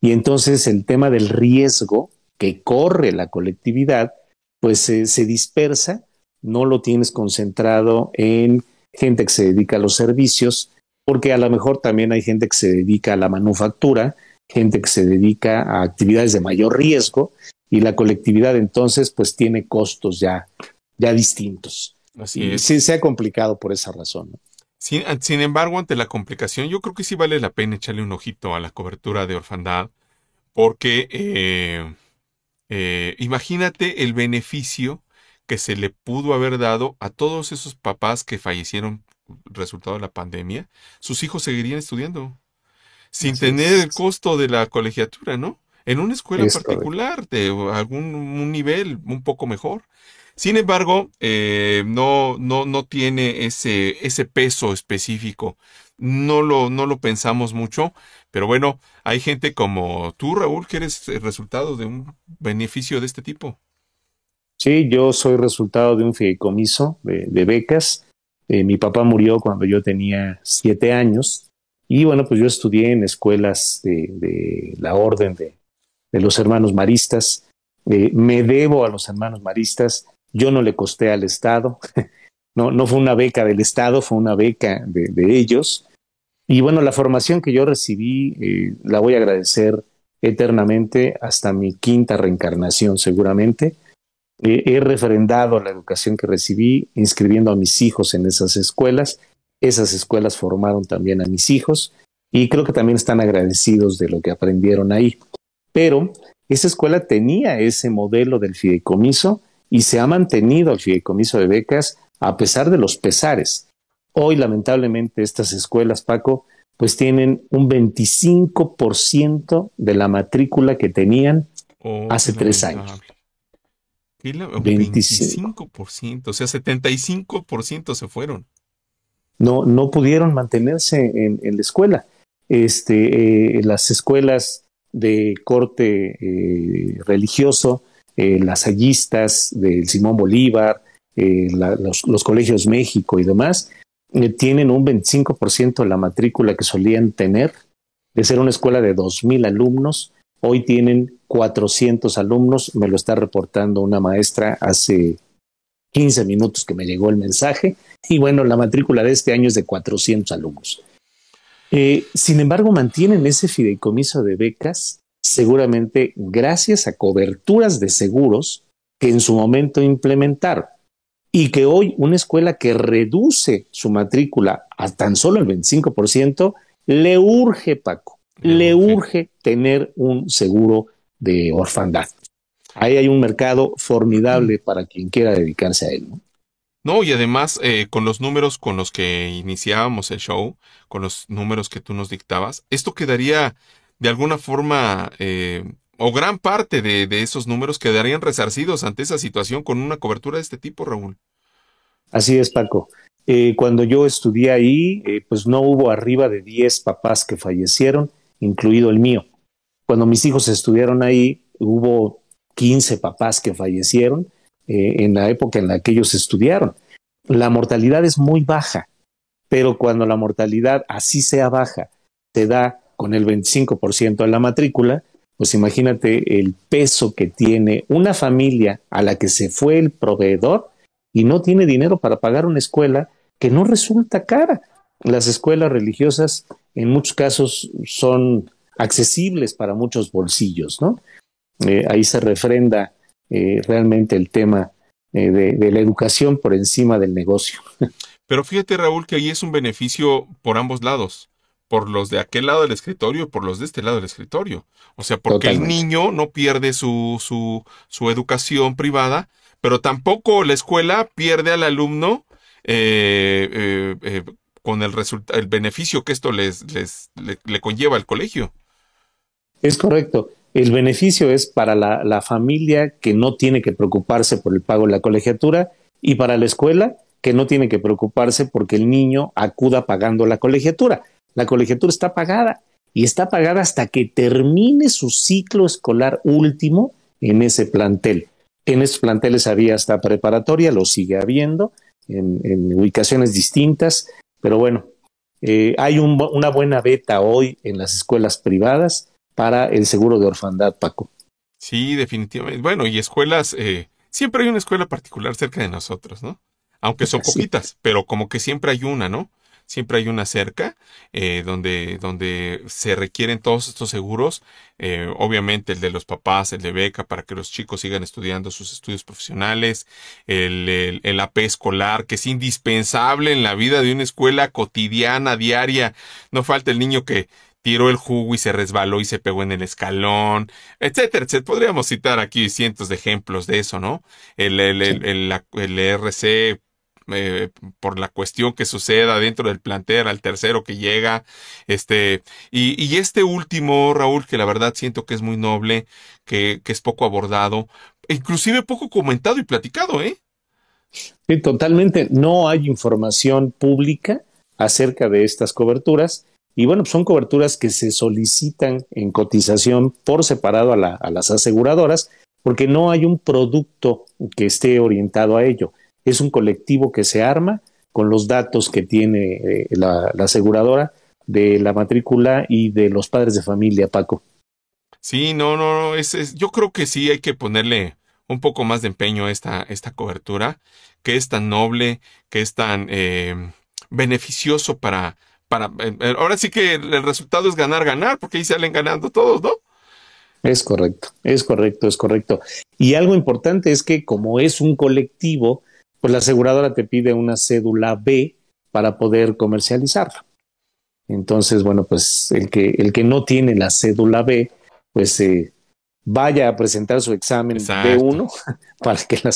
Y 0.01 0.11
entonces 0.11 0.67
el 0.67 0.85
tema 0.85 1.09
del 1.09 1.29
riesgo 1.29 2.11
que 2.37 2.61
corre 2.61 3.11
la 3.11 3.27
colectividad, 3.27 4.13
pues 4.59 4.79
se 4.79 5.25
dispersa, 5.25 6.05
no 6.41 6.65
lo 6.65 6.81
tienes 6.81 7.11
concentrado 7.11 8.11
en 8.13 8.63
gente 8.93 9.25
que 9.25 9.33
se 9.33 9.53
dedica 9.53 9.77
a 9.77 9.79
los 9.79 9.95
servicios, 9.95 10.71
porque 11.05 11.33
a 11.33 11.37
lo 11.37 11.49
mejor 11.49 11.79
también 11.79 12.11
hay 12.11 12.21
gente 12.21 12.47
que 12.47 12.57
se 12.57 12.71
dedica 12.71 13.13
a 13.13 13.17
la 13.17 13.29
manufactura, 13.29 14.15
gente 14.49 14.81
que 14.81 14.89
se 14.89 15.05
dedica 15.05 15.61
a 15.61 15.83
actividades 15.83 16.33
de 16.33 16.41
mayor 16.41 16.77
riesgo 16.77 17.31
y 17.69 17.81
la 17.81 17.95
colectividad 17.95 18.55
entonces 18.55 19.11
pues 19.11 19.35
tiene 19.35 19.67
costos 19.67 20.19
ya, 20.19 20.47
ya 20.97 21.13
distintos. 21.13 21.95
Así 22.17 22.59
sí, 22.59 22.81
se 22.81 22.93
ha 22.93 22.99
complicado 22.99 23.57
por 23.57 23.71
esa 23.71 23.91
razón. 23.91 24.31
Sin, 24.77 25.03
sin, 25.21 25.41
embargo, 25.41 25.79
ante 25.79 25.95
la 25.95 26.07
complicación, 26.07 26.67
yo 26.67 26.81
creo 26.81 26.95
que 26.95 27.03
sí 27.03 27.15
vale 27.15 27.39
la 27.39 27.51
pena 27.51 27.75
echarle 27.75 28.01
un 28.01 28.11
ojito 28.11 28.55
a 28.55 28.59
la 28.59 28.71
cobertura 28.71 29.27
de 29.27 29.35
orfandad, 29.35 29.91
porque 30.53 31.07
eh, 31.11 31.93
eh, 32.69 33.15
imagínate 33.19 34.03
el 34.03 34.13
beneficio 34.13 35.01
que 35.51 35.57
se 35.57 35.75
le 35.75 35.89
pudo 35.89 36.33
haber 36.33 36.57
dado 36.57 36.95
a 37.01 37.09
todos 37.09 37.51
esos 37.51 37.75
papás 37.75 38.23
que 38.23 38.39
fallecieron 38.39 39.03
resultado 39.43 39.97
de 39.97 40.01
la 40.01 40.09
pandemia, 40.09 40.69
sus 41.01 41.23
hijos 41.23 41.43
seguirían 41.43 41.79
estudiando 41.79 42.39
sin 43.09 43.37
tener 43.37 43.73
el 43.73 43.91
costo 43.91 44.37
de 44.37 44.47
la 44.47 44.67
colegiatura, 44.67 45.35
¿no? 45.35 45.59
En 45.85 45.99
una 45.99 46.13
escuela 46.13 46.45
particular, 46.47 47.27
de 47.27 47.47
algún 47.73 48.15
un 48.15 48.49
nivel 48.53 48.99
un 49.03 49.23
poco 49.23 49.45
mejor. 49.45 49.83
Sin 50.37 50.55
embargo, 50.55 51.11
eh, 51.19 51.83
no, 51.85 52.37
no, 52.39 52.65
no 52.65 52.85
tiene 52.85 53.43
ese, 53.45 53.97
ese 54.07 54.23
peso 54.23 54.71
específico. 54.71 55.57
No 55.97 56.41
lo, 56.41 56.69
no 56.69 56.85
lo 56.85 56.99
pensamos 57.01 57.53
mucho, 57.53 57.93
pero 58.31 58.47
bueno, 58.47 58.79
hay 59.03 59.19
gente 59.19 59.53
como 59.53 60.13
tú, 60.15 60.33
Raúl, 60.33 60.65
que 60.65 60.77
eres 60.77 61.09
el 61.09 61.19
resultado 61.19 61.75
de 61.75 61.87
un 61.87 62.15
beneficio 62.39 63.01
de 63.01 63.05
este 63.05 63.21
tipo. 63.21 63.59
Sí, 64.61 64.89
yo 64.89 65.11
soy 65.11 65.37
resultado 65.37 65.95
de 65.95 66.03
un 66.03 66.13
fideicomiso 66.13 66.99
de, 67.01 67.45
becas. 67.45 68.05
Eh, 68.47 68.63
mi 68.63 68.77
papá 68.77 69.03
murió 69.03 69.39
cuando 69.39 69.65
yo 69.65 69.81
tenía 69.81 70.39
siete 70.43 70.93
años 70.93 71.49
y 71.87 72.03
bueno, 72.03 72.27
pues 72.27 72.39
yo 72.39 72.45
estudié 72.45 72.91
en 72.91 73.03
escuelas 73.03 73.81
de, 73.81 74.75
la 74.77 74.93
orden 74.93 75.33
de, 75.33 75.55
los 76.11 76.37
hermanos 76.37 76.75
maristas. 76.75 77.49
Eh, 77.89 78.11
me 78.13 78.43
debo 78.43 78.85
a 78.85 78.89
los 78.89 79.09
hermanos 79.09 79.41
maristas. 79.41 80.05
Yo 80.31 80.51
no 80.51 80.61
le 80.61 80.75
costé 80.75 81.09
al 81.09 81.23
Estado. 81.23 81.79
no, 82.55 82.69
no 82.69 82.85
fue 82.85 82.99
una 82.99 83.15
beca 83.15 83.43
del 83.43 83.61
Estado, 83.61 84.03
fue 84.03 84.19
una 84.19 84.35
beca 84.35 84.83
de, 84.85 85.39
ellos. 85.39 85.87
Y 86.47 86.61
bueno, 86.61 86.81
la 86.81 86.91
formación 86.91 87.41
que 87.41 87.51
yo 87.51 87.65
recibí 87.65 88.35
eh, 88.39 88.75
la 88.83 88.99
voy 88.99 89.15
a 89.15 89.17
agradecer 89.17 89.83
eternamente 90.21 91.17
hasta 91.19 91.51
mi 91.51 91.73
quinta 91.73 92.15
reencarnación 92.15 92.99
seguramente. 92.99 93.75
Eh, 94.41 94.63
he 94.65 94.79
refrendado 94.79 95.59
la 95.59 95.69
educación 95.69 96.17
que 96.17 96.27
recibí 96.27 96.89
inscribiendo 96.95 97.51
a 97.51 97.55
mis 97.55 97.81
hijos 97.81 98.13
en 98.13 98.25
esas 98.25 98.57
escuelas 98.57 99.19
esas 99.61 99.93
escuelas 99.93 100.35
formaron 100.35 100.83
también 100.83 101.21
a 101.21 101.25
mis 101.25 101.49
hijos 101.51 101.93
y 102.31 102.49
creo 102.49 102.65
que 102.65 102.73
también 102.73 102.95
están 102.95 103.21
agradecidos 103.21 103.99
de 103.99 104.09
lo 104.09 104.21
que 104.21 104.31
aprendieron 104.31 104.91
ahí. 104.91 105.19
Pero 105.71 106.11
esa 106.49 106.67
escuela 106.67 107.05
tenía 107.05 107.59
ese 107.59 107.91
modelo 107.91 108.39
del 108.39 108.55
fideicomiso 108.55 109.41
y 109.69 109.83
se 109.83 109.99
ha 109.99 110.07
mantenido 110.07 110.73
el 110.73 110.79
fideicomiso 110.79 111.37
de 111.37 111.47
becas 111.47 111.97
a 112.19 112.35
pesar 112.37 112.71
de 112.71 112.77
los 112.77 112.97
pesares. 112.97 113.67
Hoy, 114.13 114.35
lamentablemente, 114.35 115.21
estas 115.21 115.53
escuelas, 115.53 116.01
Paco, 116.01 116.45
pues 116.75 116.97
tienen 116.97 117.43
un 117.49 117.69
25% 117.69 119.69
de 119.77 119.93
la 119.93 120.07
matrícula 120.07 120.77
que 120.77 120.89
tenían 120.89 121.47
oh, 121.83 122.07
hace 122.09 122.33
tres 122.33 122.63
años. 122.63 122.99
25%, 124.23 126.27
o 126.27 126.33
sea, 126.33 126.47
75% 126.47 127.95
se 127.95 128.07
fueron 128.07 128.45
no, 129.41 129.65
no 129.65 129.89
pudieron 129.89 130.33
mantenerse 130.33 130.99
en, 130.99 131.39
la 131.41 131.61
escuela. 131.61 132.05
Este, 132.47 133.57
eh, 133.57 133.63
las 133.63 133.89
escuelas 133.89 134.65
de 134.91 135.33
corte 135.43 136.17
eh, 136.21 136.99
religioso, 137.05 137.83
eh, 138.15 138.39
las 138.39 138.67
hallistas 138.67 139.49
del 139.51 139.87
Simón 139.87 140.17
Bolívar, 140.17 140.83
los, 141.15 142.07
los, 142.07 142.23
colegios 142.23 142.67
México 142.67 143.19
y 143.19 143.23
demás, 143.23 143.69
tienen 144.37 144.71
un 144.71 144.85
25% 144.85 145.83
de 145.83 145.89
la 145.89 145.97
matrícula 145.97 146.55
que 146.55 146.63
solían 146.63 147.11
tener. 147.11 147.53
De 148.13 148.23
ser 148.23 148.39
una 148.39 148.49
escuela 148.49 148.81
de 148.81 148.93
2.000 148.93 149.47
alumnos, 149.47 150.11
hoy 150.41 150.65
tienen 150.65 151.19
400 151.27 152.17
alumnos, 152.17 152.75
me 152.75 152.87
lo 152.87 152.95
está 152.95 153.15
reportando 153.15 153.81
una 153.81 153.99
maestra 153.99 154.57
hace 154.59 155.17
15 155.93 156.25
minutos 156.25 156.65
que 156.65 156.73
me 156.73 156.85
llegó 156.85 157.09
el 157.09 157.17
mensaje. 157.17 157.75
Y 158.09 158.19
bueno, 158.19 158.43
la 158.43 158.57
matrícula 158.57 159.03
de 159.03 159.11
este 159.11 159.33
año 159.33 159.47
es 159.47 159.53
de 159.53 159.63
400 159.63 160.31
alumnos. 160.31 160.83
Eh, 161.71 162.05
sin 162.13 162.39
embargo, 162.39 162.71
mantienen 162.71 163.25
ese 163.25 163.47
fideicomiso 163.47 164.23
de 164.23 164.35
becas 164.35 164.99
seguramente 165.23 166.13
gracias 166.15 166.87
a 166.87 166.93
coberturas 166.93 167.79
de 167.79 167.89
seguros 167.89 168.65
que 168.99 169.09
en 169.09 169.19
su 169.19 169.35
momento 169.35 169.81
implementaron 169.81 170.65
y 171.31 171.49
que 171.49 171.65
hoy 171.65 171.95
una 171.97 172.15
escuela 172.15 172.55
que 172.55 172.73
reduce 172.73 173.67
su 173.71 173.89
matrícula 173.89 174.65
a 174.77 174.89
tan 174.93 175.15
solo 175.15 175.39
el 175.39 175.47
25%, 175.47 176.55
le 176.87 177.17
urge, 177.17 177.77
Paco, 177.77 178.19
le 178.41 178.75
urge 178.75 179.29
tener 179.41 179.93
un 179.95 180.29
seguro 180.29 180.87
de 181.19 181.51
orfandad. 181.53 182.07
Ahí 182.73 182.97
hay 182.97 183.07
un 183.07 183.19
mercado 183.19 183.73
formidable 183.77 184.59
para 184.59 184.85
quien 184.85 185.09
quiera 185.09 185.31
dedicarse 185.33 185.85
a 185.85 185.89
él. 185.89 186.09
¿no? 186.09 186.19
No, 186.83 187.03
y 187.03 187.11
además 187.11 187.59
eh, 187.61 187.87
con 187.89 188.05
los 188.05 188.21
números 188.21 188.57
con 188.57 188.75
los 188.75 188.91
que 188.91 189.29
iniciábamos 189.29 190.09
el 190.09 190.19
show, 190.19 190.55
con 190.87 191.03
los 191.03 191.25
números 191.29 191.69
que 191.69 191.79
tú 191.79 191.93
nos 191.93 192.09
dictabas, 192.09 192.65
esto 192.71 192.93
quedaría 192.93 193.55
de 193.99 194.09
alguna 194.09 194.39
forma, 194.39 195.11
eh, 195.19 195.63
o 195.97 196.11
gran 196.11 196.39
parte 196.39 196.81
de, 196.81 197.21
esos 197.21 197.45
números 197.45 197.77
quedarían 197.77 198.21
resarcidos 198.21 198.83
ante 198.83 199.03
esa 199.03 199.19
situación 199.19 199.61
con 199.61 199.77
una 199.77 199.97
cobertura 199.97 200.37
de 200.37 200.41
este 200.41 200.57
tipo, 200.57 200.83
Raúl. 200.83 201.17
Así 202.09 202.39
es, 202.39 202.49
Paco. 202.49 202.89
Eh, 203.27 203.53
cuando 203.55 203.83
yo 203.83 204.07
estudié 204.07 204.49
ahí, 204.49 205.03
pues 205.29 205.45
no 205.45 205.61
hubo 205.61 205.91
arriba 205.91 206.29
de 206.29 206.41
10 206.41 206.79
papás 206.79 207.23
que 207.23 207.37
fallecieron, 207.37 208.11
incluido 208.41 208.89
el 208.89 208.99
mío. 208.99 209.25
Cuando 209.85 210.05
mis 210.05 210.25
hijos 210.25 210.49
estudiaron 210.49 211.03
ahí, 211.03 211.41
hubo 211.59 212.21
15 212.55 212.97
papás 212.97 213.39
que 213.39 213.53
fallecieron 213.53 214.27
eh, 214.67 215.03
en 215.03 215.13
la 215.13 215.29
época 215.29 215.59
en 215.59 215.67
la 215.67 215.79
que 215.79 215.91
ellos 215.91 216.13
estudiaron. 216.13 216.75
La 217.27 217.49
mortalidad 217.49 218.03
es 218.03 218.17
muy 218.17 218.41
baja, 218.41 218.89
pero 219.47 219.77
cuando 219.77 220.05
la 220.05 220.15
mortalidad 220.15 220.83
así 220.89 221.21
sea 221.21 221.49
baja, 221.49 221.89
te 222.33 222.47
da 222.47 222.79
con 222.95 223.13
el 223.13 223.25
25% 223.25 224.17
de 224.17 224.27
la 224.27 224.39
matrícula, 224.39 225.03
pues 225.37 225.53
imagínate 225.53 226.39
el 226.39 226.53
peso 226.53 227.13
que 227.13 227.27
tiene 227.27 227.85
una 227.87 228.13
familia 228.13 228.81
a 228.89 229.01
la 229.01 229.15
que 229.15 229.27
se 229.27 229.49
fue 229.49 229.79
el 229.79 229.91
proveedor 229.91 230.69
y 231.13 231.23
no 231.23 231.41
tiene 231.41 231.65
dinero 231.65 231.97
para 231.97 232.19
pagar 232.19 232.45
una 232.45 232.59
escuela 232.59 233.09
que 233.39 233.49
no 233.49 233.63
resulta 233.63 234.25
cara. 234.25 234.61
Las 234.99 235.27
escuelas 235.27 235.71
religiosas 235.71 236.45
en 236.75 236.89
muchos 236.89 237.13
casos 237.13 237.71
son 237.85 238.49
accesibles 238.77 239.53
para 239.53 239.73
muchos 239.73 240.11
bolsillos, 240.11 240.81
¿no? 240.81 241.01
Eh, 241.65 241.85
ahí 241.89 242.03
se 242.03 242.19
refrenda 242.19 242.93
eh, 243.29 243.61
realmente 243.67 244.15
el 244.15 244.29
tema 244.29 244.71
eh, 245.13 245.29
de, 245.29 245.71
la 245.71 245.79
educación 245.79 246.37
por 246.37 246.53
encima 246.53 246.97
del 246.97 247.13
negocio. 247.13 247.59
Pero 248.27 248.43
fíjate, 248.43 248.77
Raúl, 248.77 249.05
que 249.05 249.15
ahí 249.15 249.29
es 249.29 249.43
un 249.43 249.51
beneficio 249.51 250.27
por 250.41 250.57
ambos 250.57 250.83
lados, 250.83 251.29
por 251.67 251.89
los 251.89 252.09
de 252.09 252.19
aquel 252.19 252.45
lado 252.45 252.61
del 252.61 252.71
escritorio 252.71 253.23
y 253.23 253.27
por 253.27 253.43
los 253.43 253.59
de 253.59 253.65
este 253.65 253.81
lado 253.81 253.97
del 253.97 254.05
escritorio. 254.05 254.65
O 254.95 255.03
sea, 255.03 255.17
porque 255.17 255.49
el 255.49 255.67
niño 255.67 256.11
no 256.11 256.31
pierde 256.31 256.73
su, 256.73 257.17
su, 257.19 257.63
su, 257.89 258.09
educación 258.09 258.75
privada, 258.75 259.29
pero 259.59 259.81
tampoco 259.81 260.43
la 260.43 260.53
escuela 260.53 261.09
pierde 261.13 261.51
al 261.51 261.63
alumno 261.63 262.25
eh, 262.63 263.95
con 264.63 264.83
el, 264.83 264.91
el 265.33 265.47
beneficio 265.47 266.03
que 266.03 266.11
esto 266.11 266.31
les, 266.31 266.71
les 266.73 267.09
le 267.45 267.59
conlleva 267.59 267.95
al 267.95 268.05
colegio. 268.05 268.53
Es 269.61 269.77
correcto. 269.77 270.29
El 270.53 270.71
beneficio 270.71 271.31
es 271.31 271.47
para 271.47 271.75
la, 271.75 272.21
familia 272.21 272.93
que 272.99 273.13
no 273.13 273.35
tiene 273.35 273.61
que 273.61 273.71
preocuparse 273.71 274.37
por 274.37 274.53
el 274.53 274.61
pago 274.61 274.85
de 274.85 274.91
la 274.91 274.99
colegiatura 274.99 275.71
y 276.01 276.15
para 276.15 276.37
la 276.37 276.45
escuela 276.45 276.97
que 277.21 277.33
no 277.33 277.47
tiene 277.47 277.69
que 277.69 277.79
preocuparse 277.79 278.47
porque 278.47 278.75
el 278.75 278.89
niño 278.89 279.31
acuda 279.35 279.85
pagando 279.85 280.25
la 280.25 280.37
colegiatura. 280.37 281.03
La 281.35 281.45
colegiatura 281.45 281.89
está 281.89 282.13
pagada 282.13 282.61
y 282.93 283.05
está 283.05 283.29
pagada 283.29 283.61
hasta 283.61 283.87
que 283.87 284.05
termine 284.05 284.89
su 284.89 285.09
ciclo 285.09 285.65
escolar 285.65 286.19
último 286.25 286.93
en 287.21 287.41
ese 287.43 287.65
plantel. 287.65 288.27
En 288.65 288.81
esos 288.81 288.99
planteles 288.99 289.47
había 289.47 289.75
hasta 289.75 290.01
preparatoria, 290.01 290.71
lo 290.71 290.83
sigue 290.83 291.17
habiendo, 291.17 291.71
en, 292.09 292.73
ubicaciones 292.73 293.31
distintas, 293.31 294.07
pero 294.41 294.57
bueno, 294.57 294.85
eh, 295.41 295.75
hay 295.77 295.97
una 295.99 296.49
buena 296.49 296.81
beta 296.81 297.21
hoy 297.21 297.57
en 297.63 297.77
las 297.77 297.95
escuelas 297.95 298.37
privadas 298.37 299.11
para 299.35 299.67
el 299.67 299.85
seguro 299.85 300.19
de 300.19 300.27
orfandad, 300.27 300.75
Paco. 300.77 301.09
Sí, 301.59 301.95
definitivamente. 301.95 302.61
Bueno, 302.61 302.87
y 302.87 302.99
escuelas, 302.99 303.55
eh, 303.57 303.89
siempre 304.09 304.43
hay 304.43 304.49
una 304.49 304.57
escuela 304.57 304.87
particular 304.87 305.35
cerca 305.35 305.61
de 305.61 305.69
nosotros, 305.69 306.21
¿no? 306.23 306.39
Aunque 306.79 307.05
son 307.05 307.21
poquitas, 307.25 307.77
pero 307.81 308.05
como 308.05 308.29
que 308.29 308.39
siempre 308.39 308.71
hay 308.71 308.83
una, 308.83 309.09
¿no? 309.09 309.29
Siempre 309.71 309.99
hay 309.99 310.09
una 310.09 310.25
cerca 310.25 310.75
eh, 311.13 311.43
donde, 311.45 311.97
donde 312.01 312.61
se 312.67 312.93
requieren 312.95 313.39
todos 313.39 313.69
estos 313.69 313.89
seguros, 313.89 314.43
eh, 314.77 315.07
obviamente 315.17 315.71
el 315.71 315.79
de 315.79 315.91
los 315.91 316.03
papás, 316.03 316.51
el 316.51 316.61
de 316.61 316.73
beca 316.73 317.05
para 317.05 317.23
que 317.23 317.35
los 317.35 317.49
chicos 317.51 317.79
sigan 317.79 318.03
estudiando 318.03 318.51
sus 318.51 318.73
estudios 318.73 319.05
profesionales, 319.05 319.87
el, 320.27 320.67
el, 320.67 320.99
el 321.03 321.19
AP 321.21 321.37
escolar, 321.39 322.05
que 322.05 322.15
es 322.15 322.27
indispensable 322.27 323.31
en 323.31 323.43
la 323.43 323.55
vida 323.55 323.81
de 323.81 323.93
una 323.93 324.03
escuela 324.03 324.49
cotidiana, 324.49 325.37
diaria, 325.37 325.93
no 326.31 326.43
falta 326.43 326.71
el 326.71 326.79
niño 326.79 327.05
que 327.05 327.29
tiró 327.61 327.89
el 327.89 327.95
jugo 327.95 328.35
y 328.35 328.39
se 328.39 328.51
resbaló 328.51 328.99
y 328.99 329.05
se 329.05 329.19
pegó 329.19 329.41
en 329.43 329.53
el 329.53 329.61
escalón, 329.61 330.51
etcétera, 330.79 331.25
etcétera. 331.25 331.45
Podríamos 331.45 331.87
citar 331.87 332.19
aquí 332.19 332.49
cientos 332.49 332.89
de 332.89 332.95
ejemplos 332.95 333.47
de 333.47 333.59
eso, 333.59 333.79
¿no? 333.79 334.03
El, 334.35 334.59
el, 334.59 334.81
el, 334.81 335.05
el, 335.05 335.41
el 335.53 335.79
RC 335.79 336.59
eh, 337.07 337.49
por 337.79 337.99
la 337.99 338.09
cuestión 338.09 338.53
que 338.53 338.65
suceda 338.65 339.19
dentro 339.19 339.47
del 339.47 339.59
plantel 339.59 340.07
al 340.07 340.21
tercero 340.21 340.63
que 340.63 340.77
llega, 340.77 341.23
este, 341.67 342.23
y, 342.51 342.95
este 342.97 343.23
último, 343.23 343.93
Raúl, 343.93 344.25
que 344.25 344.37
la 344.37 344.45
verdad 344.45 344.73
siento 344.75 345.05
que 345.05 345.13
es 345.13 345.21
muy 345.21 345.37
noble, 345.37 345.85
que, 346.25 346.61
es 346.65 346.81
poco 346.81 347.05
abordado, 347.05 347.67
inclusive 348.07 348.63
poco 348.63 348.89
comentado 348.89 349.37
y 349.37 349.43
platicado, 349.43 350.01
¿eh? 350.01 350.17
Sí, 350.91 351.41
totalmente. 351.41 352.07
No 352.11 352.49
hay 352.49 352.67
información 352.67 353.51
pública 353.51 354.21
acerca 354.57 355.09
de 355.09 355.23
estas 355.23 355.53
coberturas 355.53 356.25
y 356.55 356.65
bueno, 356.65 356.85
son 356.85 357.05
coberturas 357.05 357.57
que 357.57 357.69
se 357.69 357.91
solicitan 357.91 358.85
en 358.91 359.11
cotización 359.11 359.91
por 359.91 360.23
separado 360.23 360.73
a, 360.73 360.77
las 360.77 361.31
aseguradoras 361.31 362.09
porque 362.43 362.67
no 362.67 362.91
hay 362.91 363.05
un 363.05 363.19
producto 363.19 364.05
que 364.35 364.45
esté 364.47 364.79
orientado 364.79 365.37
a 365.37 365.45
ello. 365.45 365.73
Es 366.05 366.21
un 366.21 366.29
colectivo 366.29 366.91
que 366.91 367.03
se 367.03 367.23
arma 367.23 367.61
con 367.91 368.09
los 368.09 368.27
datos 368.27 368.69
que 368.69 368.83
tiene 368.83 369.33
eh, 369.33 369.67
la, 369.71 370.11
la, 370.13 370.23
aseguradora 370.23 370.93
de 371.25 371.59
la 371.59 371.73
matrícula 371.73 372.45
y 372.47 372.71
de 372.71 372.89
los 372.89 373.09
padres 373.09 373.35
de 373.35 373.43
familia, 373.43 373.87
Paco. 373.87 374.23
Sí, 374.99 375.33
no, 375.33 375.57
no, 375.57 375.81
no, 375.81 375.95
es, 375.95 376.13
es, 376.13 376.35
yo 376.35 376.49
creo 376.49 376.71
que 376.71 376.85
sí 376.85 377.09
hay 377.09 377.19
que 377.19 377.33
ponerle 377.33 377.95
un 378.27 378.39
poco 378.39 378.63
más 378.63 378.81
de 378.81 378.87
empeño 378.87 379.25
a 379.25 379.31
esta, 379.31 379.63
esta 379.63 379.91
cobertura, 379.91 380.59
que 381.03 381.15
es 381.15 381.27
tan 381.27 381.49
noble, 381.49 381.99
que 382.29 382.41
es 382.41 382.53
tan 382.53 382.87
eh, 382.89 383.35
beneficioso 383.89 384.77
para, 384.77 385.17
para, 385.47 385.71
eh, 385.79 386.15
ahora 386.17 386.37
sí 386.37 386.49
que 386.49 386.75
el 386.75 387.03
resultado 387.03 387.49
es 387.49 387.55
ganar, 387.55 387.83
ganar, 387.83 388.19
porque 388.19 388.37
ahí 388.37 388.45
salen 388.45 388.73
ganando 388.73 389.09
todos, 389.09 389.41
¿no? 389.41 389.51
Es 390.43 390.63
correcto, 390.63 391.09
es 391.23 391.43
correcto, 391.43 391.87
es 391.87 391.97
correcto. 391.97 392.39
Y 392.77 392.95
algo 392.95 393.13
importante 393.13 393.71
es 393.71 393.83
que 393.83 394.05
como 394.05 394.39
es 394.39 394.59
un 394.59 394.75
colectivo, 394.75 395.63
pues 396.01 396.11
la 396.11 396.17
aseguradora 396.17 396.73
te 396.73 396.83
pide 396.83 397.13
una 397.13 397.37
cédula 397.37 397.95
B 397.95 398.35
para 398.71 398.97
poder 398.97 399.37
comercializarla. 399.37 400.25
Entonces, 401.07 401.63
bueno, 401.63 401.83
pues 401.83 402.31
el 402.31 402.49
que, 402.49 402.75
el 402.77 402.91
que 402.91 403.03
no 403.03 403.23
tiene 403.23 403.55
la 403.55 403.69
cédula 403.69 404.23
B, 404.23 404.51
pues 404.93 405.19
eh, 405.19 405.53
vaya 406.03 406.47
a 406.47 406.55
presentar 406.55 407.01
su 407.01 407.13
examen 407.13 407.57
Exacto. 407.57 407.89
B1 407.89 408.31
para 408.79 408.99
que 409.03 409.19
la 409.23 409.31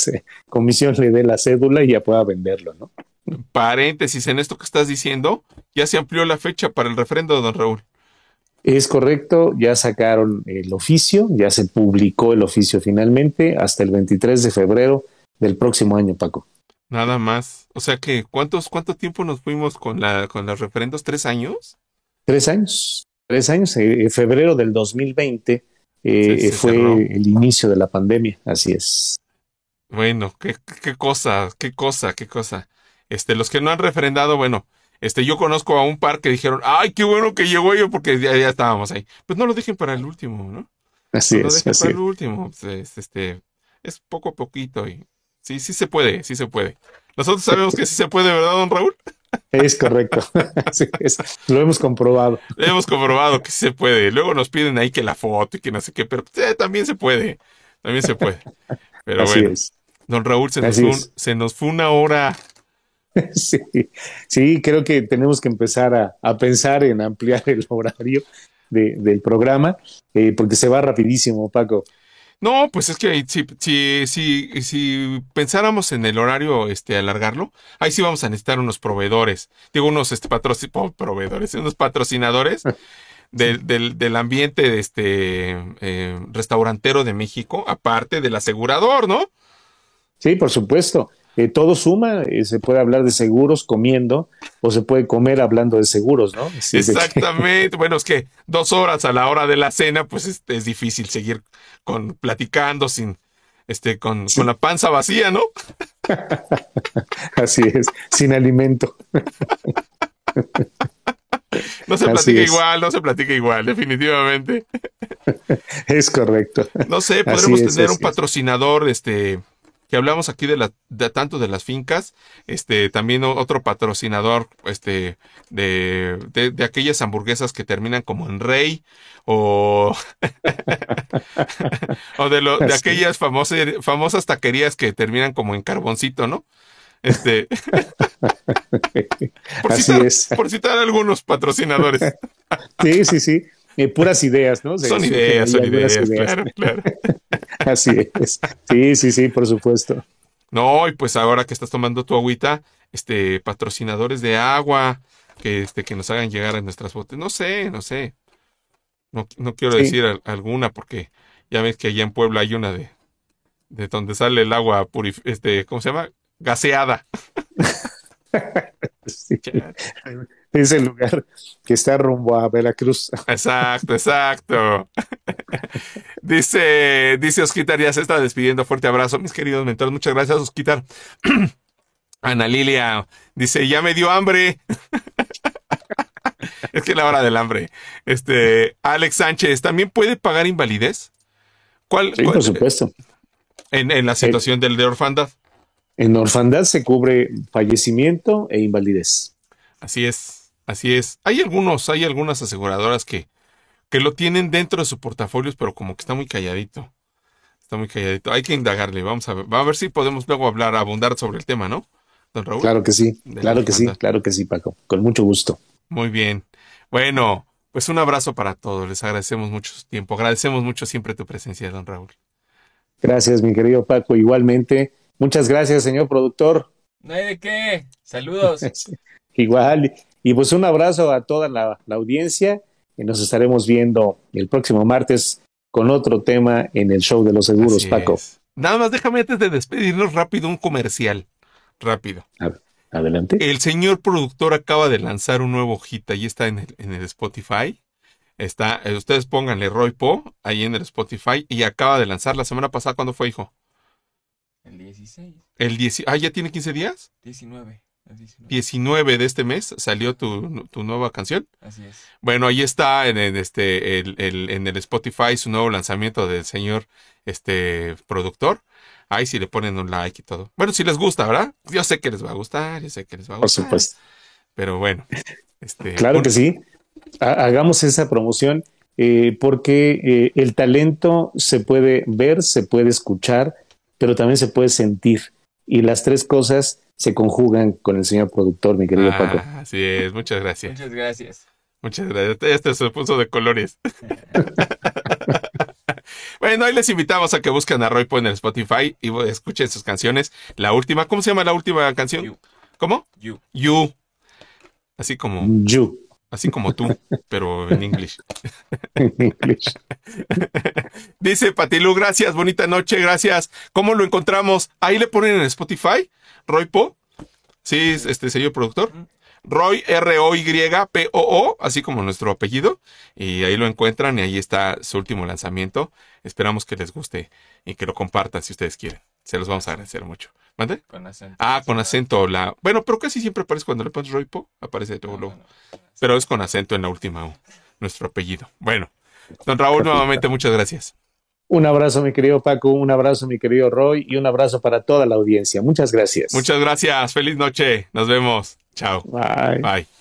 comisión 0.50 0.96
le 0.98 1.12
dé 1.12 1.24
la 1.24 1.38
cédula 1.38 1.84
y 1.84 1.92
ya 1.92 2.02
pueda 2.02 2.24
venderlo, 2.24 2.74
¿no? 2.74 2.92
Paréntesis, 3.52 4.28
en 4.28 4.40
esto 4.40 4.58
que 4.58 4.66
estás 4.66 4.88
diciendo, 4.88 5.44
ya 5.74 5.88
se 5.88 5.98
amplió 5.98 6.26
la 6.26 6.38
fecha 6.38 6.70
para 6.70 6.90
el 6.90 6.96
refrendo, 6.96 7.42
don 7.42 7.54
Raúl. 7.54 7.84
Es 8.64 8.88
correcto, 8.88 9.54
ya 9.58 9.76
sacaron 9.76 10.44
el 10.46 10.74
oficio, 10.74 11.28
ya 11.32 11.52
se 11.52 11.66
publicó 11.66 12.34
el 12.34 12.44
oficio 12.44 12.82
finalmente 12.82 13.56
hasta 13.58 13.84
el 13.84 13.92
23 13.92 14.44
de 14.44 14.52
febrero 14.52 15.04
del 15.40 15.58
próximo 15.58 15.98
año, 15.98 16.16
Paco. 16.16 16.48
Nada 16.90 17.18
más. 17.18 17.68
O 17.74 17.80
sea 17.80 17.98
que, 17.98 18.24
¿cuántos, 18.24 18.70
cuánto 18.70 18.96
tiempo 18.96 19.24
nos 19.24 19.42
fuimos 19.42 19.78
con 19.78 20.00
la, 20.00 20.28
con 20.28 20.46
los 20.46 20.60
referendos? 20.60 21.04
¿Tres 21.04 21.26
años? 21.26 21.78
Tres 22.26 22.48
años. 22.48 23.08
Tres 23.28 23.50
años. 23.50 23.76
En 23.78 24.12
febrero 24.12 24.56
del 24.56 24.72
2020 24.74 25.66
eh, 26.04 26.38
sí, 26.40 26.52
fue 26.52 26.72
cerró. 26.74 26.98
el 26.98 27.28
inicio 27.28 27.70
de 27.70 27.76
la 27.76 27.88
pandemia. 27.88 28.40
Así 28.46 28.72
es. 28.72 29.18
Bueno, 29.90 30.34
qué, 30.40 30.56
qué 30.82 30.96
cosa, 30.96 31.50
qué 31.58 31.74
cosa, 31.74 32.14
qué 32.14 32.28
cosa. 32.28 32.68
Este, 33.10 33.36
los 33.36 33.50
que 33.50 33.62
no 33.62 33.72
han 33.72 33.80
refrendado, 33.80 34.38
bueno, 34.38 34.66
este, 35.02 35.26
yo 35.26 35.38
conozco 35.38 35.78
a 35.78 35.86
un 35.86 35.98
par 35.98 36.20
que 36.20 36.30
dijeron, 36.30 36.62
ay, 36.64 36.92
qué 36.92 37.04
bueno 37.04 37.34
que 37.34 37.48
llegó 37.48 37.76
yo 37.76 37.90
porque 37.90 38.20
ya, 38.20 38.36
ya 38.36 38.50
estábamos 38.50 38.92
ahí. 38.92 39.06
Pues 39.26 39.38
no 39.38 39.46
lo 39.46 39.54
dejen 39.54 39.76
para 39.76 39.94
el 39.94 40.06
último, 40.06 40.52
¿no? 40.52 40.70
Así 41.12 41.36
no 41.36 41.42
es. 41.42 41.46
lo 41.46 41.54
dejen 41.54 41.72
así 41.72 41.80
para 41.82 41.92
es. 41.92 41.96
el 41.96 42.02
último. 42.02 42.52
Pues, 42.60 42.98
este, 42.98 43.42
es 43.84 44.00
poco 44.00 44.30
a 44.30 44.36
poquito 44.36 44.88
y 44.88 45.06
sí, 45.46 45.60
sí 45.60 45.74
se 45.74 45.88
puede, 45.88 46.24
sí 46.24 46.36
se 46.36 46.48
puede. 46.48 46.78
Nosotros 47.18 47.44
sabemos 47.44 47.76
que 47.76 47.86
sí 47.86 47.96
se 47.96 48.08
puede, 48.08 48.32
¿verdad, 48.34 48.52
don 48.52 48.70
Raúl? 48.70 48.96
Es 49.52 49.76
correcto. 49.76 50.20
Es. 51.00 51.18
Lo 51.48 51.62
hemos 51.62 51.80
comprobado. 51.80 52.40
Hemos 52.58 52.86
comprobado 52.86 53.42
que 53.42 53.52
sí 53.52 53.68
se 53.68 53.72
puede. 53.72 54.12
Luego 54.12 54.34
nos 54.34 54.50
piden 54.50 54.78
ahí 54.78 54.92
que 54.92 55.04
la 55.04 55.16
foto 55.16 55.58
y 55.58 55.60
que 55.62 55.72
no 55.72 55.82
sé 55.82 55.92
qué, 55.92 56.06
pero 56.06 56.24
eh, 56.36 56.56
también 56.56 56.86
se 56.86 56.96
puede. 56.96 57.38
También 57.82 58.04
se 58.04 58.16
puede. 58.16 58.40
Pero 59.06 59.24
Así 59.24 59.40
bueno, 59.40 59.54
es. 59.54 59.72
don 60.08 60.26
Raúl, 60.26 60.52
se 60.52 60.62
nos, 60.62 60.78
un- 60.78 61.12
se 61.16 61.36
nos 61.36 61.54
fue 61.54 61.70
una 61.70 61.90
hora. 61.90 62.36
Sí, 63.32 63.60
sí, 64.28 64.62
creo 64.62 64.84
que 64.84 65.02
tenemos 65.02 65.40
que 65.40 65.48
empezar 65.48 65.96
a, 65.96 66.16
a 66.22 66.38
pensar 66.38 66.84
en 66.84 67.00
ampliar 67.00 67.44
el 67.46 67.66
horario 67.70 68.22
de, 68.70 68.96
del 68.98 69.22
programa, 69.22 69.78
eh, 70.14 70.34
porque 70.34 70.58
se 70.58 70.68
va 70.68 70.82
rapidísimo, 70.82 71.50
Paco. 71.50 71.86
No, 72.42 72.70
pues 72.72 72.90
es 72.90 72.98
que 72.98 73.26
si, 73.28 73.46
si, 73.60 74.06
si, 74.08 74.62
si 74.62 75.24
pensáramos 75.34 75.92
en 75.92 76.06
el 76.06 76.18
horario, 76.20 76.68
este, 76.70 76.96
alargarlo, 76.98 77.52
ahí 77.80 77.92
sí 77.92 78.02
vamos 78.04 78.24
a 78.24 78.30
necesitar 78.30 78.60
unos 78.60 78.78
proveedores, 78.78 79.50
digo, 79.74 79.88
unos 79.88 80.12
este, 80.12 80.30
patroci- 80.30 80.70
oh, 80.74 80.92
proveedores, 80.92 81.54
unos 81.56 81.74
patrocinadores 81.76 82.64
del, 83.32 83.66
del, 83.68 83.98
del 83.98 84.16
ambiente 84.18 84.80
este, 84.80 85.52
eh, 85.82 86.20
restaurantero 86.32 87.04
de 87.04 87.14
México, 87.16 87.66
aparte 87.68 88.22
del 88.22 88.36
asegurador, 88.36 89.08
¿no? 89.08 89.32
Sí, 90.20 90.36
por 90.36 90.50
supuesto. 90.50 91.10
Eh, 91.38 91.48
todo 91.50 91.76
suma, 91.76 92.22
eh, 92.24 92.46
se 92.46 92.60
puede 92.60 92.80
hablar 92.80 93.04
de 93.04 93.12
seguros 93.12 93.64
comiendo 93.66 94.30
o 94.62 94.72
se 94.72 94.82
puede 94.84 95.06
comer 95.06 95.42
hablando 95.42 95.78
de 95.78 95.84
seguros, 95.84 96.34
¿no? 96.36 96.46
Así 96.58 96.78
de 96.78 96.84
que- 96.86 96.92
Exactamente. 96.92 97.78
Bueno, 97.78 97.96
es 97.98 98.04
que 98.04 98.28
dos 98.48 98.72
horas 98.72 99.04
a 99.06 99.12
la 99.14 99.28
hora 99.28 99.46
de 99.48 99.58
la 99.58 99.72
cena, 99.72 100.06
pues 100.08 100.26
es, 100.28 100.44
es 100.48 100.66
difícil 100.66 101.08
seguir 101.10 101.44
con 101.84 102.14
platicando 102.16 102.88
sin, 102.90 103.18
este, 103.68 104.00
con, 104.00 104.30
Sí. 104.30 104.40
con 104.40 104.48
la 104.48 104.56
panza 104.58 104.90
vacía, 104.90 105.30
¿no? 105.32 105.42
así 107.36 107.62
es, 107.74 107.88
sin 108.12 108.34
alimento. 108.34 108.96
No 111.88 111.96
se 111.98 112.04
Así 112.06 112.12
platica 112.14 112.42
es. 112.42 112.50
igual, 112.52 112.82
no 112.82 112.92
se 112.92 113.02
platica 113.02 113.34
igual, 113.34 113.66
definitivamente. 113.66 114.66
Es 115.88 116.12
correcto. 116.12 116.68
No 116.90 117.00
sé, 117.00 117.24
podremos 117.24 117.62
es, 117.62 117.76
tener 117.76 117.92
un 117.92 117.98
patrocinador, 117.98 118.90
este, 118.90 119.40
que 119.88 119.98
hablamos 119.98 120.30
aquí 120.30 120.48
de 120.48 120.58
la, 120.58 120.72
de 120.90 121.10
tanto 121.10 121.40
de 121.40 121.48
las 121.48 121.64
fincas, 121.64 122.14
este, 122.48 122.90
también 122.90 123.24
otro 123.24 123.64
patrocinador, 123.64 124.50
este, 124.66 125.18
de, 125.50 126.20
de, 126.34 126.52
de 126.52 126.64
aquellas 126.64 127.02
hamburguesas 127.02 127.54
que 127.54 127.64
terminan 127.64 128.02
como 128.02 128.28
en 128.30 128.40
rey, 128.40 128.84
o, 129.26 129.96
o 132.18 132.30
de 132.30 132.42
lo, 132.42 132.60
de 132.60 132.74
aquellas 132.80 133.18
famosas, 133.18 133.60
famosas 133.82 134.26
taquerías 134.26 134.76
que 134.76 134.94
terminan 134.94 135.34
como 135.34 135.56
en 135.56 135.62
carboncito, 135.62 136.28
¿no? 136.28 136.46
Este, 137.04 137.48
por 139.62 139.74
Así 139.74 139.84
citar, 139.84 140.06
es. 140.06 140.28
por 140.36 140.50
citar 140.50 140.78
algunos 140.78 141.22
patrocinadores. 141.22 142.02
Sí, 142.82 143.06
sí, 143.06 143.20
sí. 143.20 143.44
Eh, 143.78 143.88
puras 143.90 144.24
ideas, 144.24 144.64
¿no? 144.64 144.78
Se 144.78 144.88
Son 144.88 145.04
ideas, 145.04 145.52
son 145.52 145.66
ideas, 145.66 145.98
claro, 146.10 146.44
claro. 146.56 146.84
Así 147.60 147.92
es. 148.22 148.40
Sí, 148.70 148.96
sí, 148.96 149.12
sí, 149.12 149.28
por 149.30 149.46
supuesto. 149.48 150.04
No, 150.52 150.88
y 150.88 150.94
pues 150.94 151.16
ahora 151.16 151.44
que 151.46 151.54
estás 151.54 151.70
tomando 151.70 152.06
tu 152.06 152.16
agüita, 152.16 152.64
este, 152.92 153.40
patrocinadores 153.42 154.22
de 154.22 154.38
agua, 154.38 155.02
que 155.42 155.62
este, 155.62 155.84
que 155.84 155.96
nos 155.96 156.10
hagan 156.10 156.30
llegar 156.32 156.56
a 156.56 156.62
nuestras 156.62 156.94
botes. 156.94 157.20
No 157.20 157.30
sé, 157.30 157.70
no 157.72 157.82
sé. 157.82 158.16
No, 159.12 159.28
no 159.38 159.56
quiero 159.56 159.76
Sí. 159.78 159.84
decir 159.84 160.06
al- 160.06 160.22
alguna 160.26 160.72
porque 160.72 161.10
ya 161.50 161.62
ves 161.62 161.78
que 161.78 161.88
allá 161.88 162.04
en 162.04 162.12
Puebla 162.14 162.42
hay 162.42 162.54
una 162.54 162.72
de, 162.74 162.90
de 163.70 163.88
donde 163.88 164.16
sale 164.16 164.44
el 164.44 164.54
agua 164.54 164.86
purif 164.88 165.20
este, 165.26 165.66
¿cómo 165.66 165.82
se 165.82 165.90
llama? 165.90 166.12
Gaseada. 166.40 167.08
Sí. 169.08 169.40
Es 170.56 170.72
el 170.72 170.86
lugar 170.86 171.26
que 171.66 171.74
está 171.74 171.98
rumbo 171.98 172.40
a 172.40 172.48
Veracruz. 172.50 173.12
Exacto, 173.28 173.94
exacto. 173.94 174.90
dice, 176.22 177.18
dice 177.20 177.42
Osquitar, 177.42 177.80
ya 177.80 177.92
se 177.94 178.02
está 178.02 178.20
despidiendo. 178.20 178.66
Fuerte 178.66 178.88
abrazo, 178.88 179.20
mis 179.20 179.34
queridos 179.34 179.66
mentores. 179.66 179.92
Muchas 179.92 180.14
gracias, 180.14 180.38
Osquitar. 180.38 180.84
Ana 182.22 182.48
Lilia 182.48 183.08
dice, 183.36 183.68
ya 183.68 183.82
me 183.82 183.94
dio 183.94 184.10
hambre. 184.10 184.60
es 186.74 186.84
que 186.84 186.92
es 186.92 186.98
la 186.98 187.06
hora 187.06 187.22
del 187.22 187.38
hambre. 187.38 187.70
Este, 188.06 188.78
Alex 188.82 189.16
Sánchez, 189.16 189.62
¿también 189.62 189.90
puede 189.90 190.16
pagar 190.16 190.48
invalidez? 190.48 191.12
¿Cuál, 191.88 192.14
Sí, 192.16 192.24
cuál- 192.24 192.34
por 192.36 192.44
supuesto. 192.44 192.92
en, 193.72 193.92
en 193.92 194.06
la 194.06 194.16
situación 194.16 194.60
del 194.60 194.78
de 194.78 194.86
orfandad? 194.86 195.30
En 195.98 196.16
orfandad 196.18 196.64
se 196.64 196.84
cubre 196.84 197.30
fallecimiento 197.52 198.48
e 198.50 198.60
invalidez. 198.62 199.36
Así 199.80 200.06
es, 200.06 200.35
así 200.66 200.94
es. 200.94 201.20
Hay 201.24 201.42
algunos, 201.42 201.90
hay 201.90 202.04
algunas 202.04 202.42
aseguradoras 202.42 203.06
que, 203.06 203.28
que 203.90 204.00
lo 204.00 204.14
tienen 204.14 204.52
dentro 204.52 204.82
de 204.82 204.86
sus 204.86 205.00
portafolios, 205.00 205.56
pero 205.56 205.74
como 205.74 205.96
que 205.96 206.02
está 206.02 206.14
muy 206.14 206.28
calladito. 206.28 206.94
Está 207.62 207.78
muy 207.78 207.88
calladito. 207.88 208.32
Hay 208.32 208.44
que 208.44 208.54
indagarle. 208.54 209.02
Vamos 209.02 209.28
a 209.28 209.34
ver, 209.34 209.52
va 209.52 209.62
a 209.62 209.64
ver 209.64 209.76
si 209.76 209.90
podemos 209.90 210.28
luego 210.28 210.48
hablar, 210.48 210.76
abundar 210.76 211.18
sobre 211.18 211.38
el 211.38 211.46
tema, 211.46 211.68
¿no? 211.68 211.88
Don 212.34 212.46
Raúl. 212.46 212.62
Claro 212.62 212.84
que 212.84 212.92
sí, 212.92 213.22
claro 213.40 213.64
que 213.64 213.72
sí, 213.72 213.88
claro 213.98 214.22
que 214.22 214.32
sí, 214.32 214.46
Paco. 214.46 214.76
Con 214.88 215.02
mucho 215.02 215.24
gusto. 215.24 215.58
Muy 215.90 216.10
bien. 216.10 216.44
Bueno, 216.92 217.46
pues 217.72 217.90
un 217.90 217.98
abrazo 217.98 218.34
para 218.34 218.56
todos. 218.56 218.88
Les 218.88 219.04
agradecemos 219.04 219.50
mucho 219.50 219.74
su 219.74 219.86
tiempo. 219.86 220.16
Agradecemos 220.16 220.64
mucho 220.64 220.86
siempre 220.86 221.16
tu 221.16 221.26
presencia, 221.26 221.72
don 221.72 221.86
Raúl. 221.86 222.10
Gracias, 223.02 223.42
mi 223.42 223.54
querido 223.54 223.86
Paco. 223.86 224.16
Igualmente. 224.16 224.94
Muchas 225.18 225.48
gracias, 225.48 225.84
señor 225.84 226.08
productor. 226.08 226.72
No 227.02 227.14
hay 227.14 227.26
de 227.26 227.40
qué. 227.40 227.86
Saludos. 228.04 228.62
Igual. 229.34 229.94
Y 230.26 230.34
pues 230.34 230.52
un 230.54 230.66
abrazo 230.66 231.12
a 231.12 231.22
toda 231.22 231.48
la, 231.50 231.78
audiencia. 231.88 232.64
Y 232.98 233.04
nos 233.04 233.22
estaremos 233.22 233.68
viendo 233.68 234.18
el 234.34 234.48
próximo 234.48 234.84
martes 234.84 235.44
con 235.70 235.92
otro 235.92 236.24
tema 236.24 236.68
en 236.74 236.90
el 236.90 237.02
show 237.02 237.24
de 237.24 237.32
los 237.32 237.46
seguros, 237.46 237.86
Paco. 237.86 238.18
Nada 238.56 238.80
más 238.80 238.90
déjame 238.90 239.20
antes 239.20 239.38
de 239.38 239.52
despedirnos 239.52 240.14
rápido 240.14 240.48
un 240.48 240.58
comercial. 240.58 241.28
Rápido. 241.80 242.26
adelante. 242.90 243.38
El 243.40 243.60
señor 243.60 244.02
productor 244.02 244.56
acaba 244.56 244.90
de 244.90 244.98
lanzar 244.98 245.44
un 245.44 245.52
nuevo 245.52 245.78
hit. 245.78 246.10
Ahí 246.10 246.26
está 246.26 246.48
en 246.48 246.58
el, 246.58 246.74
en 246.80 246.94
el 246.94 247.04
Spotify. 247.04 247.80
Está, 248.40 248.82
eh, 248.84 248.98
ustedes 248.98 249.28
pónganle 249.28 249.70
Roy 249.70 249.92
Po 249.92 250.24
ahí 250.42 250.64
en 250.64 250.74
el 250.74 250.82
Spotify 250.82 251.46
y 251.48 251.62
acaba 251.62 252.00
de 252.00 252.08
lanzar 252.08 252.36
la 252.36 252.46
semana 252.46 252.72
pasada. 252.72 252.96
¿Cuándo 252.96 253.14
fue, 253.14 253.28
hijo? 253.28 253.54
El 254.64 254.80
16. 254.80 255.36
El 255.58 255.78
10, 255.78 256.04
ah, 256.08 256.18
¿ya 256.18 256.32
tiene 256.32 256.52
15 256.52 256.74
días? 256.74 257.12
19. 257.22 257.85
19. 258.40 259.18
de 259.18 259.26
este 259.26 259.44
mes 259.44 259.74
salió 259.78 260.16
tu, 260.16 260.66
nueva 260.84 261.12
canción. 261.12 261.48
Así 261.62 261.84
es. 261.86 261.98
Bueno, 262.22 262.48
ahí 262.48 262.62
está 262.62 263.08
en, 263.08 263.18
este, 263.18 264.00
el, 264.00 264.16
en 264.50 264.68
el 264.68 264.78
Spotify 264.78 265.38
su 265.38 265.50
nuevo 265.50 265.70
lanzamiento 265.70 266.28
del 266.28 266.46
señor 266.46 266.88
este, 267.26 267.96
productor. 268.08 268.62
Ahí 269.10 269.26
sí 269.26 269.40
le 269.40 269.48
ponen 269.48 269.78
un 269.78 269.92
like 269.92 270.22
y 270.22 270.26
todo. 270.26 270.52
Bueno, 270.56 270.74
si 270.74 270.84
les 270.84 270.98
gusta, 270.98 271.28
¿verdad? 271.28 271.54
Yo 271.66 271.84
sé 271.84 272.00
que 272.00 272.12
les 272.12 272.24
va 272.24 272.32
a 272.32 272.34
gustar, 272.34 272.82
yo 272.82 272.90
sé 272.90 273.06
que 273.06 273.18
les 273.18 273.30
va 273.30 273.36
a 273.36 273.40
gustar. 273.40 273.66
Por 273.66 273.82
supuesto. 273.82 273.98
Pero 274.54 274.78
bueno. 274.80 275.06
Este, 275.62 275.96
claro 275.96 276.22
que 276.22 276.30
sí. 276.30 276.56
Hagamos 277.20 277.84
esa 277.84 278.10
promoción 278.10 278.64
eh, 278.98 279.36
porque 279.40 280.00
eh, 280.04 280.32
el 280.36 280.54
talento 280.54 281.32
se 281.36 281.60
puede 281.60 282.04
ver, 282.08 282.44
se 282.44 282.64
puede 282.64 282.90
escuchar 282.90 283.56
pero 283.98 284.16
también 284.16 284.38
se 284.38 284.48
puede 284.48 284.70
sentir. 284.70 285.34
Y 285.66 285.82
las 285.82 286.04
tres 286.04 286.24
cosas 286.24 286.80
se 286.96 287.14
conjugan 287.14 287.74
con 287.74 287.98
el 287.98 288.06
señor 288.06 288.32
productor, 288.32 288.78
mi 288.78 288.88
querido 288.88 289.12
ah, 289.12 289.18
Paco. 289.18 289.42
Así 289.58 289.82
es, 289.82 290.14
muchas 290.14 290.42
gracias. 290.42 290.74
Muchas 290.74 290.92
gracias. 290.92 291.48
Muchas 291.82 292.08
gracias. 292.08 292.38
Este 292.42 292.74
se 292.74 292.90
puso 292.90 293.18
de 293.18 293.28
colores. 293.28 293.80
bueno, 296.40 296.66
ahí 296.66 296.74
les 296.74 296.90
invitamos 296.90 297.34
a 297.34 297.42
que 297.42 297.50
busquen 297.50 297.84
a 297.84 297.90
Roy 297.90 298.08
en 298.12 298.28
el 298.28 298.34
Spotify 298.34 298.96
y 299.02 299.16
escuchen 299.28 299.68
sus 299.68 299.84
canciones. 299.84 300.32
La 300.56 300.74
última, 300.74 301.06
¿cómo 301.06 301.22
se 301.22 301.32
llama 301.32 301.44
la 301.44 301.54
última 301.54 301.94
canción? 301.94 302.38
¿Cómo? 302.78 303.08
You. 303.20 303.40
You. 303.54 303.94
Así 304.98 305.18
como. 305.18 305.46
You. 305.64 306.00
Así 306.32 306.50
como 306.50 306.76
tú, 306.76 306.98
pero 307.30 307.70
en 307.70 307.84
inglés. 307.84 308.18
Dice 311.20 311.52
Patilu, 311.54 311.94
gracias, 311.94 312.36
bonita 312.36 312.68
noche, 312.68 313.00
gracias. 313.00 313.52
¿Cómo 313.72 313.94
lo 313.94 314.04
encontramos? 314.04 314.70
Ahí 314.80 314.98
le 314.98 315.08
ponen 315.08 315.36
en 315.36 315.44
Spotify, 315.44 316.10
Roy 316.48 316.66
Po. 316.66 316.96
Sí, 317.64 317.96
este 318.06 318.30
señor 318.30 318.52
productor. 318.54 318.92
Roy 319.44 319.84
R-O-Y-P-O-O, 319.88 321.58
así 321.60 321.82
como 321.82 322.04
nuestro 322.04 322.32
apellido. 322.32 322.80
Y 323.16 323.44
ahí 323.44 323.58
lo 323.58 323.68
encuentran 323.68 324.18
y 324.20 324.24
ahí 324.24 324.38
está 324.38 324.78
su 324.82 324.98
último 324.98 325.26
lanzamiento. 325.26 325.92
Esperamos 326.24 326.66
que 326.66 326.76
les 326.76 326.92
guste 326.92 327.30
y 327.64 327.76
que 327.76 327.86
lo 327.86 327.94
compartan 327.94 328.42
si 328.42 328.54
ustedes 328.54 328.78
quieren. 328.78 329.02
Se 329.24 329.38
los 329.38 329.48
vamos 329.48 329.68
a 329.68 329.72
agradecer 329.72 330.06
mucho. 330.06 330.30
¿Mande? 330.58 330.82
Con 330.88 331.06
acento. 331.06 331.36
Ah, 331.40 331.62
con 331.66 331.80
acento. 331.80 332.28
La... 332.28 332.56
Bueno, 332.62 332.84
pero 332.84 332.98
casi 332.98 333.20
siempre 333.20 333.44
aparece 333.44 333.66
cuando 333.66 333.84
le 333.84 333.90
pones 333.90 334.12
Roypo, 334.12 334.50
aparece 334.62 335.00
todo 335.00 335.18
luego. 335.18 335.38
Pero 336.00 336.16
es 336.16 336.26
con 336.26 336.42
acento 336.42 336.76
en 336.76 336.84
la 336.84 336.88
última 336.88 337.34
nuestro 337.80 338.08
apellido. 338.08 338.50
Bueno, 338.60 338.90
don 339.46 339.58
Raúl, 339.58 339.84
nuevamente 339.84 340.28
muchas 340.28 340.52
gracias. 340.52 340.96
Un 341.48 341.66
abrazo, 341.66 342.02
mi 342.02 342.12
querido 342.12 342.42
Paco, 342.42 342.72
un 342.72 342.90
abrazo, 342.90 343.28
mi 343.28 343.38
querido 343.38 343.70
Roy, 343.70 344.06
y 344.10 344.16
un 344.16 344.26
abrazo 344.26 344.62
para 344.62 344.82
toda 344.82 345.06
la 345.06 345.16
audiencia. 345.16 345.62
Muchas 345.62 345.92
gracias. 345.92 346.34
Muchas 346.34 346.60
gracias. 346.60 347.14
Feliz 347.14 347.38
noche. 347.38 347.88
Nos 347.94 348.08
vemos. 348.08 348.58
Chao. 348.74 349.04
Bye. 349.04 349.60
Bye. 349.62 349.95